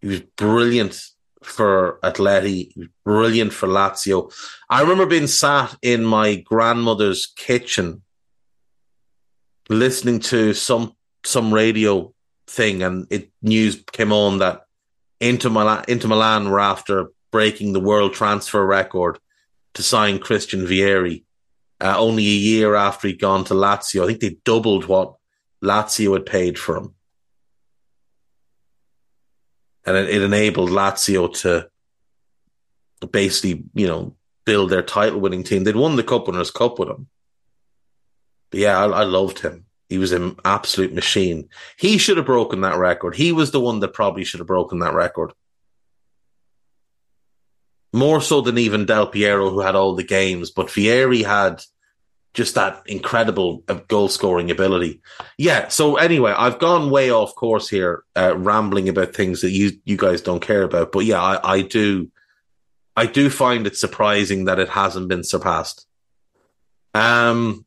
He 0.01 0.09
was 0.09 0.21
brilliant 0.21 1.03
for 1.43 1.99
Atleti, 2.03 2.91
brilliant 3.05 3.53
for 3.53 3.69
Lazio. 3.69 4.33
I 4.69 4.81
remember 4.81 5.07
being 5.07 5.27
sat 5.27 5.77
in 5.83 6.05
my 6.05 6.37
grandmother's 6.37 7.27
kitchen 7.27 8.03
listening 9.69 10.21
to 10.21 10.55
some 10.55 10.95
some 11.25 11.55
radio 11.55 12.13
thing, 12.47 12.83
and 12.83 13.07
it 13.11 13.31
news 13.41 13.83
came 13.93 14.13
on 14.13 14.39
that 14.39 14.67
Inter 15.21 15.51
Milan, 15.51 15.85
Inter 15.89 16.09
Milan 16.09 16.51
were 16.51 16.61
after 16.61 17.11
breaking 17.31 17.73
the 17.73 17.81
world 17.81 18.13
transfer 18.13 18.65
record 18.65 19.19
to 19.75 19.83
sign 19.83 20.19
Christian 20.19 20.67
Vieri. 20.67 21.25
Uh, 21.81 21.99
only 21.99 22.23
a 22.25 22.41
year 22.51 22.75
after 22.77 23.09
he'd 23.09 23.21
gone 23.21 23.45
to 23.45 23.55
Lazio, 23.55 24.05
I 24.05 24.07
think 24.07 24.21
they 24.21 24.37
doubled 24.45 24.85
what 24.85 25.17
Lazio 25.63 26.13
had 26.13 26.25
paid 26.25 26.59
for 26.59 26.77
him, 26.77 26.95
and 29.85 29.97
it, 29.97 30.09
it 30.09 30.23
enabled 30.23 30.71
Lazio 30.71 31.33
to 31.41 31.69
basically, 33.11 33.65
you 33.75 33.87
know, 33.87 34.17
build 34.47 34.71
their 34.71 34.83
title-winning 34.83 35.43
team. 35.43 35.65
They'd 35.65 35.77
won 35.77 35.97
the 35.97 36.03
Cup 36.03 36.27
Winners' 36.27 36.51
Cup 36.51 36.79
with 36.79 36.89
him. 36.89 37.09
But 38.55 38.61
yeah, 38.61 38.79
I, 38.79 38.87
I 38.87 39.03
loved 39.03 39.41
him. 39.41 39.65
He 39.89 39.99
was 39.99 40.13
an 40.13 40.37
absolute 40.45 40.95
machine. 40.95 41.49
He 41.77 41.99
should 41.99 42.19
have 42.19 42.27
broken 42.27 42.61
that 42.61 42.79
record. 42.79 43.17
He 43.17 43.33
was 43.33 43.51
the 43.51 43.59
one 43.59 43.81
that 43.81 43.93
probably 43.93 44.23
should 44.23 44.39
have 44.39 44.47
broken 44.47 44.79
that 44.79 44.95
record. 44.95 45.33
More 47.93 48.21
so 48.21 48.43
than 48.43 48.57
even 48.57 48.87
Del 48.87 49.09
Piero, 49.09 49.51
who 49.51 49.59
had 49.59 49.75
all 49.75 49.97
the 49.97 50.05
games, 50.05 50.53
but 50.53 50.69
Vieri 50.69 51.25
had 51.25 51.65
just 52.33 52.55
that 52.55 52.85
incredible 52.87 53.65
uh, 53.67 53.81
goal 53.89 54.07
scoring 54.07 54.53
ability. 54.53 55.01
Yeah. 55.37 55.67
So 55.67 55.97
anyway, 55.97 56.33
I've 56.39 56.61
gone 56.61 56.91
way 56.91 57.11
off 57.11 57.35
course 57.35 57.69
here, 57.69 58.05
uh, 58.15 58.37
rambling 58.37 58.89
about 58.89 59.17
things 59.17 59.41
that 59.41 59.51
you 59.51 59.73
you 59.85 59.97
guys 59.97 60.21
don't 60.21 60.39
care 60.39 60.63
about. 60.63 60.93
But 60.93 61.07
yeah, 61.07 61.21
I, 61.21 61.55
I 61.55 61.63
do, 61.63 62.09
I 62.95 63.07
do 63.07 63.31
find 63.31 63.67
it 63.67 63.77
surprising 63.77 64.45
that 64.45 64.61
it 64.61 64.69
hasn't 64.69 65.09
been 65.09 65.25
surpassed. 65.25 65.89
Um, 66.95 67.65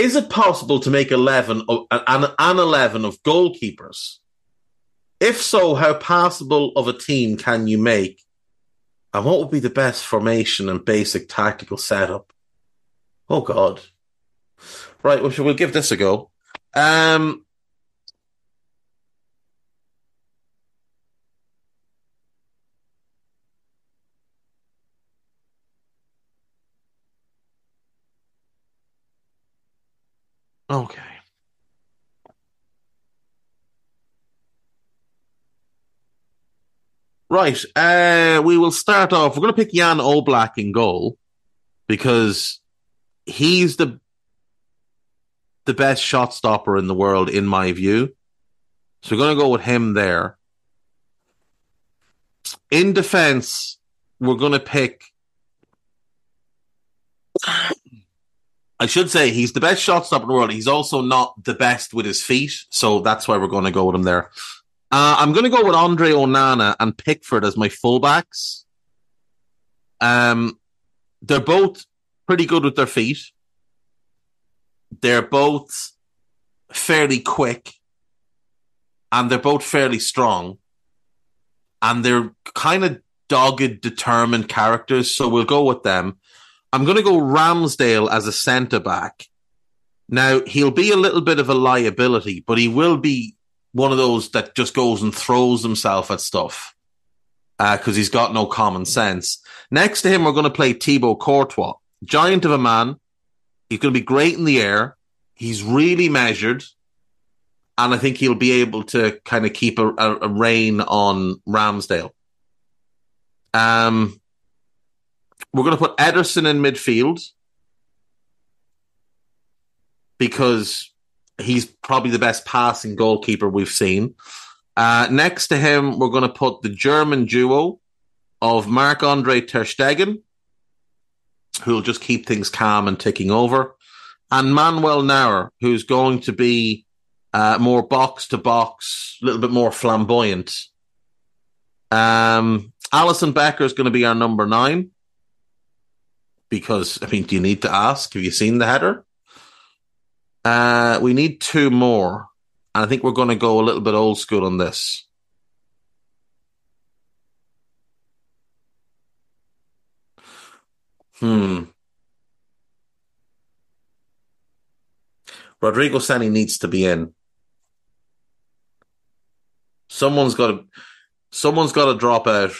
is 0.00 0.16
it 0.16 0.30
possible 0.30 0.80
to 0.80 0.90
make 0.90 1.10
11 1.10 1.62
of, 1.68 1.86
an, 1.90 2.24
an 2.38 2.58
11 2.58 3.04
of 3.04 3.22
goalkeepers? 3.22 4.16
If 5.20 5.42
so, 5.42 5.74
how 5.74 5.94
passable 5.94 6.72
of 6.74 6.88
a 6.88 6.94
team 6.94 7.36
can 7.36 7.66
you 7.66 7.76
make? 7.76 8.22
And 9.12 9.24
what 9.26 9.38
would 9.38 9.50
be 9.50 9.60
the 9.60 9.68
best 9.68 10.04
formation 10.04 10.70
and 10.70 10.84
basic 10.84 11.28
tactical 11.28 11.76
setup? 11.76 12.32
Oh 13.28 13.42
God. 13.42 13.80
Right, 15.02 15.22
well, 15.22 15.32
we'll 15.38 15.54
give 15.54 15.74
this 15.74 15.92
a 15.92 15.96
go. 15.96 16.30
Um, 16.74 17.44
Okay. 30.70 31.00
Right. 37.28 37.64
Uh, 37.74 38.42
we 38.44 38.56
will 38.56 38.70
start 38.70 39.12
off. 39.12 39.36
We're 39.36 39.42
going 39.42 39.54
to 39.54 39.64
pick 39.64 39.72
Jan 39.72 39.98
Oblak 39.98 40.52
in 40.56 40.72
goal 40.72 41.18
because 41.88 42.60
he's 43.26 43.76
the 43.76 44.00
the 45.64 45.74
best 45.74 46.02
shot 46.02 46.32
stopper 46.32 46.76
in 46.76 46.86
the 46.86 46.94
world, 46.94 47.28
in 47.28 47.46
my 47.46 47.72
view. 47.72 48.14
So 49.02 49.14
we're 49.14 49.22
going 49.22 49.36
to 49.36 49.42
go 49.42 49.50
with 49.50 49.60
him 49.60 49.94
there. 49.94 50.38
In 52.70 52.92
defense, 52.92 53.78
we're 54.18 54.34
going 54.34 54.52
to 54.52 54.60
pick 54.60 55.02
I 58.80 58.86
should 58.86 59.10
say 59.10 59.30
he's 59.30 59.52
the 59.52 59.60
best 59.60 59.82
shot 59.82 60.06
stopper 60.06 60.22
in 60.22 60.28
the 60.28 60.34
world. 60.34 60.52
He's 60.52 60.66
also 60.66 61.02
not 61.02 61.44
the 61.44 61.52
best 61.54 61.92
with 61.92 62.06
his 62.06 62.22
feet, 62.22 62.52
so 62.70 63.00
that's 63.00 63.28
why 63.28 63.36
we're 63.36 63.46
going 63.46 63.64
to 63.64 63.70
go 63.70 63.84
with 63.84 63.94
him 63.94 64.04
there. 64.04 64.30
Uh, 64.90 65.16
I'm 65.18 65.32
going 65.32 65.44
to 65.44 65.50
go 65.50 65.64
with 65.64 65.74
Andre 65.74 66.12
Onana 66.12 66.76
and 66.80 66.96
Pickford 66.96 67.44
as 67.44 67.58
my 67.58 67.68
fullbacks. 67.68 68.64
Um, 70.00 70.58
they're 71.20 71.40
both 71.40 71.84
pretty 72.26 72.46
good 72.46 72.64
with 72.64 72.74
their 72.74 72.86
feet. 72.86 73.18
They're 75.02 75.20
both 75.20 75.92
fairly 76.72 77.20
quick, 77.20 77.74
and 79.12 79.30
they're 79.30 79.38
both 79.38 79.62
fairly 79.62 79.98
strong, 79.98 80.56
and 81.82 82.02
they're 82.02 82.30
kind 82.54 82.84
of 82.84 83.02
dogged, 83.28 83.82
determined 83.82 84.48
characters. 84.48 85.14
So 85.14 85.28
we'll 85.28 85.44
go 85.44 85.64
with 85.64 85.82
them. 85.82 86.16
I'm 86.72 86.84
going 86.84 86.96
to 86.96 87.02
go 87.02 87.18
Ramsdale 87.18 88.10
as 88.10 88.26
a 88.26 88.32
centre 88.32 88.80
back. 88.80 89.26
Now, 90.08 90.40
he'll 90.44 90.70
be 90.70 90.90
a 90.90 90.96
little 90.96 91.20
bit 91.20 91.38
of 91.38 91.48
a 91.48 91.54
liability, 91.54 92.44
but 92.46 92.58
he 92.58 92.68
will 92.68 92.96
be 92.96 93.36
one 93.72 93.92
of 93.92 93.98
those 93.98 94.30
that 94.30 94.54
just 94.54 94.74
goes 94.74 95.02
and 95.02 95.14
throws 95.14 95.62
himself 95.62 96.10
at 96.10 96.20
stuff 96.20 96.74
because 97.58 97.88
uh, 97.88 97.98
he's 97.98 98.08
got 98.08 98.32
no 98.32 98.46
common 98.46 98.84
sense. 98.84 99.42
Next 99.70 100.02
to 100.02 100.08
him, 100.08 100.24
we're 100.24 100.32
going 100.32 100.44
to 100.44 100.50
play 100.50 100.72
Thibaut 100.72 101.20
Courtois, 101.20 101.74
giant 102.02 102.44
of 102.44 102.52
a 102.52 102.58
man. 102.58 102.96
He's 103.68 103.78
going 103.78 103.94
to 103.94 104.00
be 104.00 104.04
great 104.04 104.34
in 104.34 104.44
the 104.44 104.60
air. 104.60 104.96
He's 105.34 105.62
really 105.62 106.08
measured. 106.08 106.64
And 107.78 107.94
I 107.94 107.98
think 107.98 108.16
he'll 108.16 108.34
be 108.34 108.62
able 108.62 108.84
to 108.84 109.20
kind 109.24 109.46
of 109.46 109.52
keep 109.52 109.78
a, 109.78 109.88
a, 109.88 110.16
a 110.22 110.28
rein 110.28 110.80
on 110.80 111.40
Ramsdale. 111.46 112.10
Um, 113.54 114.19
we're 115.52 115.64
going 115.64 115.76
to 115.76 115.84
put 115.84 115.96
Ederson 115.96 116.46
in 116.48 116.60
midfield 116.60 117.20
because 120.18 120.92
he's 121.40 121.64
probably 121.64 122.10
the 122.10 122.18
best 122.18 122.44
passing 122.44 122.94
goalkeeper 122.94 123.48
we've 123.48 123.68
seen. 123.68 124.14
Uh, 124.76 125.08
next 125.10 125.48
to 125.48 125.56
him, 125.56 125.98
we're 125.98 126.08
going 126.08 126.22
to 126.22 126.28
put 126.28 126.62
the 126.62 126.68
German 126.68 127.24
duo 127.24 127.80
of 128.40 128.68
Marc 128.68 129.02
Andre 129.02 129.40
Ter 129.40 129.64
Stegen, 129.64 130.22
who'll 131.64 131.82
just 131.82 132.00
keep 132.00 132.26
things 132.26 132.48
calm 132.48 132.88
and 132.88 132.98
ticking 132.98 133.30
over, 133.30 133.76
and 134.30 134.54
Manuel 134.54 135.02
Neuer, 135.02 135.52
who's 135.60 135.82
going 135.82 136.20
to 136.20 136.32
be 136.32 136.86
uh, 137.32 137.58
more 137.60 137.82
box 137.82 138.28
to 138.28 138.38
box, 138.38 139.18
a 139.20 139.26
little 139.26 139.40
bit 139.40 139.50
more 139.50 139.72
flamboyant 139.72 140.54
Um, 141.90 142.72
Alisson 142.92 143.34
Becker 143.34 143.64
is 143.64 143.72
going 143.72 143.86
to 143.86 143.90
be 143.90 144.04
our 144.04 144.14
number 144.14 144.46
nine 144.46 144.90
because 146.50 146.98
I 147.00 147.06
mean, 147.06 147.22
do 147.22 147.36
you 147.36 147.40
need 147.40 147.62
to 147.62 147.72
ask? 147.72 148.12
Have 148.12 148.22
you 148.22 148.30
seen 148.30 148.58
the 148.58 148.66
header? 148.66 149.04
Uh, 150.44 150.98
we 151.00 151.14
need 151.14 151.40
two 151.40 151.70
more, 151.70 152.26
and 152.74 152.84
I 152.84 152.88
think 152.88 153.02
we're 153.02 153.12
going 153.12 153.28
to 153.28 153.36
go 153.36 153.60
a 153.60 153.62
little 153.62 153.80
bit 153.80 153.94
old 153.94 154.18
school 154.18 154.44
on 154.44 154.58
this. 154.58 155.06
Hmm. 161.20 161.64
Rodrigo 165.60 165.98
Ceni 165.98 166.30
needs 166.30 166.58
to 166.58 166.68
be 166.68 166.86
in. 166.86 167.12
Someone's 169.88 170.34
got 170.34 170.46
to. 170.48 170.64
Someone's 171.30 171.72
got 171.72 171.92
to 171.92 171.98
drop 171.98 172.26
out. 172.26 172.52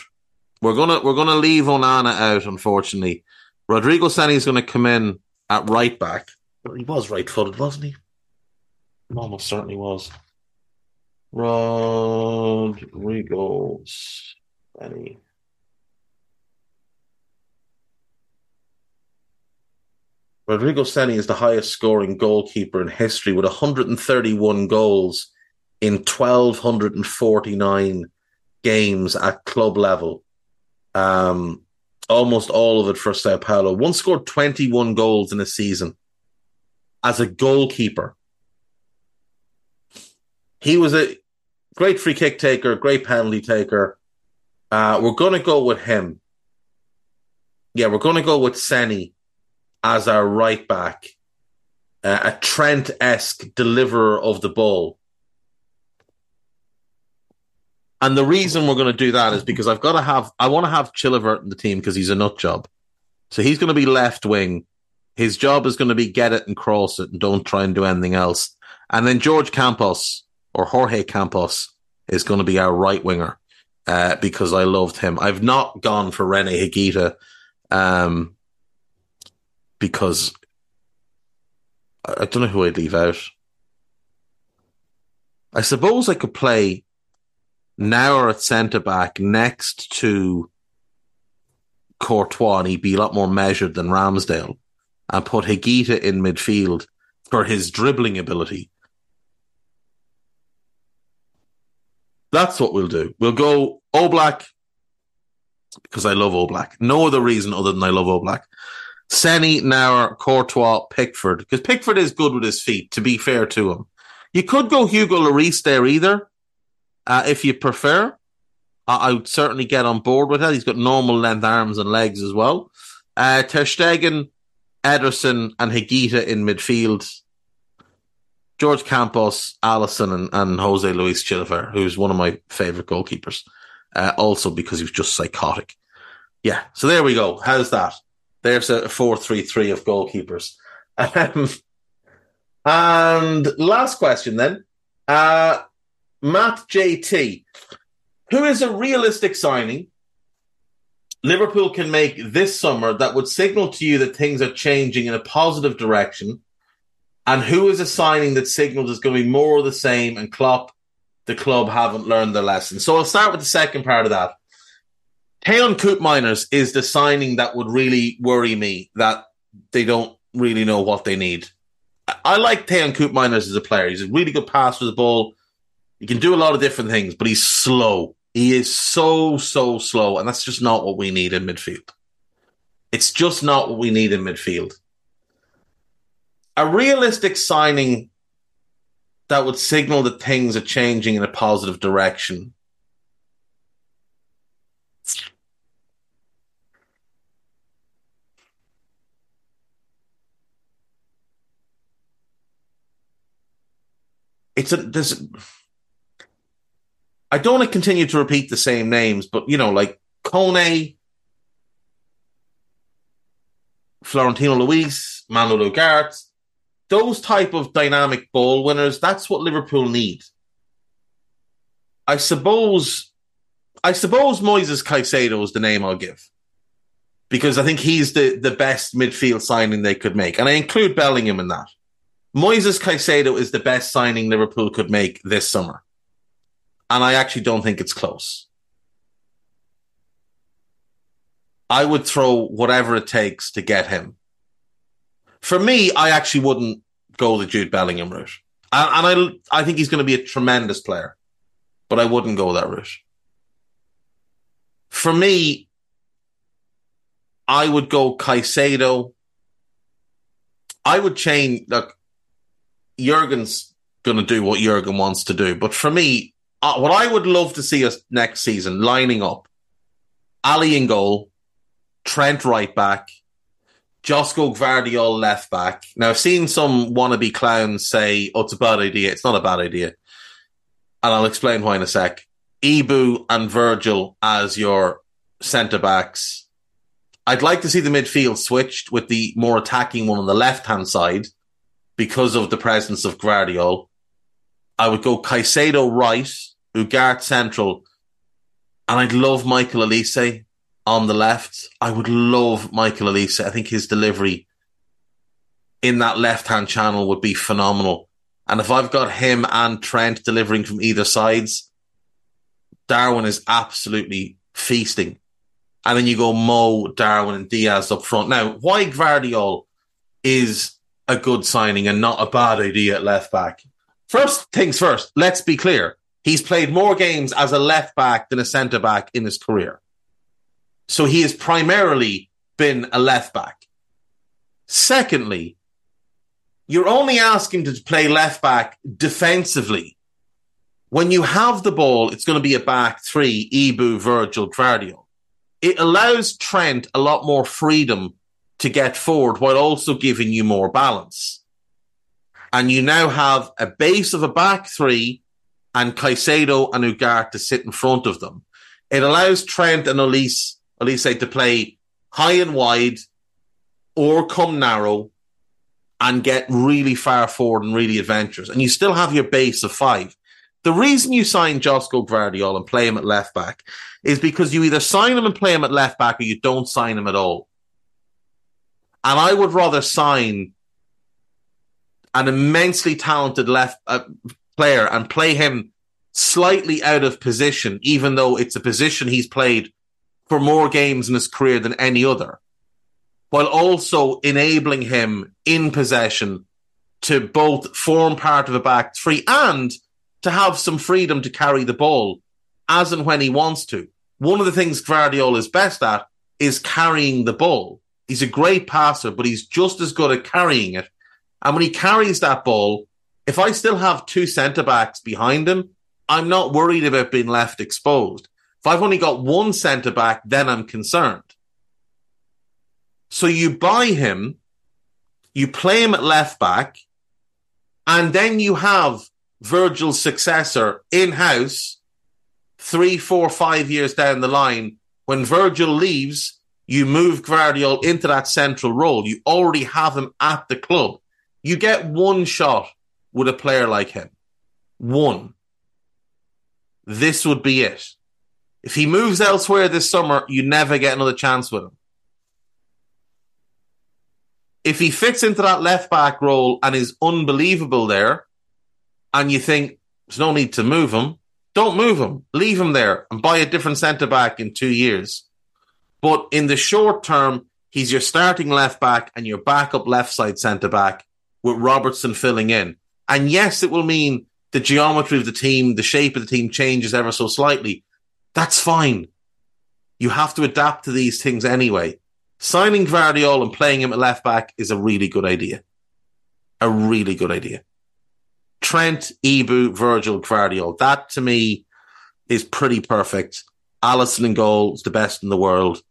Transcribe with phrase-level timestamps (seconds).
[0.60, 3.24] We're gonna we're gonna leave Onana out, unfortunately.
[3.70, 6.26] Rodrigo Ceni is going to come in at right back.
[6.64, 7.94] Well, he was right footed, wasn't he?
[9.14, 10.10] Almost certainly was.
[11.30, 12.80] Rodrigo
[13.86, 15.18] Ceni.
[20.48, 25.30] Rodrigo Ceni is the highest scoring goalkeeper in history with 131 goals
[25.80, 28.06] in 1,249
[28.64, 30.24] games at club level.
[30.92, 31.62] Um,
[32.10, 33.72] almost all of it for Sao Paulo.
[33.72, 35.96] One scored 21 goals in a season
[37.02, 38.16] as a goalkeeper.
[40.60, 41.16] He was a
[41.76, 43.98] great free kick taker, great penalty taker.
[44.70, 46.20] Uh, we're going to go with him.
[47.74, 49.12] Yeah, we're going to go with Ceni
[49.82, 51.06] as our right back,
[52.04, 54.98] uh, a Trent esque deliverer of the ball.
[58.00, 60.48] And the reason we're going to do that is because I've got to have, I
[60.48, 62.66] want to have Chilavert in the team because he's a nut job.
[63.30, 64.64] So he's going to be left wing.
[65.16, 67.74] His job is going to be get it and cross it and don't try and
[67.74, 68.56] do anything else.
[68.88, 70.24] And then George Campos
[70.54, 71.68] or Jorge Campos
[72.08, 73.38] is going to be our right winger
[73.86, 75.18] uh, because I loved him.
[75.20, 77.16] I've not gone for Rene Higuita
[77.70, 78.36] um,
[79.78, 80.32] because
[82.04, 83.18] I don't know who I'd leave out.
[85.52, 86.84] I suppose I could play
[87.80, 90.50] Neuer at centre back next to
[91.98, 94.58] Courtois, and he'd be a lot more measured than Ramsdale,
[95.12, 96.86] and put Higuita in midfield
[97.30, 98.70] for his dribbling ability.
[102.32, 103.14] That's what we'll do.
[103.18, 104.46] We'll go Oblak
[105.82, 106.72] because I love Oblak.
[106.80, 108.44] No other reason other than I love all black.
[109.10, 111.38] Ceni, Neuer, Courtois, Pickford.
[111.38, 113.86] Because Pickford is good with his feet, to be fair to him.
[114.32, 116.29] You could go Hugo Lloris there either,
[117.06, 118.16] uh, if you prefer.
[118.86, 120.54] I-, I would certainly get on board with that.
[120.54, 122.70] He's got normal length arms and legs as well.
[123.16, 124.30] Uh, Ter Stegen,
[124.84, 127.08] Ederson, and Higuita in midfield.
[128.58, 133.42] George Campos, Alisson, and, and Jose Luis Chilavert, who's one of my favorite goalkeepers.
[133.96, 135.74] Uh, also because he was just psychotic.
[136.42, 137.38] Yeah, so there we go.
[137.38, 137.94] How's that?
[138.42, 140.54] There's a 4 3 3 of goalkeepers.
[142.62, 144.64] Um, and last question then.
[145.08, 145.62] Uh,
[146.22, 147.44] Matt JT,
[148.30, 149.88] who is a realistic signing
[151.22, 155.14] Liverpool can make this summer that would signal to you that things are changing in
[155.14, 156.40] a positive direction?
[157.26, 160.16] And who is a signing that signals it's going to be more of the same
[160.16, 160.72] and Klopp,
[161.26, 162.80] the club, haven't learned their lesson?
[162.80, 164.32] So I'll start with the second part of that.
[165.44, 169.26] Teun Koopmeiners is the signing that would really worry me that
[169.72, 171.48] they don't really know what they need.
[172.24, 173.88] I, like Teun Koopmeiners as a player.
[173.88, 175.34] He's a really good passer of the ball.
[176.00, 178.16] He can do a lot of different things, but he's slow.
[178.32, 180.18] He is so, so slow.
[180.18, 181.90] And that's just not what we need in midfield.
[182.90, 184.72] It's just not what we need in midfield.
[186.56, 188.10] A realistic signing
[189.28, 192.52] that would signal that things are changing in a positive direction
[204.56, 205.22] it's a there's
[207.30, 210.96] I don't want to continue to repeat the same names, but you know, like Kone,
[214.02, 216.24] Florentino Luis, Manuel Ugarte,
[216.88, 220.22] those type of dynamic ball winners, that's what Liverpool need.
[222.06, 223.10] I suppose
[223.82, 226.28] I suppose Moises Caicedo is the name I'll give.
[227.28, 230.38] Because I think he's the, the best midfield signing they could make.
[230.38, 231.68] And I include Bellingham in that.
[232.36, 235.82] Moises Caicedo is the best signing Liverpool could make this summer.
[236.90, 238.48] And I actually don't think it's close.
[241.70, 244.16] I would throw whatever it takes to get him.
[245.40, 246.82] For me, I actually wouldn't
[247.16, 248.32] go the Jude Bellingham route.
[248.72, 251.16] And, and I, I think he's going to be a tremendous player,
[251.88, 252.90] but I wouldn't go that route.
[254.90, 255.68] For me,
[257.46, 259.12] I would go Caicedo.
[260.84, 261.68] I would change.
[261.68, 261.96] Look,
[262.98, 263.72] Jurgen's
[264.02, 265.54] going to do what Jurgen wants to do.
[265.54, 269.48] But for me, uh, what I would love to see us next season lining up
[270.44, 271.30] Ali in goal,
[272.04, 273.08] Trent right back,
[274.02, 275.84] Josko Gvardiol left back.
[275.96, 279.12] Now, I've seen some wannabe clowns say, oh, it's a bad idea.
[279.12, 279.88] It's not a bad idea.
[281.02, 282.26] And I'll explain why in a sec.
[282.62, 285.00] Ibou and Virgil as your
[285.40, 286.46] centre backs.
[287.26, 290.66] I'd like to see the midfield switched with the more attacking one on the left
[290.66, 291.26] hand side
[291.96, 293.88] because of the presence of Gvardiol.
[294.78, 296.32] I would go Caicedo right,
[296.74, 297.84] Ugarte central,
[298.88, 300.44] and I'd love Michael Olise
[300.86, 301.68] on the left.
[301.80, 303.44] I would love Michael Olise.
[303.44, 304.46] I think his delivery
[305.82, 308.08] in that left hand channel would be phenomenal.
[308.46, 311.70] And if I've got him and Trent delivering from either sides,
[312.88, 315.18] Darwin is absolutely feasting.
[315.84, 318.28] And then you go Mo, Darwin, and Diaz up front.
[318.28, 319.64] Now, why Gvardiol
[320.22, 320.72] is
[321.08, 323.62] a good signing and not a bad idea at left back.
[324.08, 325.96] First things first, let's be clear.
[326.22, 329.80] He's played more games as a left back than a centre back in his career.
[330.88, 333.66] So he has primarily been a left back.
[334.66, 335.56] Secondly,
[336.66, 339.96] you're only asking to play left back defensively.
[340.90, 345.04] When you have the ball, it's going to be a back three, Ibou, Virgil, Gvardiol.
[345.62, 348.14] It allows Trent a lot more freedom
[348.58, 351.42] to get forward while also giving you more balance.
[352.52, 355.19] And you now have a base of a back three
[355.74, 358.44] and Caicedo and Ugarte to sit in front of them.
[358.90, 361.78] It allows Trent and Elise, Olise to play
[362.12, 362.98] high and wide
[363.94, 365.10] or come narrow
[366.00, 368.48] and get really far forward and really adventurous.
[368.48, 370.16] And you still have your base of five.
[370.64, 373.62] The reason you sign Josko Gvardiol and play him at left back
[374.02, 376.68] is because you either sign him and play him at left back or you don't
[376.68, 377.48] sign him at all.
[379.04, 380.52] And I would rather sign
[382.14, 384.00] an immensely talented left uh,
[384.60, 385.72] player and play him
[386.12, 389.72] slightly out of position, even though it's a position he's played
[390.28, 392.38] for more games in his career than any other,
[393.30, 396.44] while also enabling him in possession
[397.00, 399.72] to both form part of a back three and
[400.20, 402.20] to have some freedom to carry the ball
[402.68, 403.88] as and when he wants to.
[404.18, 406.06] One of the things Gvardiol is best at
[406.38, 407.80] is carrying the ball.
[408.08, 410.86] He's a great passer, but he's just as good at carrying it.
[411.40, 412.89] And when he carries that ball,
[413.30, 415.70] if I still have two centre backs behind him,
[416.08, 418.26] I'm not worried about being left exposed.
[418.58, 421.22] If I've only got one centre back, then I'm concerned.
[423.08, 424.38] So you buy him,
[425.32, 426.78] you play him at left back,
[427.86, 429.08] and then you have
[429.40, 431.78] Virgil's successor in house
[432.58, 434.78] three, four, five years down the line.
[435.06, 439.06] When Virgil leaves, you move Gvardiol into that central role.
[439.06, 440.98] You already have him at the club.
[441.44, 442.70] You get one shot
[443.12, 444.10] with a player like him.
[444.78, 445.34] One.
[446.86, 447.86] This would be it.
[448.62, 451.76] If he moves elsewhere this summer, you never get another chance with him.
[454.64, 458.26] If he fits into that left back role and is unbelievable there,
[459.14, 461.16] and you think there's no need to move him,
[461.54, 462.24] don't move him.
[462.32, 465.24] Leave him there and buy a different centre back in two years.
[466.00, 470.38] But in the short term, he's your starting left back and your backup left side
[470.38, 471.06] centre back
[471.42, 472.76] with Robertson filling in.
[473.10, 476.48] And yes, it will mean the geometry of the team, the shape of the team
[476.48, 477.84] changes ever so slightly.
[478.34, 479.08] That's fine.
[479.98, 481.98] You have to adapt to these things anyway.
[482.38, 485.62] Signing Gvardiol and playing him at left back is a really good idea.
[486.60, 487.62] A really good idea.
[488.60, 490.78] Trent, Ibou, Virgil, Gvardiol.
[490.78, 491.66] That to me
[492.28, 493.42] is pretty perfect.
[493.82, 495.82] Alisson in goal is the best in the world.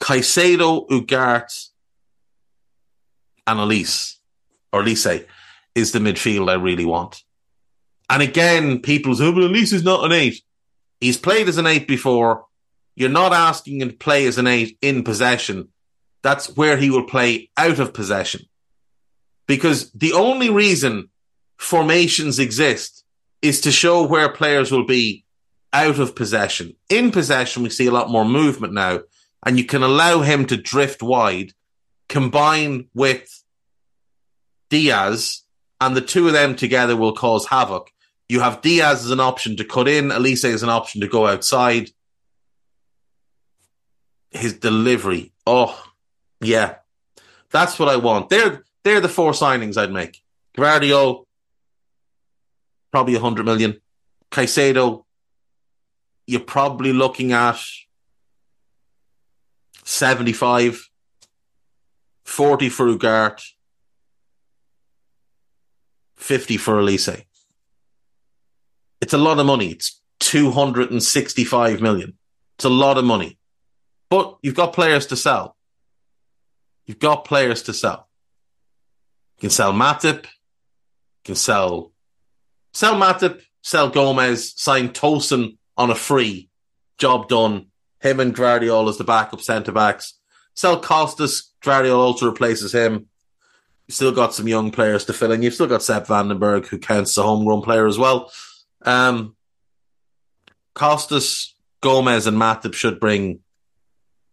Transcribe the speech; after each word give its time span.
Caicedo, 0.00 0.88
Ugarte, 0.88 1.68
and 3.46 3.60
Olise, 3.60 4.16
or 4.72 4.82
Olise, 4.82 5.26
is 5.76 5.92
the 5.92 6.00
midfield 6.00 6.50
I 6.50 6.54
really 6.54 6.86
want. 6.86 7.22
And 8.10 8.22
again, 8.22 8.80
people 8.80 9.14
say, 9.14 9.26
oh, 9.26 9.32
but 9.32 9.42
Olise 9.42 9.72
is 9.72 9.84
not 9.84 10.04
an 10.04 10.12
eight. 10.12 10.40
He's 11.00 11.18
played 11.18 11.48
as 11.48 11.58
an 11.58 11.66
eight 11.66 11.86
before. 11.86 12.46
You're 12.94 13.10
not 13.10 13.32
asking 13.32 13.82
him 13.82 13.90
to 13.90 13.96
play 13.96 14.26
as 14.26 14.38
an 14.38 14.46
eight 14.46 14.78
in 14.80 15.04
possession. 15.04 15.68
That's 16.22 16.56
where 16.56 16.76
he 16.76 16.90
will 16.90 17.04
play 17.04 17.50
out 17.56 17.78
of 17.78 17.92
possession. 17.92 18.46
Because 19.46 19.92
the 19.92 20.14
only 20.14 20.50
reason 20.50 21.10
formations 21.58 22.38
exist 22.38 23.04
is 23.42 23.60
to 23.60 23.70
show 23.70 24.06
where 24.06 24.30
players 24.30 24.72
will 24.72 24.86
be 24.86 25.24
out 25.72 25.98
of 25.98 26.16
possession. 26.16 26.74
In 26.88 27.10
possession, 27.10 27.62
we 27.62 27.70
see 27.70 27.86
a 27.86 27.92
lot 27.92 28.10
more 28.10 28.24
movement 28.24 28.72
now, 28.72 29.00
and 29.44 29.58
you 29.58 29.64
can 29.64 29.82
allow 29.82 30.22
him 30.22 30.46
to 30.46 30.56
drift 30.56 31.02
wide, 31.02 31.52
combine 32.08 32.88
with 32.94 33.28
Diaz, 34.70 35.42
and 35.80 35.96
the 35.96 36.00
two 36.00 36.26
of 36.26 36.32
them 36.32 36.56
together 36.56 36.96
will 36.96 37.12
cause 37.12 37.46
havoc. 37.46 37.90
You 38.28 38.40
have 38.40 38.62
Diaz 38.62 39.04
as 39.04 39.10
an 39.10 39.20
option 39.20 39.56
to 39.56 39.64
cut 39.64 39.88
in, 39.88 40.08
Olise 40.08 40.52
as 40.52 40.62
an 40.62 40.68
option 40.68 41.00
to 41.00 41.08
go 41.08 41.26
outside. 41.26 41.90
His 44.30 44.54
delivery, 44.54 45.32
oh 45.46 45.80
yeah, 46.40 46.76
that's 47.50 47.78
what 47.78 47.88
I 47.88 47.96
want. 47.96 48.28
They're 48.28 48.64
they're 48.84 49.00
the 49.00 49.08
four 49.08 49.32
signings 49.32 49.76
I'd 49.76 49.92
make. 49.92 50.22
Gvardiol, 50.56 51.24
probably 52.90 53.14
a 53.14 53.20
hundred 53.20 53.46
million. 53.46 53.80
Caicedo, 54.30 55.04
you're 56.26 56.40
probably 56.40 56.92
looking 56.92 57.32
at 57.32 57.60
75, 59.84 60.88
40 62.24 62.68
for 62.68 62.86
Ugarte, 62.86 63.52
50 66.16 66.56
for 66.56 66.74
Olise. 66.74 67.24
It's 69.00 69.12
a 69.12 69.18
lot 69.18 69.38
of 69.38 69.46
money. 69.46 69.70
It's 69.70 70.00
265 70.20 71.80
million. 71.80 72.14
It's 72.56 72.64
a 72.64 72.70
lot 72.70 72.98
of 72.98 73.04
money. 73.04 73.38
But 74.08 74.38
you've 74.42 74.54
got 74.54 74.72
players 74.72 75.06
to 75.06 75.16
sell. 75.16 75.56
You've 76.86 76.98
got 76.98 77.24
players 77.24 77.62
to 77.64 77.74
sell. 77.74 78.08
You 79.36 79.42
can 79.42 79.50
sell 79.50 79.72
Matip. 79.72 80.24
You 80.24 81.24
can 81.24 81.34
sell 81.34 81.92
sell 82.76 82.94
Matip, 82.94 83.42
sell 83.62 83.88
Gomez, 83.88 84.52
sign 84.56 84.90
Tosin 84.90 85.56
on 85.76 85.90
a 85.90 85.94
free. 85.94 86.50
Job 86.98 87.28
done. 87.28 87.66
Him 88.00 88.20
and 88.20 88.34
Gvardiol 88.34 88.88
as 88.88 88.98
the 88.98 89.04
backup 89.04 89.40
centre 89.40 89.72
backs. 89.72 90.18
Sell 90.54 90.80
Costas. 90.80 91.52
Gvardiol 91.62 91.96
also 91.96 92.26
replaces 92.26 92.72
him. 92.72 93.06
You've 93.86 93.94
still 93.94 94.12
got 94.12 94.34
some 94.34 94.48
young 94.48 94.70
players 94.70 95.04
to 95.04 95.12
fill 95.12 95.32
in. 95.32 95.42
You've 95.42 95.54
still 95.54 95.68
got 95.68 95.82
Sepp 95.82 96.06
van 96.08 96.28
den 96.28 96.38
Berg, 96.38 96.66
who 96.66 96.78
counts 96.78 97.12
as 97.12 97.18
a 97.18 97.22
homegrown 97.22 97.62
player 97.62 97.86
as 97.86 97.98
well. 97.98 98.32
Um, 98.82 99.36
Costas, 100.74 101.54
Gomez, 101.80 102.26
and 102.26 102.36
Matip 102.36 102.74
should 102.74 102.98
bring 103.00 103.40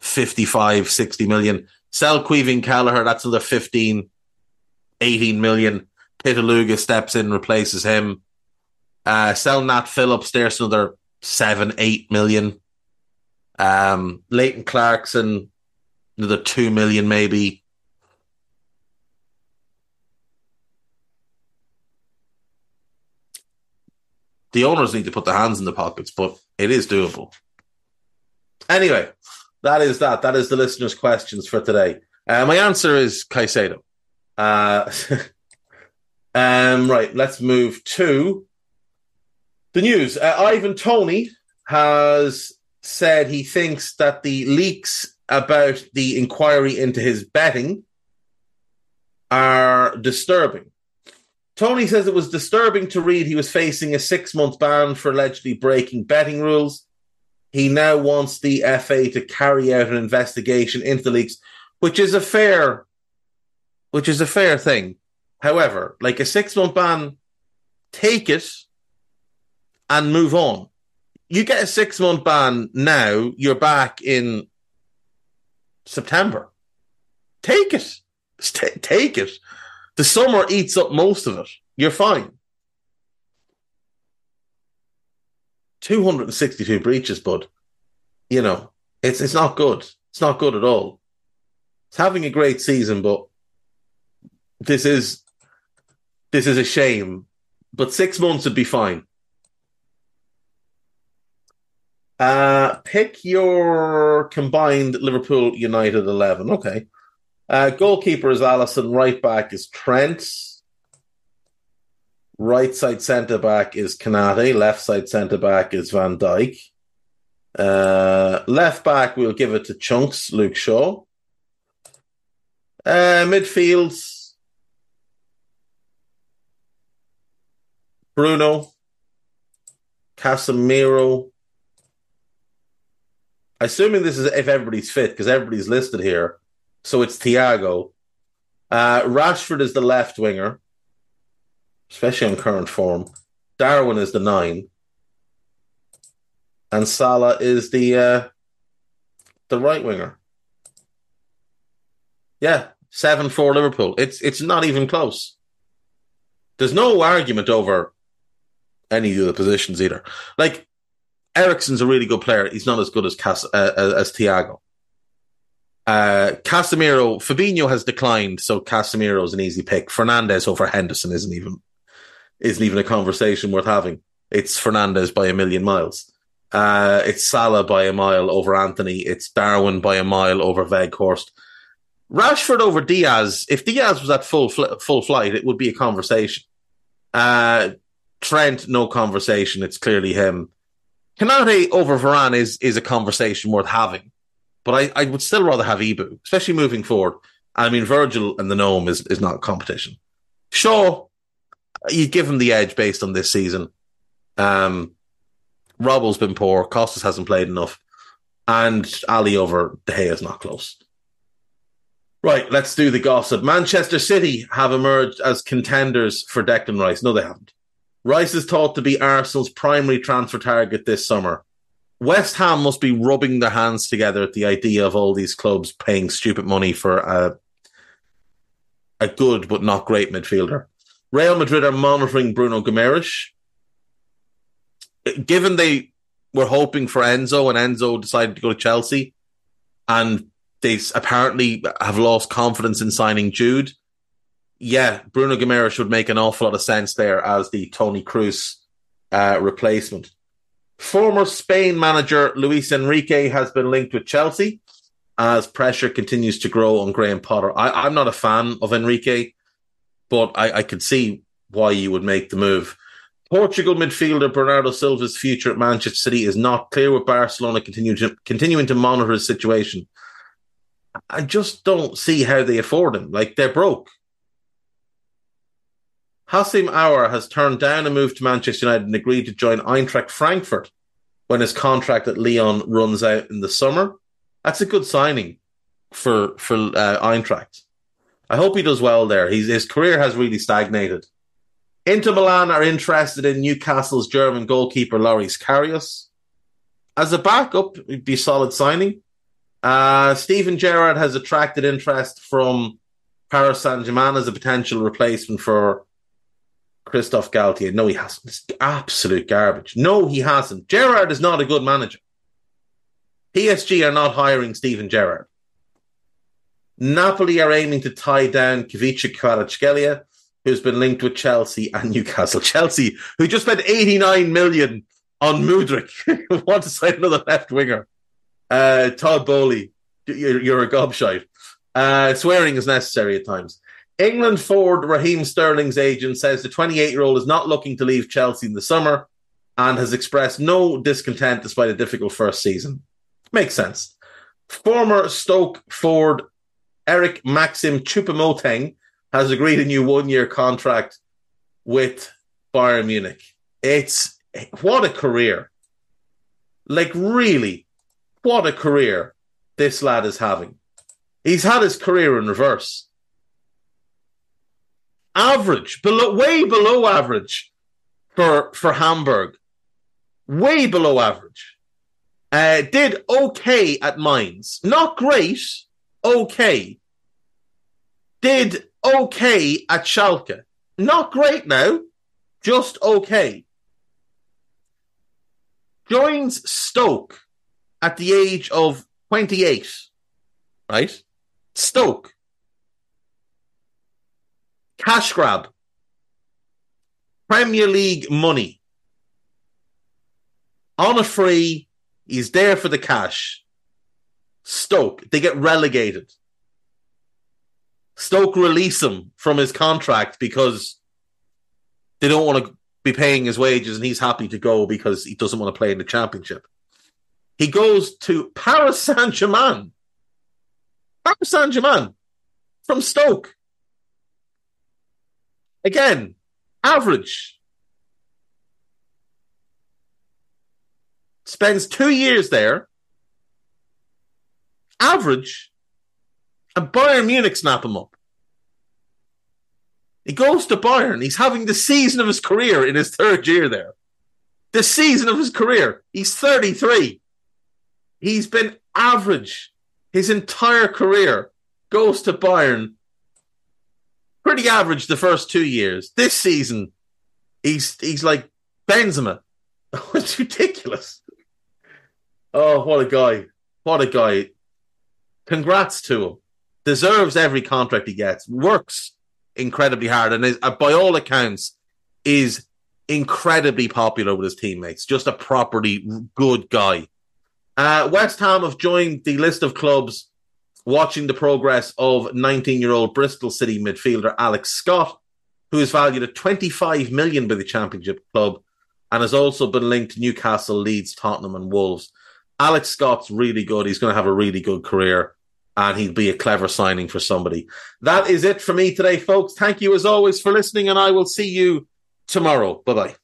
55, 0.02 0.90
60 0.90 1.28
million. 1.28 1.68
Sell 1.92 2.24
Caoimhín 2.24 2.64
Kelleher, 2.64 3.04
that's 3.04 3.26
another 3.26 3.40
15, 3.40 4.10
18 5.00 5.42
million. 5.42 5.88
Pitaluga 6.24 6.78
steps 6.78 7.16
in, 7.16 7.32
replaces 7.32 7.84
him. 7.84 8.22
Uh, 9.06 9.34
sell 9.34 9.62
Nat 9.64 9.88
Phillips, 9.88 10.32
there's 10.32 10.60
another 10.60 10.96
7, 11.22 11.74
8 11.78 12.12
million. 12.12 12.60
Um, 13.60 14.24
Leighton 14.30 14.64
Clarkson, 14.64 15.52
another 16.18 16.42
2 16.42 16.72
million 16.72 17.08
maybe. 17.08 17.63
The 24.54 24.64
owners 24.64 24.94
need 24.94 25.06
to 25.06 25.12
put 25.12 25.26
their 25.26 25.36
hands 25.36 25.60
in 25.60 25.66
the 25.66 25.74
pockets, 25.74 26.12
but 26.12 26.38
it 26.58 26.72
is 26.72 26.88
doable. 26.88 27.34
Anyway, 28.70 29.10
that 29.64 29.82
is 29.82 30.00
that. 30.00 30.22
That 30.22 30.36
is 30.36 30.50
the 30.50 30.56
listeners' 30.56 30.96
questions 30.96 31.48
for 31.48 31.60
today. 31.60 32.00
Uh, 32.28 32.46
my 32.46 32.56
answer 32.56 32.96
is 32.96 33.26
Caicedo. 33.26 33.80
Uh, 34.38 34.90
um, 36.36 36.90
right, 36.90 37.14
let's 37.16 37.42
move 37.42 37.84
to 37.84 38.46
the 39.74 39.82
news. 39.82 40.18
Uh, 40.18 40.36
Ivan 40.40 40.76
Toney 40.76 41.32
has 41.68 42.54
said 42.82 43.28
he 43.28 43.44
thinks 43.44 43.96
that 43.96 44.24
the 44.24 44.46
leaks 44.46 45.16
about 45.30 45.84
the 45.94 46.18
inquiry 46.18 46.78
into 46.78 47.00
his 47.00 47.24
betting 47.24 47.84
are 49.32 49.96
disturbing. 49.98 50.66
Toney 51.56 51.86
says 51.86 52.08
it 52.08 52.14
was 52.14 52.30
disturbing 52.30 52.88
to 52.90 53.02
read 53.02 53.28
he 53.28 53.36
was 53.36 53.52
facing 53.52 53.94
a 53.94 54.00
six 54.00 54.34
month 54.34 54.58
ban 54.58 54.96
for 54.96 55.12
allegedly 55.12 55.54
breaking 55.54 56.04
betting 56.06 56.42
rules. 56.42 56.86
He 57.52 57.70
now 57.70 57.98
wants 57.98 58.40
the 58.40 58.64
FA 58.80 59.10
to 59.12 59.22
carry 59.22 59.74
out 59.74 59.88
an 59.88 59.96
investigation 59.96 60.82
into 60.82 61.04
the 61.04 61.12
leaks, 61.12 61.38
which 61.80 62.00
is 62.00 62.16
a 62.16 62.22
fair, 62.22 62.86
which 63.92 64.10
is 64.10 64.22
a 64.22 64.26
fair 64.26 64.58
thing. 64.58 64.96
However, 65.40 65.96
like 66.02 66.20
a 66.20 66.26
six 66.26 66.56
month 66.56 66.74
ban, 66.74 67.18
take 67.92 68.30
it 68.30 68.50
and 69.90 70.12
move 70.12 70.34
on. 70.34 70.70
You 71.30 71.44
get 71.44 71.64
a 71.64 71.68
six 71.68 72.00
month 72.00 72.24
ban 72.24 72.70
now, 72.74 73.32
you're 73.38 73.54
back 73.54 74.02
in 74.02 74.48
September. 75.86 76.50
Take 77.44 77.74
it. 77.74 77.94
take 78.82 79.18
it. 79.18 79.32
The 79.96 80.04
summer 80.04 80.46
eats 80.50 80.76
up 80.78 80.92
most 80.92 81.28
of 81.28 81.38
it. 81.38 81.50
You're 81.78 81.92
fine. 81.92 82.32
262 85.82 86.80
breaches, 86.80 87.20
bud. 87.20 87.48
You 88.30 88.42
know, 88.42 88.72
it's 89.02 89.22
it's 89.22 89.34
not 89.34 89.56
good. 89.56 89.86
It's 90.12 90.22
not 90.22 90.40
good 90.40 90.56
at 90.56 90.64
all. 90.64 91.00
It's 91.90 91.98
having 91.98 92.26
a 92.26 92.30
great 92.30 92.62
season, 92.62 93.02
but 93.02 93.26
this 94.60 94.86
is 94.86 95.22
this 96.32 96.48
is 96.48 96.58
a 96.58 96.64
shame. 96.64 97.26
But 97.74 97.94
six 97.94 98.20
months 98.20 98.46
would 98.46 98.56
be 98.56 98.64
fine. 98.64 99.06
Uh, 102.20 102.76
pick 102.86 103.26
your 103.26 104.30
combined 104.30 104.96
Liverpool 104.96 105.56
United 105.56 106.06
11. 106.06 106.50
Okay. 106.52 106.86
Uh, 107.50 107.70
goalkeeper 107.72 108.32
is 108.32 108.42
Alisson. 108.42 108.94
Right 108.94 109.22
back 109.22 109.54
is 109.54 109.68
Trent. 109.68 110.24
Right 112.38 112.74
side 112.74 113.02
centre 113.02 113.38
back 113.38 113.76
is 113.76 113.98
Konate. 113.98 114.56
Left 114.56 114.82
side 114.82 115.08
centre 115.08 115.38
back 115.38 115.74
is 115.74 115.92
Van 115.92 116.18
Dijk. 116.18 116.58
Uh, 117.58 118.44
left 118.48 118.84
back, 118.84 119.16
we'll 119.16 119.34
give 119.34 119.54
it 119.54 119.66
to 119.66 119.76
Chunks, 119.76 120.32
Luke 120.34 120.56
Shaw. 120.56 121.04
Uh, 122.84 123.26
midfield, 123.28 123.96
Bruno, 128.16 128.72
Casemiro. 130.18 131.30
Assuming 133.62 134.04
this 134.04 134.18
is 134.18 134.26
if 134.26 134.48
everybody's 134.48 134.92
fit, 134.92 135.12
because 135.12 135.28
everybody's 135.28 135.70
listed 135.70 136.02
here. 136.02 136.38
So 136.84 137.02
it's 137.02 137.18
Thiago. 137.18 137.92
Uh, 138.70 139.02
Rashford 139.02 139.62
is 139.62 139.74
the 139.74 139.82
left 139.82 140.18
winger, 140.18 140.60
especially 141.92 142.28
on 142.28 142.36
current 142.36 142.70
form. 142.70 143.12
Darwin 143.58 143.98
is 143.98 144.12
the 144.12 144.20
nine, 144.20 144.70
and 146.72 146.88
Salah 146.88 147.38
is 147.40 147.70
the 147.72 147.96
uh, 147.96 148.28
the 149.50 149.60
right 149.60 149.84
winger. 149.84 150.18
Yeah, 152.42 152.70
seven 152.90 153.30
four 153.30 153.54
Liverpool. 153.54 153.96
It's 153.98 154.22
it's 154.22 154.42
not 154.42 154.66
even 154.66 154.88
close. 154.88 155.38
There's 156.58 156.74
no 156.74 157.02
argument 157.02 157.50
over 157.50 157.94
any 158.92 159.16
of 159.18 159.26
the 159.26 159.34
positions 159.34 159.82
either. 159.82 160.04
Like 160.38 160.68
Eriksen's 161.36 161.82
a 161.82 161.88
really 161.88 162.06
good 162.06 162.22
player. 162.22 162.50
He's 162.50 162.66
not 162.66 162.80
as 162.80 162.90
good 162.90 163.06
as 163.06 163.16
Cas- 163.16 163.46
uh, 163.54 163.94
as 163.98 164.12
Thiago. 164.12 164.60
Uh, 165.86 166.34
Casemiro, 166.44 167.18
Fabinho 167.18 167.70
has 167.70 167.84
declined, 167.84 168.40
so 168.40 168.62
Casemiro 168.62 169.24
is 169.24 169.34
an 169.34 169.42
easy 169.42 169.62
pick. 169.62 169.90
Fernandes 169.90 170.48
over 170.48 170.66
Henderson 170.66 171.12
isn't 171.12 171.34
even 171.34 171.62
isn't 172.40 172.64
even 172.64 172.78
a 172.78 172.84
conversation 172.84 173.52
worth 173.52 173.66
having. 173.66 174.02
It's 174.32 174.60
Fernandes 174.60 175.14
by 175.14 175.28
a 175.28 175.34
million 175.34 175.64
miles. 175.64 176.12
Uh, 176.52 177.02
it's 177.06 177.26
Salah 177.28 177.64
by 177.64 177.86
a 177.86 177.94
mile 177.94 178.30
over 178.30 178.56
Antony. 178.56 179.00
It's 179.00 179.30
Darwin 179.30 179.82
by 179.82 179.96
a 179.96 180.04
mile 180.04 180.42
over 180.42 180.66
Weghorst. 180.66 181.32
Rashford 182.12 182.60
over 182.60 182.80
Diaz. 182.80 183.46
If 183.50 183.66
Diaz 183.66 184.00
was 184.00 184.10
at 184.10 184.24
full 184.24 184.50
fl- 184.50 184.76
full 184.80 185.02
flight, 185.02 185.36
it 185.36 185.46
would 185.46 185.58
be 185.58 185.70
a 185.70 185.74
conversation. 185.74 186.44
Uh, 187.14 187.72
Trent, 188.22 188.68
no 188.68 188.88
conversation. 188.88 189.64
It's 189.64 189.78
clearly 189.78 190.14
him. 190.14 190.50
Konate 191.20 191.72
over 191.72 191.98
Varane 191.98 192.36
is 192.36 192.58
is 192.62 192.78
a 192.78 192.82
conversation 192.82 193.52
worth 193.52 193.68
having. 193.68 194.12
But 194.64 194.92
I, 194.96 195.02
I 195.02 195.06
would 195.06 195.22
still 195.22 195.44
rather 195.44 195.64
have 195.64 195.80
Ibou, 195.80 196.20
especially 196.24 196.54
moving 196.54 196.84
forward. 196.84 197.16
I 197.56 197.70
mean, 197.70 197.86
Virgil 197.86 198.40
and 198.40 198.50
the 198.50 198.56
Gnome 198.56 198.88
is, 198.88 199.06
is 199.08 199.22
not 199.22 199.42
competition. 199.42 199.98
Sure, 200.52 201.10
you 201.90 202.08
give 202.08 202.30
him 202.30 202.38
the 202.38 202.54
edge 202.54 202.76
based 202.76 203.04
on 203.04 203.14
this 203.14 203.32
season. 203.32 203.70
Um, 204.38 204.94
Robbo's 205.80 206.18
been 206.18 206.36
poor. 206.36 206.64
Costas 206.66 207.04
hasn't 207.04 207.28
played 207.28 207.48
enough. 207.48 207.80
And 208.48 208.92
Ali 209.08 209.38
over 209.38 209.78
De 209.86 209.94
Gea 209.94 210.12
is 210.12 210.22
not 210.22 210.42
close. 210.42 210.78
Right, 212.24 212.50
let's 212.52 212.76
do 212.76 212.90
the 212.90 213.00
gossip. 213.00 213.44
Manchester 213.44 214.00
City 214.00 214.46
have 214.52 214.72
emerged 214.72 215.20
as 215.20 215.42
contenders 215.42 216.24
for 216.30 216.42
Declan 216.42 216.80
Rice. 216.80 217.04
No, 217.04 217.12
they 217.12 217.22
haven't. 217.22 217.54
Rice 218.06 218.34
is 218.34 218.46
thought 218.46 218.76
to 218.76 218.82
be 218.82 219.00
Arsenal's 219.00 219.50
primary 219.50 220.00
transfer 220.00 220.40
target 220.40 220.86
this 220.86 221.06
summer. 221.06 221.44
West 222.04 222.36
Ham 222.36 222.64
must 222.64 222.82
be 222.82 222.92
rubbing 222.92 223.40
their 223.40 223.50
hands 223.50 223.88
together 223.88 224.24
at 224.24 224.34
the 224.34 224.46
idea 224.46 224.86
of 224.86 224.96
all 224.96 225.14
these 225.14 225.34
clubs 225.34 225.72
paying 225.72 226.10
stupid 226.10 226.46
money 226.46 226.74
for 226.74 226.98
a, 226.98 227.38
a 229.00 229.08
good 229.08 229.48
but 229.48 229.64
not 229.64 229.86
great 229.86 230.12
midfielder. 230.12 230.66
Real 231.12 231.38
Madrid 231.38 231.64
are 231.64 231.72
monitoring 231.72 232.34
Bruno 232.34 232.62
Guimaraes. 232.62 233.28
Given 235.26 235.56
they 235.56 235.92
were 236.34 236.48
hoping 236.48 236.88
for 236.88 237.02
Enzo 237.02 237.50
and 237.50 237.78
Enzo 237.78 238.02
decided 238.02 238.36
to 238.36 238.42
go 238.42 238.50
to 238.50 238.60
Chelsea 238.60 239.14
and 239.88 240.28
they 240.62 240.80
apparently 240.96 241.64
have 241.80 241.98
lost 241.98 242.30
confidence 242.30 242.82
in 242.82 242.92
signing 242.92 243.32
Jude. 243.32 243.72
Yeah, 244.60 245.02
Bruno 245.12 245.36
Guimaraes 245.36 245.78
would 245.78 245.90
make 245.90 246.10
an 246.10 246.18
awful 246.18 246.48
lot 246.48 246.56
of 246.56 246.62
sense 246.62 246.96
there 246.96 247.24
as 247.24 247.52
the 247.52 247.70
Toni 247.70 248.04
Kroos 248.04 248.56
uh, 249.12 249.40
replacement. 249.42 250.10
Former 250.84 251.26
Spain 251.26 251.80
manager 251.80 252.34
Luis 252.36 252.72
Enrique 252.72 253.30
has 253.30 253.50
been 253.50 253.72
linked 253.72 253.94
with 253.94 254.06
Chelsea 254.06 254.60
as 255.18 255.48
pressure 255.48 255.90
continues 255.90 256.40
to 256.40 256.50
grow 256.50 256.82
on 256.82 256.92
Graham 256.92 257.20
Potter. 257.20 257.58
I, 257.58 257.88
am 257.88 257.96
not 257.96 258.10
a 258.10 258.12
fan 258.12 258.58
of 258.62 258.74
Enrique, 258.74 259.32
but 260.10 260.34
I, 260.36 260.52
I 260.52 260.64
could 260.64 260.84
see 260.84 261.24
why 261.50 261.72
you 261.72 261.90
would 261.90 262.04
make 262.04 262.30
the 262.30 262.36
move. 262.36 262.78
Portugal 263.32 263.74
midfielder 263.74 264.32
Bernardo 264.32 264.70
Silva's 264.70 265.18
future 265.18 265.50
at 265.50 265.58
Manchester 265.58 265.96
City 265.96 266.26
is 266.26 266.36
not 266.36 266.70
clear 266.70 266.92
with 266.92 267.08
Barcelona 267.08 267.62
continuing 267.62 267.98
to, 267.98 268.16
continuing 268.26 268.68
to 268.68 268.76
monitor 268.76 269.14
his 269.14 269.26
situation. 269.26 269.88
I 271.10 271.22
just 271.22 271.64
don't 271.64 271.98
see 271.98 272.24
how 272.24 272.44
they 272.44 272.60
afford 272.60 272.96
him. 272.96 273.10
Like 273.10 273.36
they're 273.36 273.52
broke. 273.52 273.90
Houssem 276.34 276.68
Aouar 276.68 277.12
has 277.12 277.28
turned 277.28 277.60
down 277.60 277.86
a 277.86 277.92
move 277.92 278.16
to 278.16 278.24
Manchester 278.24 278.66
United 278.66 278.88
and 278.88 278.96
agreed 278.96 279.28
to 279.28 279.34
join 279.34 279.60
Eintracht 279.60 280.10
Frankfurt 280.10 280.72
when 281.28 281.42
his 281.42 281.54
contract 281.54 282.08
at 282.08 282.18
Lyon 282.18 282.64
runs 282.66 283.04
out 283.04 283.30
in 283.30 283.40
the 283.40 283.48
summer. 283.48 283.96
That's 284.44 284.60
a 284.60 284.66
good 284.66 284.84
signing 284.84 285.38
for 285.92 286.36
for 286.40 286.56
uh, 286.56 287.00
Eintracht. 287.02 287.62
I 288.32 288.38
hope 288.38 288.58
he 288.58 288.64
does 288.64 288.82
well 288.82 289.06
there. 289.06 289.30
He's, 289.30 289.48
his 289.48 289.68
career 289.68 290.00
has 290.00 290.16
really 290.16 290.40
stagnated. 290.40 291.06
Inter 291.86 292.14
Milan 292.14 292.50
are 292.50 292.64
interested 292.64 293.26
in 293.26 293.42
Newcastle's 293.42 294.08
German 294.08 294.48
goalkeeper 294.48 294.98
Loris 294.98 295.38
Karius. 295.38 296.08
As 296.98 297.14
a 297.14 297.20
backup, 297.20 297.78
it'd 297.78 298.06
be 298.06 298.16
solid 298.16 298.54
signing. 298.54 299.02
Uh, 299.62 300.16
Steven 300.16 300.58
Gerrard 300.58 300.98
has 300.98 301.14
attracted 301.14 301.64
interest 301.64 302.22
from 302.22 302.80
Paris 303.30 303.62
Saint 303.62 303.86
Germain 303.86 304.16
as 304.16 304.28
a 304.28 304.32
potential 304.32 304.82
replacement 304.82 305.40
for 305.40 305.86
Christophe 306.86 307.32
Galtier. 307.32 307.74
No, 307.74 307.88
he 307.88 307.96
hasn't. 307.96 308.26
It's 308.28 308.46
absolute 308.60 309.28
garbage. 309.28 309.76
No, 309.76 310.08
he 310.08 310.20
hasn't. 310.20 310.68
Gerrard 310.68 311.12
is 311.12 311.20
not 311.20 311.42
a 311.42 311.46
good 311.46 311.64
manager. 311.64 312.00
PSG 313.34 313.88
are 313.88 313.92
not 313.92 314.14
hiring 314.14 314.54
Steven 314.54 314.90
Gerrard. 314.90 315.26
Napoli 316.78 317.40
are 317.40 317.52
aiming 317.52 317.82
to 317.82 317.90
tie 317.90 318.28
down 318.28 318.64
Khvicha 318.64 319.16
Kvaratskhelia, 319.16 320.04
who's 320.44 320.60
been 320.60 320.80
linked 320.80 321.04
with 321.04 321.16
Chelsea 321.16 321.74
and 321.74 321.92
Newcastle. 321.92 322.42
Chelsea, 322.42 322.98
who 323.18 323.28
just 323.28 323.46
spent 323.46 323.62
89 323.62 324.34
million 324.34 324.84
on 325.22 325.44
Mudryk, 325.44 325.90
want 326.48 326.64
to 326.64 326.70
sign 326.70 326.96
another 326.96 327.24
left 327.26 327.52
winger. 327.52 327.88
Uh, 328.50 328.90
Todd 328.92 329.26
Boehly, 329.26 329.72
you're, 330.06 330.42
you're 330.42 330.64
a 330.64 330.70
gobshite. 330.70 331.26
Uh, 331.74 332.14
swearing 332.14 332.56
is 332.56 332.68
necessary 332.68 333.16
at 333.16 333.26
times. 333.26 333.60
England 333.98 334.40
forward 334.40 334.88
Raheem 334.88 335.24
Sterling's 335.24 335.78
agent 335.78 336.18
says 336.18 336.42
the 336.42 336.50
28 336.50 336.92
year 336.92 337.02
old 337.02 337.18
is 337.18 337.28
not 337.28 337.48
looking 337.48 337.78
to 337.78 337.86
leave 337.86 338.10
Chelsea 338.10 338.48
in 338.48 338.54
the 338.54 338.62
summer 338.62 339.08
and 339.58 339.78
has 339.78 339.94
expressed 339.94 340.40
no 340.40 340.82
discontent 340.82 341.44
despite 341.44 341.70
a 341.70 341.76
difficult 341.76 342.12
first 342.12 342.42
season. 342.42 342.82
Makes 343.32 343.54
sense. 343.54 343.96
Former 344.50 345.10
Stoke 345.10 345.64
forward 345.72 346.24
Eric 346.88 347.26
Maxim 347.26 347.80
Choupo-Moting 347.80 348.76
has 349.12 349.32
agreed 349.32 349.60
a 349.60 349.66
new 349.66 349.86
one 349.86 350.10
year 350.10 350.26
contract 350.26 350.98
with 351.66 352.12
Bayern 352.54 352.88
Munich. 352.88 353.22
It's 353.62 354.20
what 354.62 354.84
a 354.84 354.90
career. 354.90 355.50
Like, 356.68 356.92
really, 356.94 357.68
what 358.24 358.48
a 358.48 358.54
career 358.54 359.14
this 359.58 359.84
lad 359.84 360.06
is 360.06 360.18
having. 360.18 360.56
He's 361.24 361.44
had 361.44 361.62
his 361.62 361.78
career 361.78 362.18
in 362.18 362.28
reverse. 362.28 362.88
Average, 365.16 365.82
below, 365.82 366.16
way 366.16 366.44
below 366.44 366.88
average 366.88 367.52
for, 368.16 368.52
for 368.54 368.74
Hamburg. 368.74 369.36
Way 370.28 370.68
below 370.68 371.00
average. 371.00 371.58
Uh, 372.32 372.64
did 372.64 373.04
okay 373.08 373.78
at 373.80 374.00
Mainz, 374.00 374.60
Not 374.64 374.98
great, 374.98 375.40
okay. 376.04 376.80
Did 378.22 378.64
okay 378.84 379.66
at 379.70 379.84
Schalke. 379.84 380.42
Not 380.78 381.12
great 381.12 381.46
now, 381.46 381.82
just 382.42 382.82
okay. 382.82 383.46
Joins 385.90 386.50
Stoke 386.50 387.20
at 387.82 387.98
the 387.98 388.14
age 388.14 388.50
of 388.50 388.86
28, 389.10 389.68
right? 390.72 391.04
Stoke. 391.54 392.13
Cash 394.86 395.14
grab. 395.14 395.48
Premier 397.30 397.68
League 397.68 398.10
money. 398.12 398.62
On 400.78 401.00
a 401.00 401.04
free, 401.04 401.68
he's 402.06 402.32
there 402.32 402.56
for 402.56 402.68
the 402.68 402.78
cash. 402.78 403.44
Stoke, 404.44 405.10
they 405.10 405.20
get 405.20 405.38
relegated. 405.38 406.12
Stoke 407.96 408.36
release 408.36 408.82
him 408.82 409.12
from 409.16 409.38
his 409.38 409.52
contract 409.52 410.20
because 410.20 410.80
they 412.02 412.08
don't 412.08 412.26
want 412.26 412.46
to 412.46 412.58
be 412.84 412.92
paying 412.92 413.26
his 413.26 413.40
wages 413.40 413.78
and 413.78 413.86
he's 413.86 414.00
happy 414.00 414.28
to 414.28 414.38
go 414.38 414.66
because 414.66 415.06
he 415.06 415.16
doesn't 415.16 415.40
want 415.40 415.54
to 415.54 415.58
play 415.58 415.72
in 415.72 415.78
the 415.78 415.84
championship. 415.84 416.46
He 417.38 417.48
goes 417.48 417.96
to 418.00 418.32
Paris 418.36 418.82
Saint 418.82 419.14
Germain. 419.14 419.72
Paris 421.06 421.30
Saint 421.30 421.54
Germain 421.54 421.94
from 422.64 422.82
Stoke. 422.82 423.36
Again, 425.64 426.16
average. 426.64 427.40
Spends 431.26 431.68
two 431.68 431.90
years 431.90 432.30
there. 432.30 432.68
Average 434.80 435.52
and 436.56 436.68
Bayern 436.68 437.06
Munich 437.06 437.36
snap 437.36 437.66
him 437.66 437.78
up. 437.78 437.96
He 440.06 440.14
goes 440.14 440.46
to 440.48 440.58
Bayern. 440.58 441.02
He's 441.02 441.16
having 441.16 441.46
the 441.46 441.54
season 441.54 442.02
of 442.02 442.08
his 442.08 442.20
career 442.20 442.68
in 442.68 442.76
his 442.76 442.96
third 442.96 443.26
year 443.28 443.48
there. 443.48 443.74
The 444.52 444.64
season 444.64 445.08
of 445.08 445.18
his 445.18 445.30
career. 445.30 445.84
He's 445.94 446.14
33. 446.16 447.00
He's 448.00 448.28
been 448.28 448.58
average 448.76 449.52
his 449.94 450.10
entire 450.10 450.68
career. 450.68 451.32
Goes 451.70 452.02
to 452.04 452.14
Bayern. 452.14 452.74
Pretty 454.24 454.48
average 454.48 454.88
the 454.88 454.98
first 454.98 455.30
two 455.30 455.46
years. 455.46 455.92
This 455.96 456.14
season, 456.14 456.72
he's 457.42 457.78
he's 457.80 458.04
like 458.04 458.30
Benzema. 458.70 459.20
it's 459.94 460.18
ridiculous. 460.18 461.02
Oh, 462.34 462.64
what 462.66 462.86
a 462.86 462.90
guy. 462.90 463.26
What 463.64 463.82
a 463.82 463.88
guy. 463.88 464.30
Congrats 465.26 465.82
to 465.84 466.06
him 466.06 466.18
deserves 466.66 467.16
every 467.16 467.42
contract 467.42 467.88
he 467.88 467.94
gets, 467.94 468.28
works 468.28 468.94
incredibly 469.36 469.88
hard, 469.88 470.14
and 470.14 470.24
is, 470.26 470.40
uh, 470.42 470.52
by 470.52 470.74
all 470.74 470.96
accounts, 470.96 471.58
is 472.06 472.46
incredibly 472.88 473.68
popular 473.68 474.16
with 474.16 474.26
his 474.26 474.36
teammates. 474.36 474.86
Just 474.86 475.08
a 475.08 475.14
properly 475.14 475.88
good 476.16 476.50
guy. 476.50 476.88
Uh, 477.56 477.90
West 477.92 478.20
Ham 478.20 478.42
have 478.42 478.58
joined 478.58 479.04
the 479.04 479.18
list 479.18 479.44
of 479.44 479.54
clubs 479.54 480.10
watching 480.66 481.08
the 481.08 481.14
progress 481.14 481.74
of 481.78 482.14
19 482.14 482.62
year 482.62 482.72
old 482.72 482.94
Bristol 482.94 483.30
City 483.30 483.62
midfielder 483.62 484.16
Alex 484.18 484.50
Scott, 484.50 485.00
who 485.52 485.60
is 485.60 485.72
valued 485.72 486.04
at 486.04 486.16
25 486.16 486.92
million 486.92 487.28
by 487.28 487.36
the 487.36 487.44
Championship 487.44 488.02
club 488.14 488.42
and 488.92 489.02
has 489.02 489.14
also 489.14 489.48
been 489.48 489.70
linked 489.70 489.94
to 489.94 490.00
Newcastle, 490.00 490.56
Leeds, 490.56 490.94
Tottenham, 490.96 491.36
and 491.36 491.52
Wolves. 491.52 491.92
Alex 492.40 492.70
Scott's 492.70 493.12
really 493.12 493.44
good. 493.44 493.66
He's 493.66 493.80
going 493.80 493.92
to 493.92 493.96
have 493.96 494.06
a 494.06 494.14
really 494.14 494.42
good 494.42 494.64
career 494.64 495.16
and 495.56 495.78
he'd 495.78 495.94
be 495.94 496.10
a 496.10 496.18
clever 496.18 496.48
signing 496.48 496.88
for 496.88 497.00
somebody. 497.00 497.48
That 497.82 498.10
is 498.10 498.24
it 498.24 498.42
for 498.42 498.54
me 498.54 498.74
today, 498.74 498.98
folks. 498.98 499.34
Thank 499.34 499.62
you 499.62 499.76
as 499.76 499.86
always 499.86 500.20
for 500.20 500.32
listening, 500.32 500.70
and 500.70 500.80
I 500.80 500.92
will 500.92 501.06
see 501.06 501.30
you 501.30 501.68
tomorrow. 502.08 502.62
Bye 502.66 502.74
bye. 502.74 503.03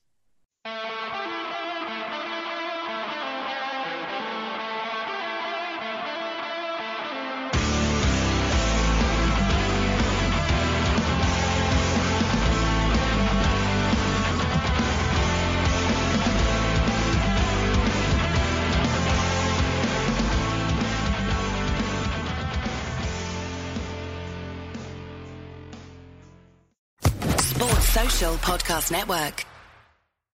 Podcast 28.70 28.92
Network. 28.92 29.49